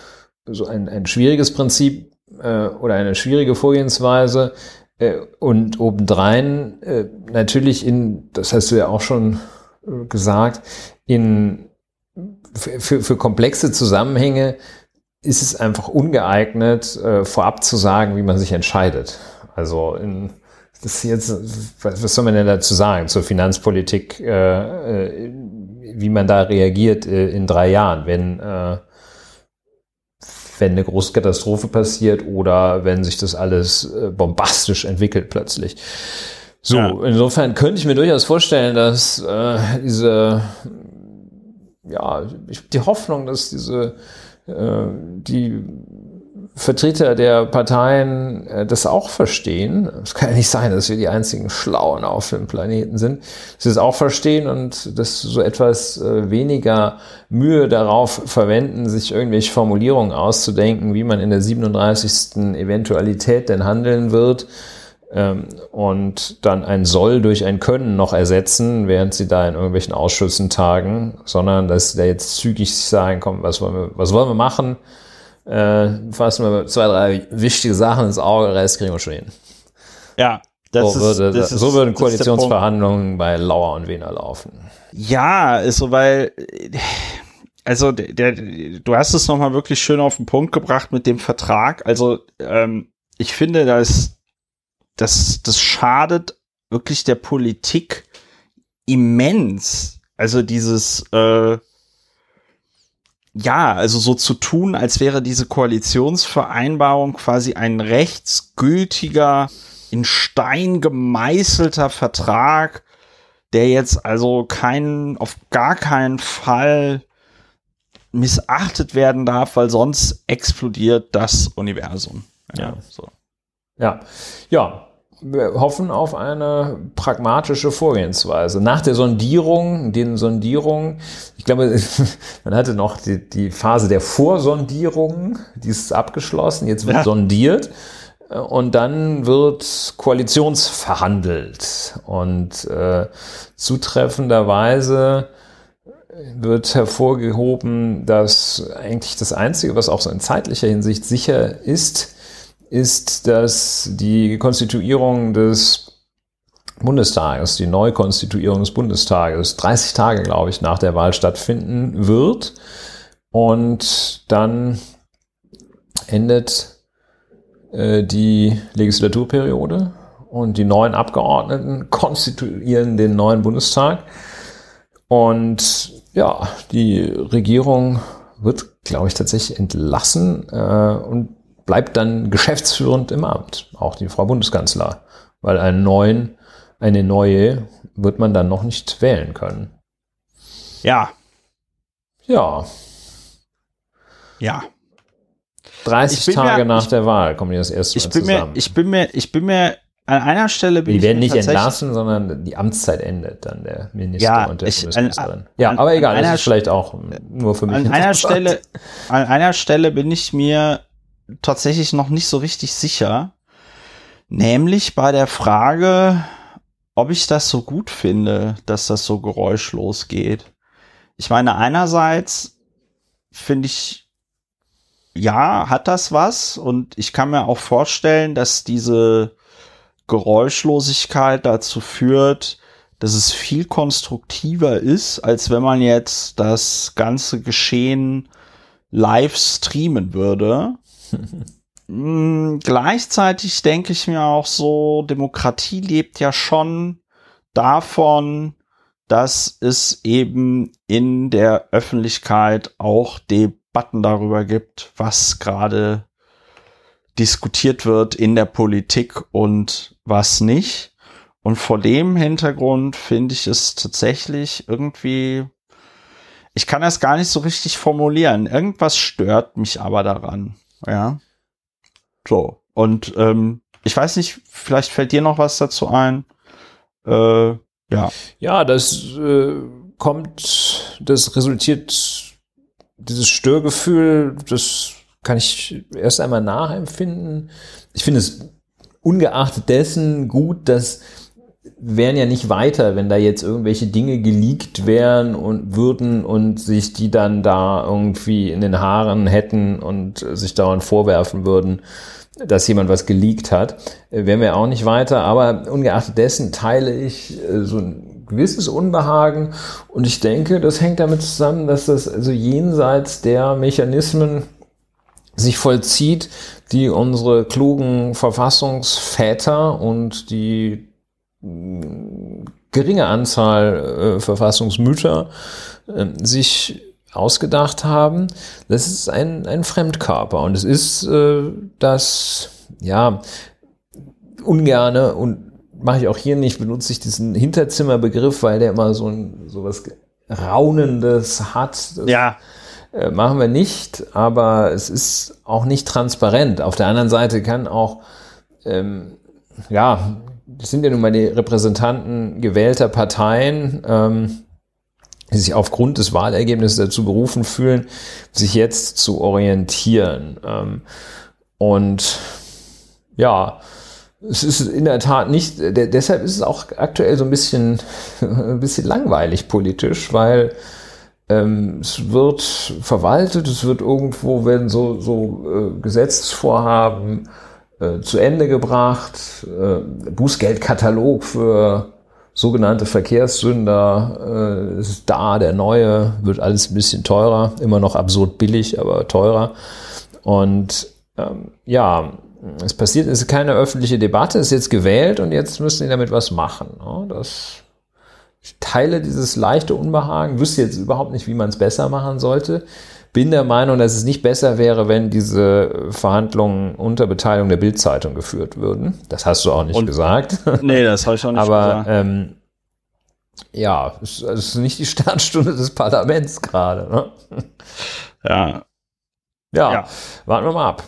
[0.46, 4.54] so ein, ein schwieriges Prinzip, äh, oder eine schwierige Vorgehensweise.
[4.98, 9.40] Äh, und obendrein äh, natürlich in, das hast du ja auch schon
[9.86, 10.62] äh, gesagt,
[11.06, 11.70] in
[12.56, 14.58] für, für komplexe Zusammenhänge
[15.24, 19.20] ist es einfach ungeeignet, äh, vorab zu sagen, wie man sich entscheidet.
[19.56, 20.32] Also in,
[20.84, 25.32] das jetzt, was soll man denn dazu sagen zur Finanzpolitik, äh, äh,
[25.96, 28.40] wie man da reagiert äh, in drei Jahren, wenn
[30.60, 35.76] wenn eine große Katastrophe passiert oder wenn sich das alles äh, bombastisch entwickelt plötzlich.
[36.62, 37.04] So, ja.
[37.04, 40.42] insofern könnte ich mir durchaus vorstellen, dass äh, diese,
[41.84, 43.96] ja, ich, die Hoffnung, dass diese,
[44.48, 44.86] äh,
[45.18, 45.62] die
[46.56, 49.90] Vertreter der Parteien äh, das auch verstehen.
[50.04, 53.22] Es kann ja nicht sein, dass wir die einzigen Schlauen auf dem Planeten sind.
[53.22, 56.98] Dass sie es auch verstehen und dass so etwas äh, weniger
[57.30, 62.56] Mühe darauf verwenden, sich irgendwelche Formulierungen auszudenken, wie man in der 37.
[62.56, 64.46] Eventualität denn handeln wird
[65.12, 69.94] ähm, und dann ein Soll durch ein Können noch ersetzen, während sie da in irgendwelchen
[69.94, 74.30] Ausschüssen tagen, sondern dass sie da jetzt zügig sagen, komm, was wollen wir, was wollen
[74.30, 74.78] wir machen?
[75.46, 79.26] Äh, fassen wir zwei, drei wichtige Sachen ins Auge, Rest kriegen wir schon hin.
[80.18, 80.42] Ja,
[80.72, 84.70] das so, würde, ist, das so ist, würden Koalitionsverhandlungen bei Lauer und Wiener laufen.
[84.92, 86.32] Ja, ist so, weil,
[87.64, 91.20] also der, der, du hast es nochmal wirklich schön auf den Punkt gebracht mit dem
[91.20, 91.86] Vertrag.
[91.86, 94.18] Also ähm, ich finde, dass
[94.96, 96.38] das, das schadet
[96.70, 98.06] wirklich der Politik
[98.86, 100.00] immens.
[100.18, 101.58] Also dieses äh,
[103.34, 109.50] ja, also so zu tun, als wäre diese Koalitionsvereinbarung quasi ein rechtsgültiger,
[109.90, 112.84] in Stein gemeißelter Vertrag,
[113.54, 117.04] der jetzt also keinen, auf gar keinen Fall
[118.12, 122.24] missachtet werden darf, weil sonst explodiert das Universum.
[122.56, 122.78] Ja, ja.
[122.90, 123.08] so.
[123.78, 124.00] Ja,
[124.50, 124.88] ja,
[125.24, 128.62] wir hoffen auf eine pragmatische Vorgehensweise.
[128.62, 131.00] Nach der Sondierung, den Sondierungen,
[131.38, 131.80] ich glaube,
[132.44, 137.04] man hatte noch die, die Phase der Vorsondierung, die ist abgeschlossen, jetzt wird ja.
[137.04, 137.70] sondiert.
[138.50, 142.00] Und dann wird koalitionsverhandelt.
[142.06, 143.08] Und äh,
[143.56, 145.28] zutreffenderweise
[146.36, 152.13] wird hervorgehoben, dass eigentlich das Einzige, was auch so in zeitlicher Hinsicht sicher ist,
[152.74, 156.06] ist, dass die Konstituierung des
[156.80, 162.56] Bundestages, die Neukonstituierung des Bundestages, 30 Tage, glaube ich, nach der Wahl stattfinden wird.
[163.30, 164.80] Und dann
[166.08, 166.80] endet
[167.74, 169.94] äh, die Legislaturperiode
[170.32, 174.04] und die neuen Abgeordneten konstituieren den neuen Bundestag.
[175.08, 178.00] Und ja, die Regierung
[178.40, 181.36] wird, glaube ich, tatsächlich entlassen äh, und
[181.66, 185.02] bleibt dann geschäftsführend im Amt, auch die Frau Bundeskanzler,
[185.42, 186.38] weil einen neuen,
[186.80, 189.72] eine neue wird man dann noch nicht wählen können.
[190.82, 191.10] Ja.
[192.26, 192.66] Ja.
[194.40, 194.64] Ja.
[195.86, 198.52] 30 Tage mir, nach ich, der Wahl kommen die das erste Mal ich bin zusammen.
[198.52, 201.94] Mir, ich bin mir, ich bin mir an einer Stelle bin die werden nicht entlassen,
[201.94, 205.46] sondern die Amtszeit endet dann der Minister ja, und der ich, Bundeskanzlerin.
[205.58, 206.94] Ja, an, aber egal, das ist vielleicht auch
[207.30, 207.78] nur für mich.
[207.78, 208.60] An einer Stelle,
[209.08, 210.82] an einer Stelle bin ich mir
[211.42, 213.34] tatsächlich noch nicht so richtig sicher,
[214.30, 216.24] nämlich bei der Frage,
[216.96, 220.46] ob ich das so gut finde, dass das so geräuschlos geht.
[221.18, 222.58] Ich meine, einerseits
[223.32, 224.10] finde ich,
[225.16, 229.36] ja, hat das was und ich kann mir auch vorstellen, dass diese
[230.08, 232.60] Geräuschlosigkeit dazu führt,
[233.00, 238.30] dass es viel konstruktiver ist, als wenn man jetzt das ganze Geschehen
[238.92, 240.76] live streamen würde.
[241.88, 247.02] Hm, gleichzeitig denke ich mir auch so, Demokratie lebt ja schon
[247.54, 248.56] davon,
[249.08, 256.06] dass es eben in der Öffentlichkeit auch Debatten darüber gibt, was gerade
[257.20, 260.96] diskutiert wird in der Politik und was nicht.
[261.44, 265.46] Und vor dem Hintergrund finde ich es tatsächlich irgendwie,
[266.54, 268.48] ich kann das gar nicht so richtig formulieren.
[268.48, 270.56] Irgendwas stört mich aber daran.
[270.88, 271.20] Ja.
[272.28, 272.62] So.
[272.74, 276.26] Und ähm, ich weiß nicht, vielleicht fällt dir noch was dazu ein.
[277.06, 277.52] Äh,
[277.92, 278.12] ja.
[278.40, 279.56] Ja, das äh,
[279.98, 282.34] kommt, das resultiert,
[282.98, 284.94] dieses Störgefühl, das
[285.24, 287.52] kann ich erst einmal nachempfinden.
[287.94, 288.50] Ich finde es
[289.02, 291.02] ungeachtet dessen gut, dass
[291.86, 296.94] wären ja nicht weiter, wenn da jetzt irgendwelche Dinge geleakt wären und würden und sich
[296.94, 301.82] die dann da irgendwie in den Haaren hätten und sich dauernd vorwerfen würden,
[302.38, 303.76] dass jemand was geleakt hat,
[304.10, 305.22] wären wir auch nicht weiter.
[305.22, 309.54] Aber ungeachtet dessen teile ich äh, so ein gewisses Unbehagen
[309.90, 314.44] und ich denke, das hängt damit zusammen, dass das also jenseits der Mechanismen
[315.36, 316.30] sich vollzieht,
[316.72, 320.93] die unsere klugen Verfassungsväter und die
[322.72, 325.30] geringe Anzahl äh, Verfassungsmütter
[325.88, 328.28] äh, sich ausgedacht haben.
[328.70, 331.44] Das ist ein, ein Fremdkörper und es ist äh,
[331.80, 332.50] das,
[332.80, 333.22] ja,
[334.44, 339.08] ungerne und mache ich auch hier nicht, benutze ich diesen Hinterzimmerbegriff, weil der immer so
[339.08, 339.84] ein so was
[340.30, 341.98] Raunendes hat.
[341.98, 342.38] Das ja.
[342.94, 346.62] Äh, machen wir nicht, aber es ist auch nicht transparent.
[346.62, 348.02] Auf der anderen Seite kann auch,
[348.66, 349.18] ähm,
[349.70, 350.18] ja,
[350.58, 354.40] das sind ja nun mal die Repräsentanten gewählter Parteien, ähm,
[355.32, 357.88] die sich aufgrund des Wahlergebnisses dazu berufen fühlen,
[358.32, 360.40] sich jetzt zu orientieren.
[360.46, 360.82] Ähm,
[361.58, 362.20] und
[363.16, 363.60] ja,
[364.28, 367.80] es ist in der Tat nicht, deshalb ist es auch aktuell so ein bisschen,
[368.22, 370.54] ein bisschen langweilig politisch, weil
[371.30, 377.30] ähm, es wird verwaltet, es wird irgendwo, werden so, so äh, Gesetzesvorhaben
[377.84, 381.88] äh, zu Ende gebracht, äh, Bußgeldkatalog für
[382.34, 388.38] sogenannte Verkehrssünder äh, ist da, der neue, wird alles ein bisschen teurer, immer noch absurd
[388.38, 389.52] billig, aber teurer.
[390.24, 390.88] Und
[391.18, 392.14] ähm, ja,
[392.64, 395.90] es passiert, es ist keine öffentliche Debatte, es ist jetzt gewählt und jetzt müssen sie
[395.90, 396.68] damit was machen.
[396.80, 397.08] Ne?
[397.10, 397.64] Das
[398.44, 402.66] ich teile dieses leichte Unbehagen, wüsste jetzt überhaupt nicht, wie man es besser machen sollte.
[403.14, 408.16] Bin der Meinung, dass es nicht besser wäre, wenn diese Verhandlungen unter Beteiligung der Bildzeitung
[408.16, 409.00] geführt würden.
[409.08, 410.40] Das hast du auch nicht Und, gesagt.
[410.64, 411.88] Nee, das habe ich auch nicht Aber, gesagt.
[411.88, 412.36] Aber ähm,
[413.52, 416.90] ja, es ist nicht die Sternstunde des Parlaments gerade.
[416.92, 417.12] Ne?
[418.24, 418.48] Ja.
[419.54, 419.74] ja.
[419.74, 419.88] Ja,
[420.26, 420.84] warten wir mal ab.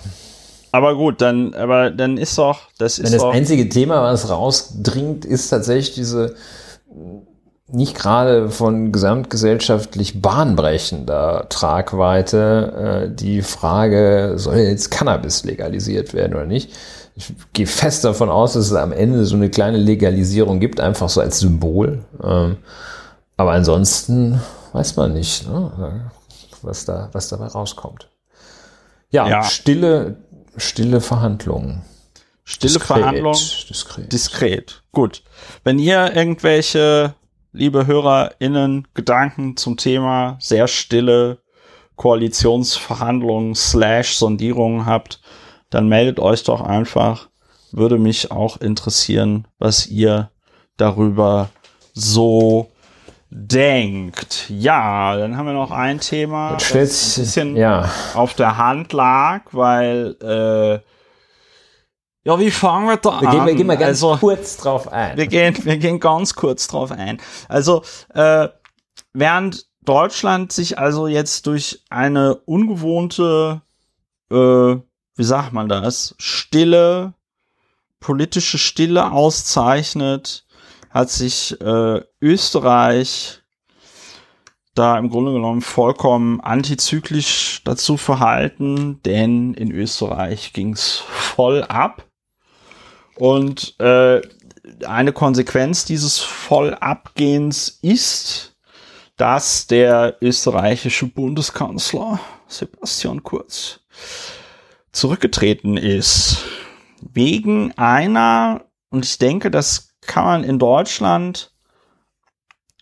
[0.71, 5.23] Aber gut, dann, aber dann ist doch, das ist Wenn das einzige Thema, was rausdringt,
[5.23, 6.35] ist tatsächlich diese
[7.67, 16.45] nicht gerade von gesamtgesellschaftlich bahnbrechender Tragweite äh, die Frage, soll jetzt Cannabis legalisiert werden oder
[16.45, 16.71] nicht?
[17.15, 21.09] ich gehe fest davon aus, dass es am Ende so eine kleine Legalisierung gibt, einfach
[21.09, 22.03] so als Symbol.
[22.21, 22.57] Ähm,
[23.37, 24.41] aber ansonsten
[24.73, 26.11] weiß man nicht, ne,
[26.61, 28.09] was, da, was dabei rauskommt.
[29.11, 29.43] Ja, ja.
[29.43, 30.17] stille,
[30.57, 31.83] stille Verhandlungen.
[32.43, 33.39] Stille diskret, Verhandlungen.
[33.69, 34.11] Diskret.
[34.11, 34.83] diskret.
[34.91, 35.23] Gut.
[35.63, 37.15] Wenn ihr irgendwelche,
[37.55, 41.39] liebe HörerInnen, Gedanken zum Thema sehr stille
[41.95, 45.21] Koalitionsverhandlungen slash Sondierungen habt,
[45.69, 47.29] dann meldet euch doch einfach.
[47.71, 50.29] Würde mich auch interessieren, was ihr
[50.77, 51.49] darüber
[51.93, 52.69] so
[53.29, 54.45] denkt.
[54.49, 57.89] Ja, dann haben wir noch ein Thema, das ein bisschen ja.
[58.13, 60.94] auf der Hand lag, weil äh,
[62.25, 63.35] ja, wie fangen wir da wir an?
[63.35, 65.15] Gehen, wir gehen mal ganz also, kurz drauf ein.
[65.15, 67.21] Wir gehen, wir gehen ganz kurz drauf ein.
[67.47, 67.83] Also,
[68.13, 68.49] äh,
[69.13, 73.61] während Deutschland sich also jetzt durch eine ungewohnte,
[74.31, 77.13] äh, wie sagt man das, stille,
[77.99, 80.47] politische Stille auszeichnet,
[80.89, 83.43] hat sich äh, Österreich
[84.73, 92.03] da im Grunde genommen vollkommen antizyklisch dazu verhalten, denn in Österreich ging's voll ab.
[93.17, 94.21] Und äh,
[94.85, 98.55] eine Konsequenz dieses Vollabgehens ist,
[99.17, 103.79] dass der österreichische Bundeskanzler Sebastian Kurz
[104.91, 106.43] zurückgetreten ist.
[107.01, 111.53] Wegen einer, und ich denke, das kann man in Deutschland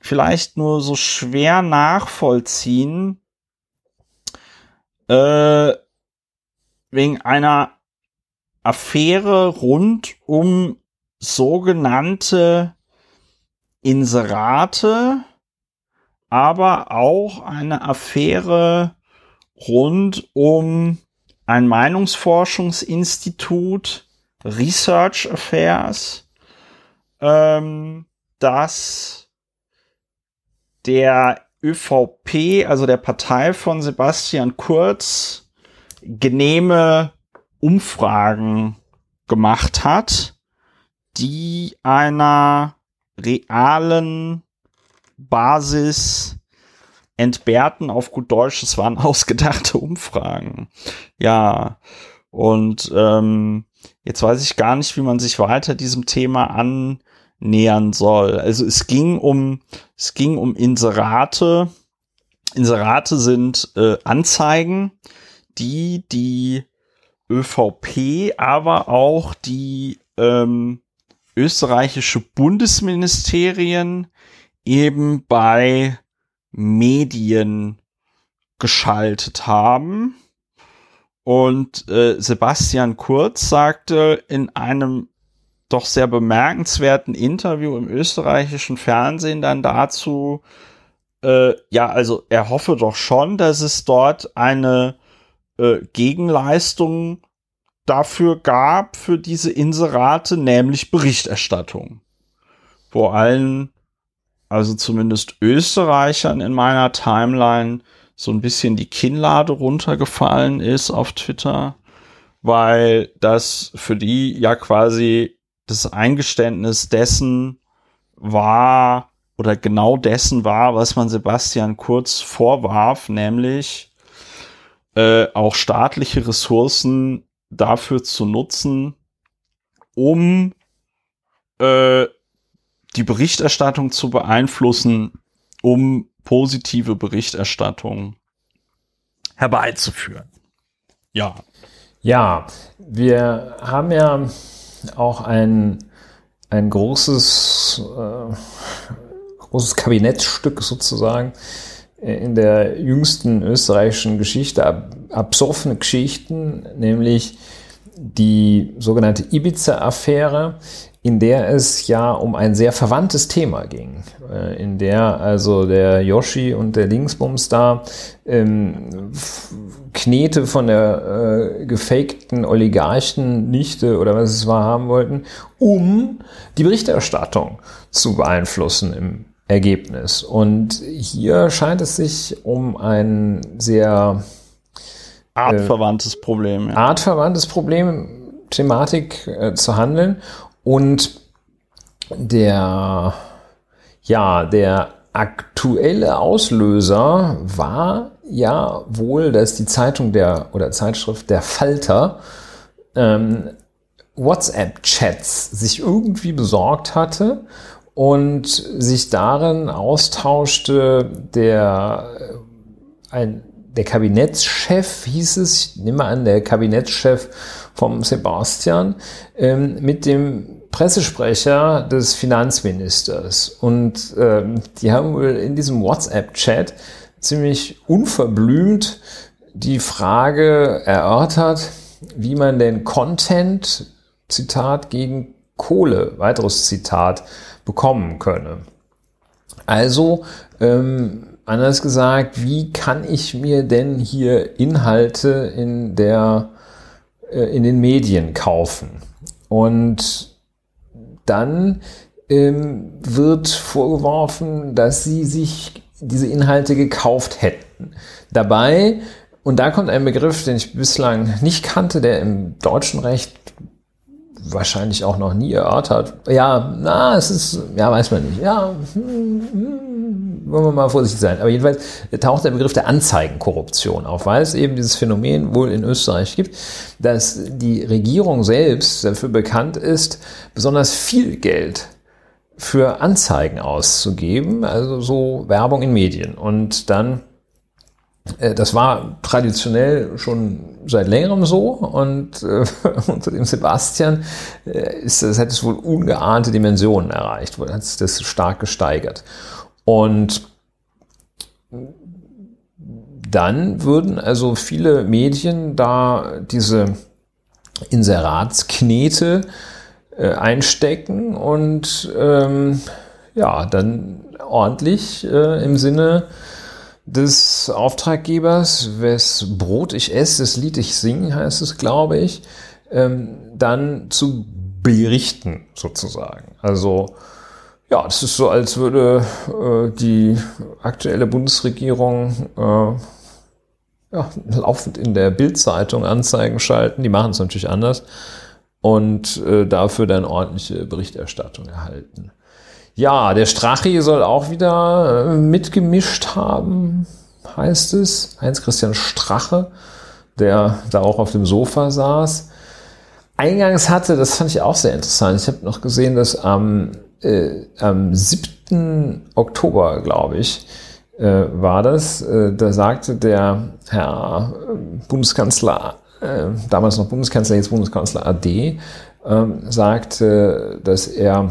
[0.01, 3.22] vielleicht nur so schwer nachvollziehen,
[5.07, 5.73] äh,
[6.91, 7.73] wegen einer
[8.64, 10.77] Affäre rund um
[11.19, 12.76] sogenannte
[13.81, 15.23] Inserate,
[16.30, 18.95] aber auch eine Affäre
[19.68, 20.98] rund um
[21.45, 24.07] ein Meinungsforschungsinstitut,
[24.45, 26.30] Research Affairs,
[27.19, 28.06] ähm,
[28.40, 29.30] das
[30.85, 35.49] der ÖVP, also der Partei von Sebastian Kurz,
[36.02, 37.14] genehme
[37.64, 38.76] Umfragen
[39.30, 40.35] gemacht hat,
[41.15, 42.76] die einer
[43.18, 44.44] realen
[45.18, 46.35] Basis
[47.15, 50.68] entbehrten auf gut Deutsch, es waren ausgedachte Umfragen.
[51.18, 51.80] Ja,
[52.31, 53.64] und ähm,
[54.03, 58.41] jetzt weiß ich gar nicht, wie man sich weiter diesem Thema annähern soll.
[58.41, 59.61] Also es ging um,
[59.95, 61.69] es ging um Inserate.
[62.56, 64.91] Inserate sind äh, Anzeigen,
[65.57, 66.65] die die
[67.34, 70.81] ÖVP, aber auch die ähm,
[71.35, 74.07] österreichische Bundesministerien
[74.65, 75.97] eben bei
[76.51, 77.80] Medien
[78.60, 80.15] geschaltet haben.
[81.23, 85.07] Und äh, Sebastian Kurz sagte in einem
[85.69, 90.41] doch sehr bemerkenswerten Interview im österreichischen Fernsehen dann dazu,
[91.23, 94.97] äh, ja, also er hoffe doch schon, dass es dort eine
[95.57, 97.23] äh, Gegenleistung
[97.85, 102.01] dafür gab, für diese Inserate, nämlich Berichterstattung.
[102.89, 103.72] Vor allen,
[104.49, 107.80] also zumindest Österreichern in meiner Timeline,
[108.15, 111.76] so ein bisschen die Kinnlade runtergefallen ist auf Twitter,
[112.41, 117.60] weil das für die ja quasi das Eingeständnis dessen
[118.15, 123.91] war oder genau dessen war, was man Sebastian Kurz vorwarf, nämlich
[124.95, 127.27] äh, auch staatliche Ressourcen
[127.57, 128.95] dafür zu nutzen,
[129.95, 130.53] um
[131.59, 132.05] äh,
[132.95, 135.13] die Berichterstattung zu beeinflussen,
[135.61, 138.15] um positive Berichterstattung
[139.35, 140.30] herbeizuführen.
[141.11, 141.35] Ja.
[142.01, 142.47] Ja,
[142.77, 144.27] wir haben ja
[144.95, 145.80] auch ein,
[146.49, 148.35] ein großes, äh,
[149.39, 151.31] großes Kabinettsstück sozusagen
[152.01, 157.38] in der jüngsten österreichischen Geschichte, ab, absurfene Geschichten, nämlich
[157.98, 160.56] die sogenannte Ibiza-Affäre,
[161.02, 166.02] in der es ja um ein sehr verwandtes Thema ging, äh, in der also der
[166.02, 167.84] Yoshi und der Linksbums da
[168.26, 169.11] ähm,
[169.94, 175.23] Knete von der äh, gefakten Oligarchen-Nichte oder was es war haben wollten,
[175.60, 176.19] um
[176.57, 177.60] die Berichterstattung
[177.91, 180.23] zu beeinflussen im Ergebnis.
[180.23, 184.23] Und hier scheint es sich um ein sehr
[185.34, 186.69] artverwandtes äh, Problem.
[186.69, 186.76] Ja.
[186.76, 190.22] Artverwandtes Problem, Thematik äh, zu handeln.
[190.64, 191.22] Und
[192.10, 193.14] der,
[194.03, 202.19] ja, der aktuelle Auslöser war ja wohl, dass die Zeitung der oder Zeitschrift der Falter
[202.95, 203.51] ähm,
[204.15, 207.45] WhatsApp-Chats sich irgendwie besorgt hatte
[207.93, 212.39] und sich darin austauschte der
[213.10, 213.43] ein
[213.76, 217.30] der Kabinettschef hieß es, ich nehme an, der Kabinettschef
[217.74, 218.95] vom Sebastian,
[219.36, 223.50] ähm, mit dem Pressesprecher des Finanzministers.
[223.50, 226.74] Und ähm, die haben wohl in diesem WhatsApp-Chat
[227.20, 229.00] ziemlich unverblümt
[229.54, 231.70] die Frage erörtert,
[232.16, 233.91] wie man denn Content,
[234.28, 237.24] Zitat, gegen Kohle, weiteres Zitat,
[237.66, 238.58] bekommen könne.
[239.66, 240.26] Also,
[240.60, 246.49] ähm, anders gesagt, wie kann ich mir denn hier Inhalte in der,
[247.32, 249.02] äh, in den Medien kaufen?
[249.49, 250.38] Und
[251.26, 251.82] dann
[252.30, 257.91] ähm, wird vorgeworfen, dass sie sich diese Inhalte gekauft hätten.
[258.32, 259.02] Dabei,
[259.44, 263.38] und da kommt ein Begriff, den ich bislang nicht kannte, der im deutschen Recht
[264.45, 266.14] wahrscheinlich auch noch nie erörtert.
[266.28, 268.41] Ja, na, es ist, ja, weiß man nicht.
[268.41, 271.40] Ja, hm, hm, wollen wir mal vorsichtig sein.
[271.40, 271.84] Aber jedenfalls
[272.20, 276.56] taucht der Begriff der Anzeigenkorruption auf, weil es eben dieses Phänomen wohl in Österreich gibt,
[276.99, 280.20] dass die Regierung selbst dafür bekannt ist,
[280.53, 281.88] besonders viel Geld
[282.57, 286.36] für Anzeigen auszugeben, also so Werbung in Medien.
[286.36, 287.22] Und dann
[288.40, 292.64] das war traditionell schon seit längerem so und äh,
[293.08, 294.24] unter dem Sebastian
[294.66, 299.26] äh, ist das, hat es wohl ungeahnte Dimensionen erreicht, hat es das stark gesteigert.
[299.84, 300.48] Und
[303.30, 306.95] dann würden also viele Medien da diese
[307.90, 309.41] Inseratsknete
[310.18, 312.80] äh, einstecken und ähm,
[313.36, 316.28] ja, dann ordentlich äh, im Sinne
[317.05, 322.43] des Auftraggebers, wes Brot ich esse, das Lied ich singe, heißt es, glaube ich,
[322.91, 324.45] ähm, dann zu
[324.81, 326.55] berichten sozusagen.
[326.61, 327.15] Also
[327.89, 330.38] ja, das ist so, als würde äh, die
[330.81, 337.03] aktuelle Bundesregierung äh, ja, laufend in der Bildzeitung Anzeigen schalten.
[337.03, 338.03] Die machen es natürlich anders
[338.81, 342.31] und äh, dafür dann ordentliche Berichterstattung erhalten.
[342.95, 347.07] Ja, der Strachi soll auch wieder äh, mitgemischt haben,
[347.57, 348.38] heißt es.
[348.40, 349.72] Heinz-Christian Strache,
[350.38, 352.49] der da auch auf dem Sofa saß.
[353.36, 356.91] Eingangs hatte, das fand ich auch sehr interessant, ich habe noch gesehen, dass am,
[357.22, 359.24] äh, am 7.
[359.34, 360.68] Oktober, glaube ich,
[361.18, 367.72] äh, war das, äh, da sagte der Herr äh, Bundeskanzler, äh, damals noch Bundeskanzler, jetzt
[367.72, 368.80] Bundeskanzler AD,
[369.26, 371.49] ähm, sagte, dass er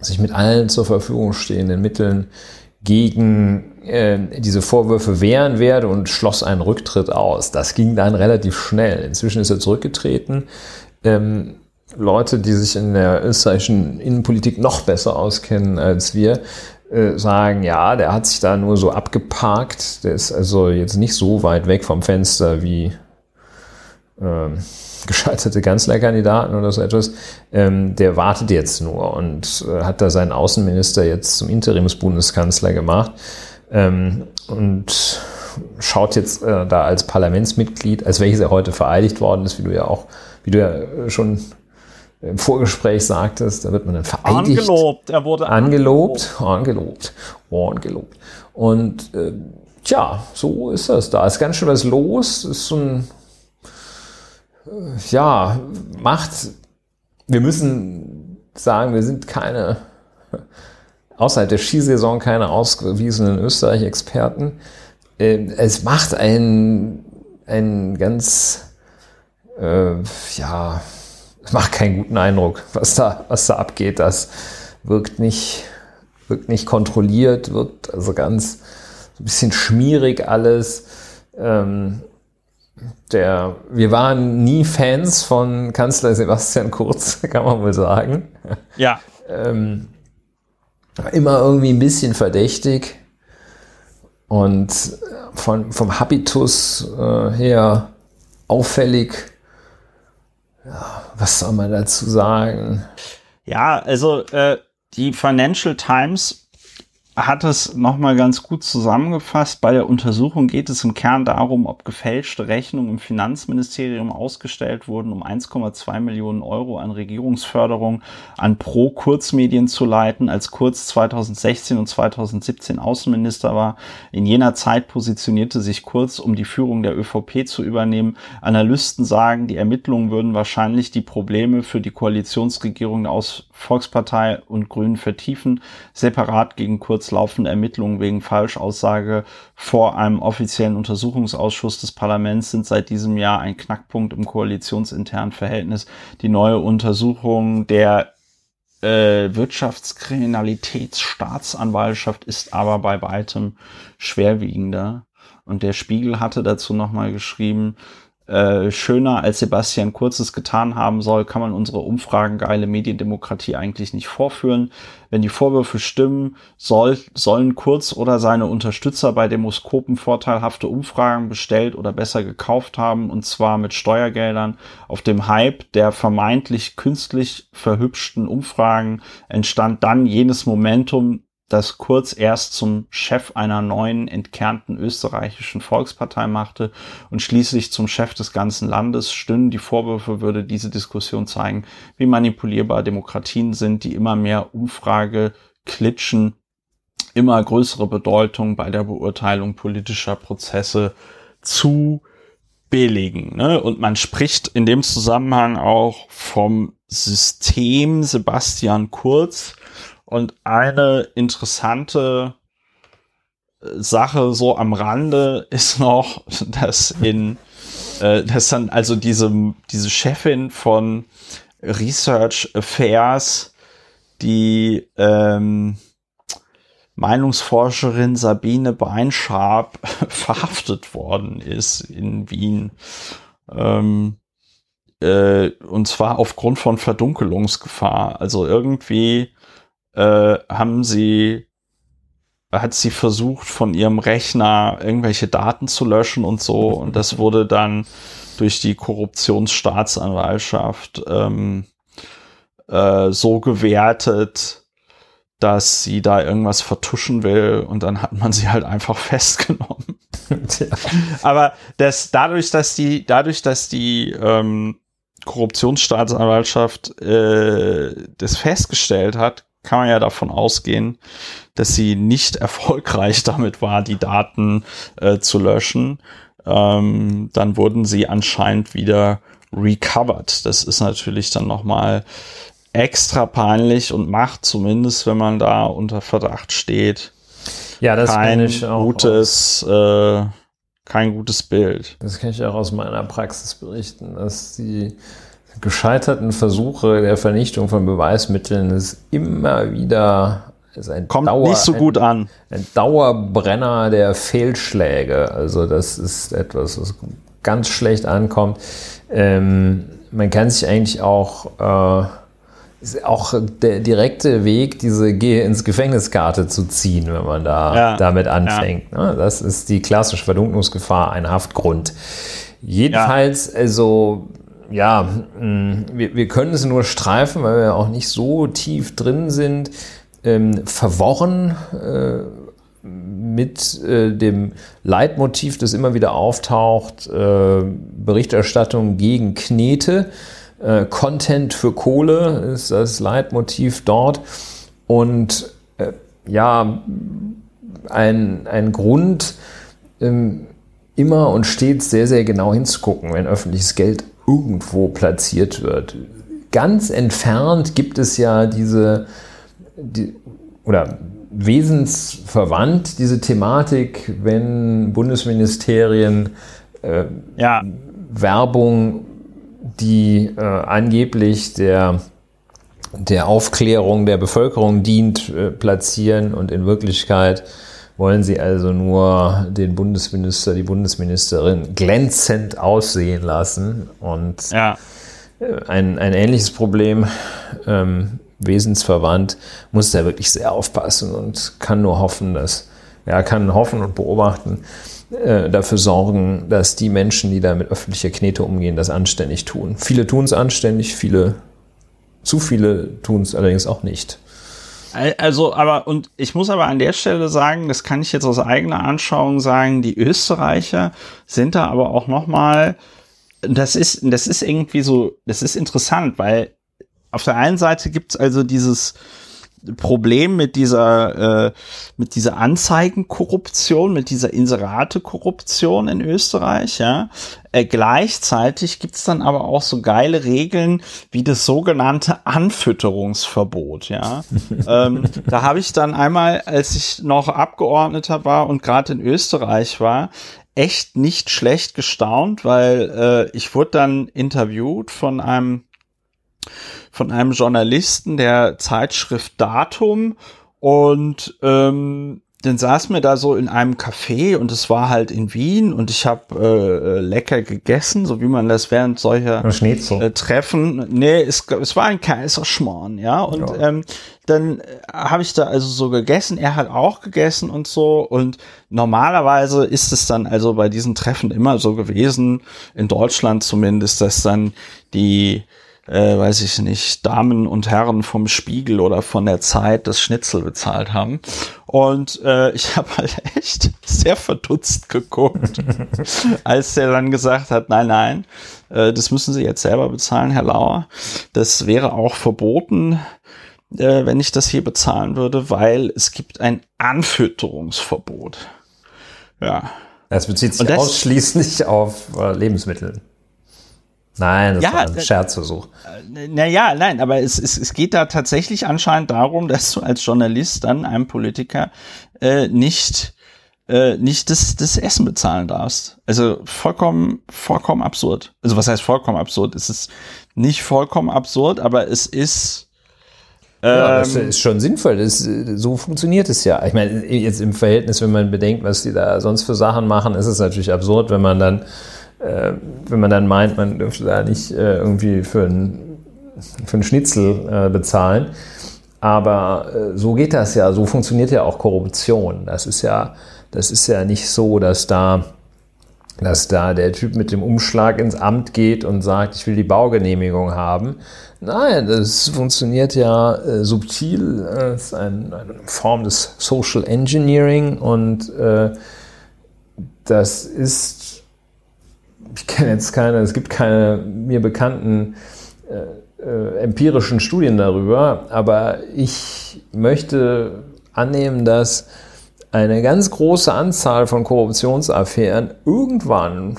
[0.00, 2.28] sich mit allen zur Verfügung stehenden Mitteln
[2.82, 7.50] gegen äh, diese Vorwürfe wehren werde und schloss einen Rücktritt aus.
[7.50, 9.04] Das ging dann relativ schnell.
[9.04, 10.44] Inzwischen ist er zurückgetreten.
[11.02, 11.56] Ähm,
[11.96, 16.40] Leute, die sich in der österreichischen Innenpolitik noch besser auskennen als wir,
[16.90, 20.04] äh, sagen, ja, der hat sich da nur so abgeparkt.
[20.04, 22.92] Der ist also jetzt nicht so weit weg vom Fenster wie
[24.20, 24.58] ähm,
[25.06, 27.12] gescheiterte Kanzlerkandidaten oder so etwas,
[27.52, 33.12] ähm, der wartet jetzt nur und äh, hat da seinen Außenminister jetzt zum Interimsbundeskanzler gemacht
[33.70, 35.20] ähm, und
[35.78, 39.74] schaut jetzt äh, da als Parlamentsmitglied, als welches er heute vereidigt worden ist, wie du
[39.74, 40.06] ja auch,
[40.44, 41.40] wie du ja schon
[42.20, 44.58] im Vorgespräch sagtest, da wird man dann vereidigt.
[44.60, 47.12] Angelobt, er wurde angelobt, angelobt,
[47.50, 48.18] angelobt.
[48.54, 49.32] Und äh,
[49.84, 51.10] tja, so ist das.
[51.10, 52.44] Da ist ganz schön was los.
[52.44, 53.08] Ist so ein
[55.10, 55.58] ja,
[56.00, 56.30] macht,
[57.26, 59.78] wir müssen sagen, wir sind keine,
[61.16, 64.60] außerhalb der Skisaison keine ausgewiesenen Österreich-Experten.
[65.18, 67.04] Ähm, es macht einen,
[67.46, 68.64] einen ganz,
[69.60, 69.94] äh,
[70.36, 70.80] ja,
[71.42, 73.98] es macht keinen guten Eindruck, was da, was da abgeht.
[73.98, 74.28] Das
[74.82, 75.64] wirkt nicht,
[76.28, 78.58] wirkt nicht kontrolliert, wirkt also ganz
[79.16, 80.84] so ein bisschen schmierig alles.
[81.36, 82.02] Ähm,
[83.12, 88.28] der, wir waren nie Fans von Kanzler Sebastian Kurz, kann man wohl sagen.
[88.76, 89.00] Ja.
[89.28, 89.88] ähm,
[91.12, 92.98] immer irgendwie ein bisschen verdächtig
[94.26, 94.72] und
[95.34, 97.90] von, vom Habitus äh, her
[98.46, 99.14] auffällig.
[100.64, 102.84] Ja, was soll man dazu sagen?
[103.44, 104.58] Ja, also äh,
[104.94, 106.47] die Financial Times
[107.26, 109.60] hat es nochmal ganz gut zusammengefasst.
[109.60, 115.12] Bei der Untersuchung geht es im Kern darum, ob gefälschte Rechnungen im Finanzministerium ausgestellt wurden,
[115.12, 118.02] um 1,2 Millionen Euro an Regierungsförderung
[118.36, 123.76] an Pro-Kurzmedien zu leiten, als Kurz 2016 und 2017 Außenminister war.
[124.12, 128.16] In jener Zeit positionierte sich Kurz, um die Führung der ÖVP zu übernehmen.
[128.42, 134.96] Analysten sagen, die Ermittlungen würden wahrscheinlich die Probleme für die Koalitionsregierung aus Volkspartei und Grünen
[134.96, 135.60] vertiefen,
[135.92, 139.24] separat gegen Kurz laufende Ermittlungen wegen Falschaussage
[139.54, 145.86] vor einem offiziellen Untersuchungsausschuss des Parlaments sind seit diesem Jahr ein Knackpunkt im koalitionsinternen Verhältnis.
[146.20, 148.12] Die neue Untersuchung der
[148.80, 153.56] äh, Wirtschaftskriminalitätsstaatsanwaltschaft ist aber bei weitem
[153.98, 155.04] schwerwiegender.
[155.44, 157.76] Und der Spiegel hatte dazu nochmal geschrieben,
[158.28, 164.06] äh, schöner als Sebastian Kurzes getan haben soll, kann man unsere umfragengeile Mediendemokratie eigentlich nicht
[164.06, 164.70] vorführen.
[165.08, 171.74] Wenn die Vorwürfe stimmen, soll, sollen Kurz oder seine Unterstützer bei Demoskopen vorteilhafte Umfragen bestellt
[171.74, 174.58] oder besser gekauft haben, und zwar mit Steuergeldern.
[174.86, 179.00] Auf dem Hype der vermeintlich künstlich verhübschten Umfragen
[179.30, 186.70] entstand dann jenes Momentum, das Kurz erst zum Chef einer neuen entkernten österreichischen Volkspartei machte
[187.10, 191.64] und schließlich zum Chef des ganzen Landes, stünden die Vorwürfe, würde diese Diskussion zeigen,
[191.96, 195.32] wie manipulierbar Demokratien sind, die immer mehr Umfrage
[195.64, 196.34] klitschen,
[197.14, 200.94] immer größere Bedeutung bei der Beurteilung politischer Prozesse
[201.40, 202.02] zu
[202.68, 203.36] billigen.
[203.36, 203.60] Ne?
[203.60, 209.54] Und man spricht in dem Zusammenhang auch vom System Sebastian Kurz,
[210.08, 212.32] und eine interessante
[213.60, 217.36] äh, Sache so am Rande ist noch, dass in,
[218.00, 219.30] äh, dass dann also diese,
[219.70, 221.04] diese Chefin von
[221.62, 223.52] Research Affairs,
[224.22, 225.76] die ähm,
[226.94, 229.78] Meinungsforscherin Sabine Beinscharp
[230.08, 232.70] verhaftet worden ist in Wien.
[233.52, 234.16] Ähm,
[235.00, 238.22] äh, und zwar aufgrund von Verdunkelungsgefahr.
[238.22, 239.34] Also irgendwie
[239.98, 241.48] äh, haben sie
[242.52, 246.70] hat sie versucht, von ihrem Rechner irgendwelche Daten zu löschen und so.
[246.70, 247.86] Und das wurde dann
[248.38, 251.66] durch die Korruptionsstaatsanwaltschaft ähm,
[252.68, 254.62] äh, so gewertet,
[255.40, 257.66] dass sie da irgendwas vertuschen will.
[257.68, 259.98] Und dann hat man sie halt einfach festgenommen.
[261.22, 264.80] Aber das, dadurch, dass die, dadurch, dass die ähm,
[265.26, 270.98] Korruptionsstaatsanwaltschaft äh, das festgestellt hat, kann man ja davon ausgehen,
[271.54, 274.64] dass sie nicht erfolgreich damit war, die Daten
[275.00, 275.98] äh, zu löschen.
[276.46, 279.20] Ähm, dann wurden sie anscheinend wieder
[279.52, 280.46] recovered.
[280.46, 282.04] Das ist natürlich dann nochmal
[282.72, 287.12] extra peinlich und macht zumindest, wenn man da unter Verdacht steht,
[287.80, 290.24] ja, das kein gutes, äh,
[290.84, 291.96] kein gutes Bild.
[292.00, 294.96] Das kann ich auch aus meiner Praxis berichten, dass die
[295.60, 300.44] gescheiterten Versuche der Vernichtung von Beweismitteln ist immer wieder
[300.74, 302.28] ist ein Kommt Dauer, nicht so gut an.
[302.50, 305.30] Ein, ein Dauerbrenner der Fehlschläge.
[305.32, 306.94] Also das ist etwas, was
[307.42, 308.58] ganz schlecht ankommt.
[309.10, 312.06] Ähm, man kann sich eigentlich auch äh,
[313.02, 318.28] auch der direkte Weg, diese Gehe ins Gefängniskarte zu ziehen, wenn man da ja, damit
[318.28, 318.92] anfängt.
[318.92, 319.10] Ja.
[319.10, 319.16] Ne?
[319.16, 321.92] Das ist die klassische Verdunklungsgefahr, ein Haftgrund.
[322.62, 323.58] Jedenfalls, ja.
[323.58, 324.28] also
[324.70, 329.30] ja, mm, wir, wir können es nur streifen, weil wir auch nicht so tief drin
[329.30, 329.70] sind,
[330.24, 332.22] ähm, verworren äh,
[332.82, 340.10] mit äh, dem Leitmotiv, das immer wieder auftaucht, äh, Berichterstattung gegen Knete.
[340.60, 344.20] Äh, Content für Kohle ist das Leitmotiv dort.
[344.86, 345.92] Und äh,
[346.26, 346.82] ja,
[347.88, 349.34] ein, ein Grund,
[350.00, 350.46] ähm,
[350.96, 355.96] immer und stets sehr, sehr genau hinzugucken, wenn öffentliches Geld irgendwo platziert wird.
[356.52, 359.06] Ganz entfernt gibt es ja diese,
[359.76, 360.14] die,
[360.64, 360.98] oder
[361.30, 366.30] wesensverwandt diese Thematik, wenn Bundesministerien
[366.82, 367.04] äh,
[367.36, 367.62] ja.
[368.10, 369.06] Werbung,
[369.80, 372.00] die äh, angeblich der,
[372.92, 377.44] der Aufklärung der Bevölkerung dient, äh, platzieren und in Wirklichkeit
[377.98, 383.90] wollen sie also nur den Bundesminister, die Bundesministerin glänzend aussehen lassen.
[384.00, 384.78] Und ja.
[385.40, 387.06] Äh, ein, ein ähnliches Problem,
[387.66, 389.36] ähm, wesensverwandt,
[389.72, 392.68] muss da wirklich sehr aufpassen und kann nur hoffen, dass,
[393.04, 394.60] ja, kann hoffen und beobachten,
[395.10, 399.74] äh, dafür sorgen, dass die Menschen, die da mit öffentlicher Knete umgehen, das anständig tun.
[399.76, 401.34] Viele tun es anständig, viele,
[402.22, 404.20] zu viele tun es allerdings auch nicht.
[404.92, 408.38] Also, aber, und ich muss aber an der Stelle sagen, das kann ich jetzt aus
[408.38, 410.92] eigener Anschauung sagen, die Österreicher
[411.26, 412.76] sind da aber auch noch mal,
[413.42, 416.54] das ist, das ist irgendwie so, das ist interessant, weil
[417.10, 418.94] auf der einen Seite gibt's also dieses,
[419.76, 421.52] Problem mit dieser, äh,
[421.96, 427.10] mit dieser Anzeigenkorruption, mit dieser Inserate-Korruption in Österreich, ja.
[427.50, 434.22] Äh, gleichzeitig gibt's dann aber auch so geile Regeln wie das sogenannte Anfütterungsverbot, ja.
[434.66, 439.80] ähm, da habe ich dann einmal, als ich noch Abgeordneter war und gerade in Österreich
[439.80, 440.10] war,
[440.54, 442.90] echt nicht schlecht gestaunt, weil
[443.32, 445.64] äh, ich wurde dann interviewt von einem
[446.98, 450.16] von einem Journalisten der Zeitschrift Datum
[450.58, 455.32] und ähm, dann saß mir da so in einem Café und es war halt in
[455.32, 460.86] Wien und ich habe äh, lecker gegessen, so wie man das während solcher äh, Treffen.
[460.88, 463.22] Nee, es, es war ein Kaiserschmarrn, ja.
[463.22, 463.68] Und ja.
[463.68, 463.84] Ähm,
[464.26, 464.60] dann
[464.92, 468.00] habe ich da also so gegessen, er hat auch gegessen und so.
[468.00, 468.38] Und
[468.70, 472.42] normalerweise ist es dann also bei diesen Treffen immer so gewesen,
[472.74, 474.52] in Deutschland zumindest, dass dann
[474.94, 475.44] die
[475.88, 480.42] äh, weiß ich nicht, Damen und Herren vom Spiegel oder von der Zeit das Schnitzel
[480.42, 481.20] bezahlt haben.
[481.66, 485.62] Und äh, ich habe halt echt sehr verdutzt geguckt,
[486.44, 488.26] als der dann gesagt hat, nein, nein,
[488.68, 490.88] äh, das müssen Sie jetzt selber bezahlen, Herr Lauer.
[491.32, 493.00] Das wäre auch verboten,
[493.76, 498.48] äh, wenn ich das hier bezahlen würde, weil es gibt ein Anfütterungsverbot.
[499.40, 499.70] Ja.
[500.10, 503.02] Das bezieht sich das, ausschließlich auf äh, Lebensmittel.
[504.18, 505.68] Nein, das ja, war ein äh, Scherzversuch.
[506.10, 510.64] Naja, nein, aber es, es, es geht da tatsächlich anscheinend darum, dass du als Journalist
[510.64, 511.70] dann einem Politiker
[512.20, 513.14] äh, nicht
[513.68, 515.98] äh, nicht das, das Essen bezahlen darfst.
[516.06, 518.32] Also vollkommen, vollkommen absurd.
[518.42, 519.54] Also was heißt vollkommen absurd?
[519.54, 519.90] Es ist
[520.34, 522.68] nicht vollkommen absurd, aber es ist
[523.62, 524.96] ja, das ähm, ist schon sinnvoll.
[524.96, 526.64] Das, so funktioniert es ja.
[526.64, 530.14] Ich meine, jetzt im Verhältnis, wenn man bedenkt, was die da sonst für Sachen machen,
[530.14, 531.64] ist es natürlich absurd, wenn man dann
[532.20, 532.52] äh,
[532.88, 535.88] wenn man dann meint, man dürfte da nicht äh, irgendwie für einen
[536.66, 538.30] für Schnitzel äh, bezahlen.
[539.00, 542.46] Aber äh, so geht das ja, so funktioniert ja auch Korruption.
[542.46, 543.14] Das ist ja,
[543.50, 545.24] das ist ja nicht so, dass da,
[546.20, 549.64] dass da der Typ mit dem Umschlag ins Amt geht und sagt, ich will die
[549.64, 550.96] Baugenehmigung haben.
[551.40, 554.40] Nein, das funktioniert ja äh, subtil.
[554.40, 558.72] Es ist ein, eine Form des Social Engineering und äh,
[560.04, 560.97] das ist
[562.34, 565.16] ich kenne jetzt keine, es gibt keine mir bekannten
[565.70, 571.88] äh, äh, empirischen Studien darüber, aber ich möchte annehmen, dass
[572.50, 576.56] eine ganz große Anzahl von Korruptionsaffären irgendwann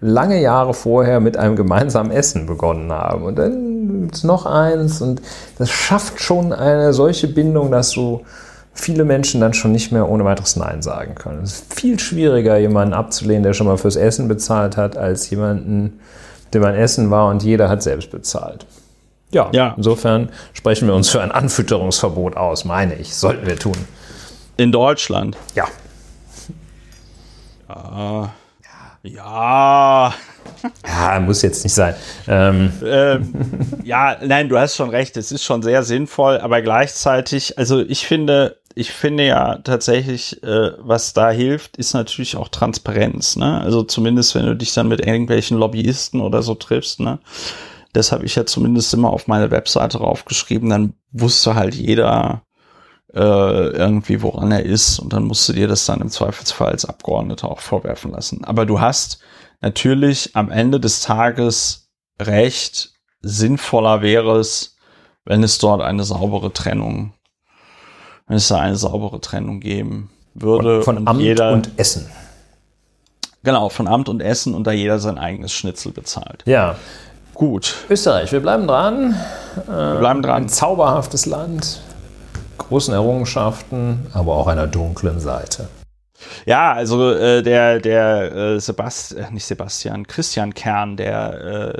[0.00, 3.24] lange Jahre vorher mit einem gemeinsamen Essen begonnen haben.
[3.24, 5.20] Und dann gibt es noch eins und
[5.58, 8.22] das schafft schon eine solche Bindung, dass du
[8.76, 11.42] viele Menschen dann schon nicht mehr ohne weiteres Nein sagen können.
[11.42, 16.00] Es ist viel schwieriger, jemanden abzulehnen, der schon mal fürs Essen bezahlt hat, als jemanden,
[16.52, 18.66] der beim Essen war und jeder hat selbst bezahlt.
[19.32, 23.14] Ja, ja, insofern sprechen wir uns für ein Anfütterungsverbot aus, meine ich.
[23.14, 23.76] Sollten wir tun.
[24.56, 25.36] In Deutschland?
[25.54, 25.66] Ja.
[27.68, 28.32] Ja.
[29.02, 30.14] Ja.
[30.86, 31.94] Ja, muss jetzt nicht sein.
[32.28, 32.72] Ähm.
[32.84, 33.32] Ähm,
[33.84, 35.16] ja, nein, du hast schon recht.
[35.16, 40.72] Es ist schon sehr sinnvoll, aber gleichzeitig, also ich finde, ich finde ja tatsächlich, äh,
[40.78, 43.34] was da hilft, ist natürlich auch Transparenz.
[43.34, 43.58] Ne?
[43.62, 47.00] Also zumindest, wenn du dich dann mit irgendwelchen Lobbyisten oder so triffst.
[47.00, 47.18] Ne?
[47.94, 50.68] Das habe ich ja zumindest immer auf meine Webseite raufgeschrieben.
[50.68, 52.42] Dann wusste halt jeder
[53.14, 54.98] äh, irgendwie, woran er ist.
[54.98, 58.44] Und dann musst du dir das dann im Zweifelsfall als Abgeordneter auch vorwerfen lassen.
[58.44, 59.20] Aber du hast
[59.62, 61.88] natürlich am Ende des Tages
[62.20, 62.92] recht.
[63.22, 64.76] Sinnvoller wäre es,
[65.24, 67.14] wenn es dort eine saubere Trennung
[68.26, 70.82] wenn es da eine saubere Trennung geben würde.
[70.82, 72.06] Von, von Amt jeder, und Essen.
[73.42, 76.42] Genau, von Amt und Essen und da jeder sein eigenes Schnitzel bezahlt.
[76.46, 76.76] Ja.
[77.34, 77.76] Gut.
[77.90, 79.14] Österreich, wir bleiben dran.
[79.66, 80.44] Wir bleiben dran.
[80.44, 81.82] Ein zauberhaftes Land,
[82.56, 85.68] großen Errungenschaften, aber auch einer dunklen Seite.
[86.46, 91.72] Ja, also äh, der der äh, Sebastian, äh, nicht Sebastian, Christian Kern, der äh,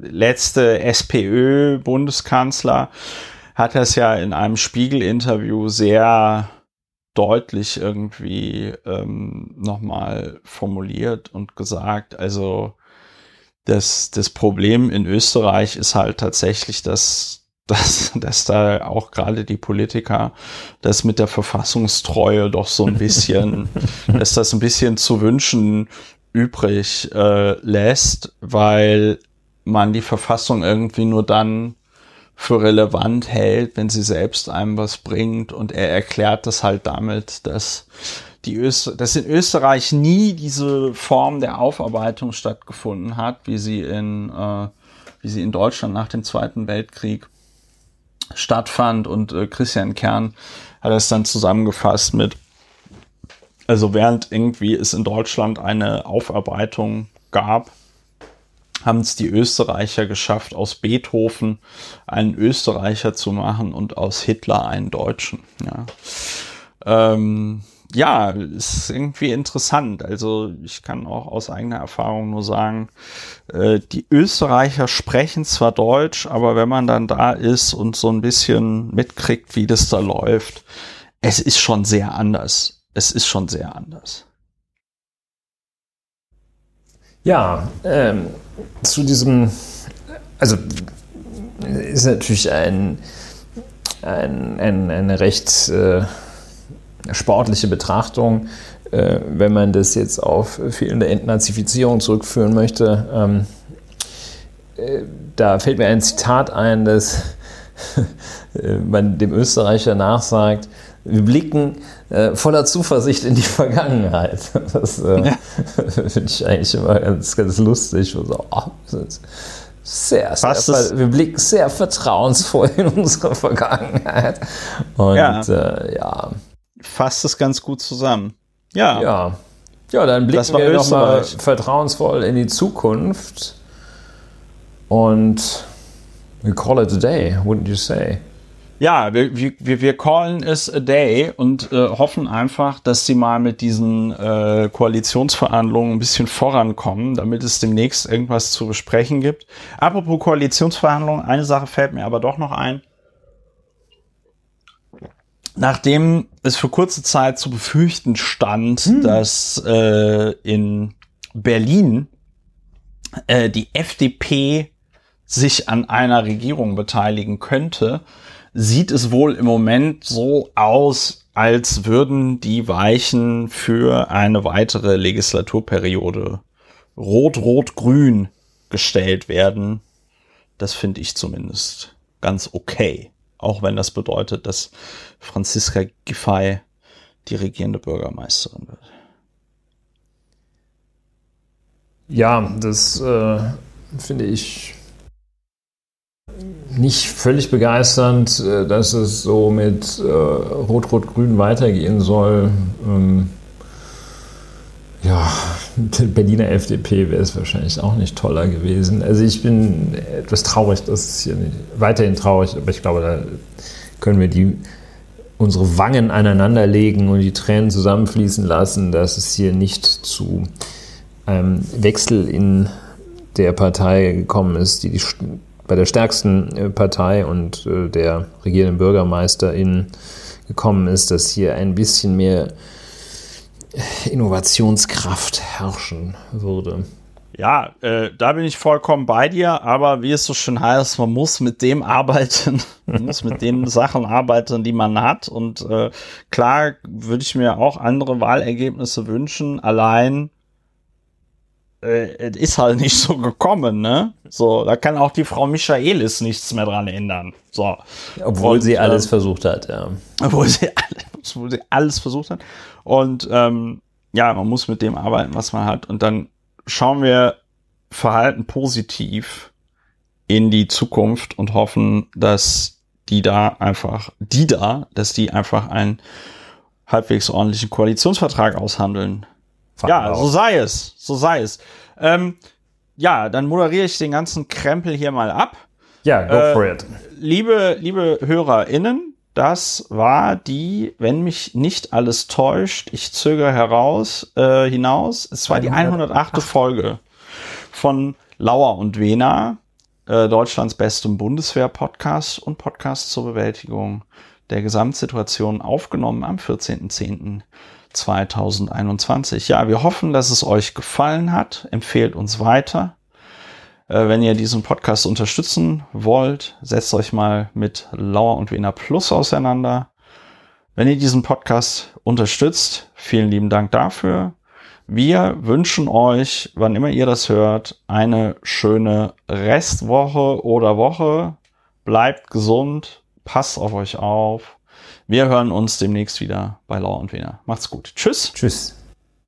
[0.00, 2.88] letzte SPÖ-Bundeskanzler,
[3.54, 6.48] hat er es ja in einem Spiegel-Interview sehr
[7.14, 12.74] deutlich irgendwie ähm, nochmal formuliert und gesagt, also
[13.64, 19.56] das, das Problem in Österreich ist halt tatsächlich, dass, dass, dass da auch gerade die
[19.56, 20.32] Politiker
[20.80, 23.68] das mit der Verfassungstreue doch so ein bisschen,
[24.06, 25.88] dass das ein bisschen zu wünschen
[26.32, 29.18] übrig äh, lässt, weil
[29.64, 31.76] man die Verfassung irgendwie nur dann
[32.42, 35.52] für relevant hält, wenn sie selbst einem was bringt.
[35.52, 37.86] Und er erklärt das halt damit, dass
[38.44, 44.30] die Öster dass in Österreich nie diese Form der Aufarbeitung stattgefunden hat, wie sie in,
[44.30, 44.66] äh,
[45.20, 47.28] wie sie in Deutschland nach dem Zweiten Weltkrieg
[48.34, 49.06] stattfand.
[49.06, 50.34] Und äh, Christian Kern
[50.80, 52.36] hat es dann zusammengefasst mit,
[53.68, 57.70] also während irgendwie es in Deutschland eine Aufarbeitung gab,
[58.84, 61.58] haben es die Österreicher geschafft, aus Beethoven
[62.06, 65.40] einen Österreicher zu machen und aus Hitler einen Deutschen.
[65.64, 65.86] Ja,
[67.14, 67.62] ähm,
[67.94, 70.04] ja ist irgendwie interessant.
[70.04, 72.88] Also ich kann auch aus eigener Erfahrung nur sagen,
[73.52, 78.20] äh, die Österreicher sprechen zwar Deutsch, aber wenn man dann da ist und so ein
[78.20, 80.64] bisschen mitkriegt, wie das da läuft,
[81.20, 82.82] es ist schon sehr anders.
[82.94, 84.26] Es ist schon sehr anders.
[87.24, 88.26] Ja, ähm,
[88.82, 89.48] zu diesem,
[90.40, 90.56] also
[91.64, 92.98] ist natürlich ein,
[94.02, 96.02] ein, ein eine recht äh,
[97.12, 98.48] sportliche Betrachtung,
[98.90, 103.08] äh, wenn man das jetzt auf fehlende Entnazifizierung zurückführen möchte.
[103.14, 103.46] Ähm,
[104.76, 105.04] äh,
[105.36, 107.22] da fällt mir ein Zitat ein, das
[108.84, 110.68] man dem Österreicher nachsagt,
[111.04, 111.78] wir blicken
[112.12, 114.50] äh, voller Zuversicht in die Vergangenheit.
[114.72, 115.32] Das äh, ja.
[116.08, 118.12] finde ich eigentlich immer ganz, ganz lustig.
[118.12, 118.62] So, oh,
[119.82, 124.40] sehr, sehr, wir blicken sehr vertrauensvoll in unsere Vergangenheit.
[124.96, 126.30] Und ja, äh, ja.
[126.82, 128.34] fasst es ganz gut zusammen.
[128.74, 129.00] Ja.
[129.00, 129.36] Ja,
[129.90, 133.56] ja dann blicken wir nochmal vertrauensvoll in die Zukunft.
[134.88, 135.64] Und
[136.42, 138.18] we call it a day, wouldn't you say?
[138.82, 143.38] Ja, wir, wir, wir callen es a day und äh, hoffen einfach, dass sie mal
[143.38, 149.46] mit diesen äh, Koalitionsverhandlungen ein bisschen vorankommen, damit es demnächst irgendwas zu besprechen gibt.
[149.78, 152.82] Apropos Koalitionsverhandlungen, eine Sache fällt mir aber doch noch ein.
[155.54, 159.02] Nachdem es für kurze Zeit zu befürchten stand, hm.
[159.02, 160.94] dass äh, in
[161.34, 162.08] Berlin
[163.28, 164.72] äh, die FDP
[165.24, 168.00] sich an einer Regierung beteiligen könnte,
[168.54, 176.40] sieht es wohl im Moment so aus, als würden die Weichen für eine weitere Legislaturperiode
[176.96, 178.28] rot-rot-grün
[178.68, 179.80] gestellt werden.
[180.58, 183.10] Das finde ich zumindest ganz okay.
[183.38, 184.70] Auch wenn das bedeutet, dass
[185.18, 186.60] Franziska Giffey
[187.28, 188.78] die regierende Bürgermeisterin wird.
[192.08, 193.40] Ja, das äh,
[193.98, 194.74] finde ich
[196.76, 202.50] nicht völlig begeisternd, äh, dass es so mit äh, Rot-Rot-Grün weitergehen soll.
[202.86, 203.30] Ähm,
[205.02, 205.30] ja,
[205.76, 209.02] der Berliner FDP wäre es wahrscheinlich auch nicht toller gewesen.
[209.02, 213.18] Also ich bin etwas traurig, das ist hier nicht, weiterhin traurig, aber ich glaube, da
[214.00, 214.56] können wir die
[215.38, 220.44] unsere Wangen aneinanderlegen und die Tränen zusammenfließen lassen, dass es hier nicht zu
[221.26, 222.68] einem Wechsel in
[223.36, 225.00] der Partei gekommen ist, die die
[225.66, 229.88] bei der stärksten äh, Partei und äh, der regierenden Bürgermeisterin
[230.48, 232.48] gekommen ist, dass hier ein bisschen mehr
[234.10, 236.84] Innovationskraft herrschen würde.
[237.36, 241.12] Ja, äh, da bin ich vollkommen bei dir, aber wie es so schön heißt, man
[241.12, 245.28] muss mit dem arbeiten, man muss mit den Sachen arbeiten, die man hat.
[245.28, 245.90] Und äh,
[246.30, 250.30] klar würde ich mir auch andere Wahlergebnisse wünschen, allein
[251.82, 254.14] äh, es ist halt nicht so gekommen, ne?
[254.28, 257.34] So, da kann auch die Frau Michaelis nichts mehr dran ändern.
[257.50, 257.76] So.
[258.24, 259.90] Obwohl und, sie alles äh, versucht hat, ja.
[260.22, 262.40] Obwohl sie, alles, obwohl sie alles versucht hat.
[262.84, 263.82] Und ähm,
[264.12, 265.88] ja, man muss mit dem arbeiten, was man hat.
[265.88, 266.28] Und dann
[266.66, 267.36] schauen wir
[267.90, 269.52] Verhalten positiv
[270.28, 276.00] in die Zukunft und hoffen, dass die da einfach, die da, dass die einfach einen
[276.86, 279.26] halbwegs ordentlichen Koalitionsvertrag aushandeln
[279.88, 280.94] ja, so sei es.
[280.96, 281.58] So sei es.
[281.98, 282.36] Ähm,
[282.96, 285.56] ja, dann moderiere ich den ganzen Krempel hier mal ab.
[286.04, 286.84] Ja, go äh, for it.
[287.18, 294.68] Liebe, liebe HörerInnen, das war die, wenn mich nicht alles täuscht, ich zögere heraus, äh,
[294.68, 295.64] hinaus, es war 108.
[295.64, 296.42] die 108.
[296.42, 296.98] Folge
[297.70, 299.58] von Lauer und Wena,
[300.06, 304.02] äh, Deutschlands bestem Bundeswehr-Podcast und Podcast zur Bewältigung
[304.50, 307.40] der Gesamtsituation aufgenommen am 14.10.
[307.92, 309.48] 2021.
[309.48, 311.68] Ja, wir hoffen, dass es euch gefallen hat.
[311.70, 312.96] Empfehlt uns weiter.
[313.88, 319.12] Äh, wenn ihr diesen Podcast unterstützen wollt, setzt euch mal mit Lauer und Wiener Plus
[319.12, 319.90] auseinander.
[320.74, 324.32] Wenn ihr diesen Podcast unterstützt, vielen lieben Dank dafür.
[324.86, 331.36] Wir wünschen euch, wann immer ihr das hört, eine schöne Restwoche oder Woche.
[331.84, 334.56] bleibt gesund, passt auf euch auf.
[335.06, 337.40] Wir hören uns demnächst wieder bei Law und Wiener.
[337.46, 337.92] Macht's gut.
[337.94, 338.32] Tschüss.
[338.34, 338.81] Tschüss.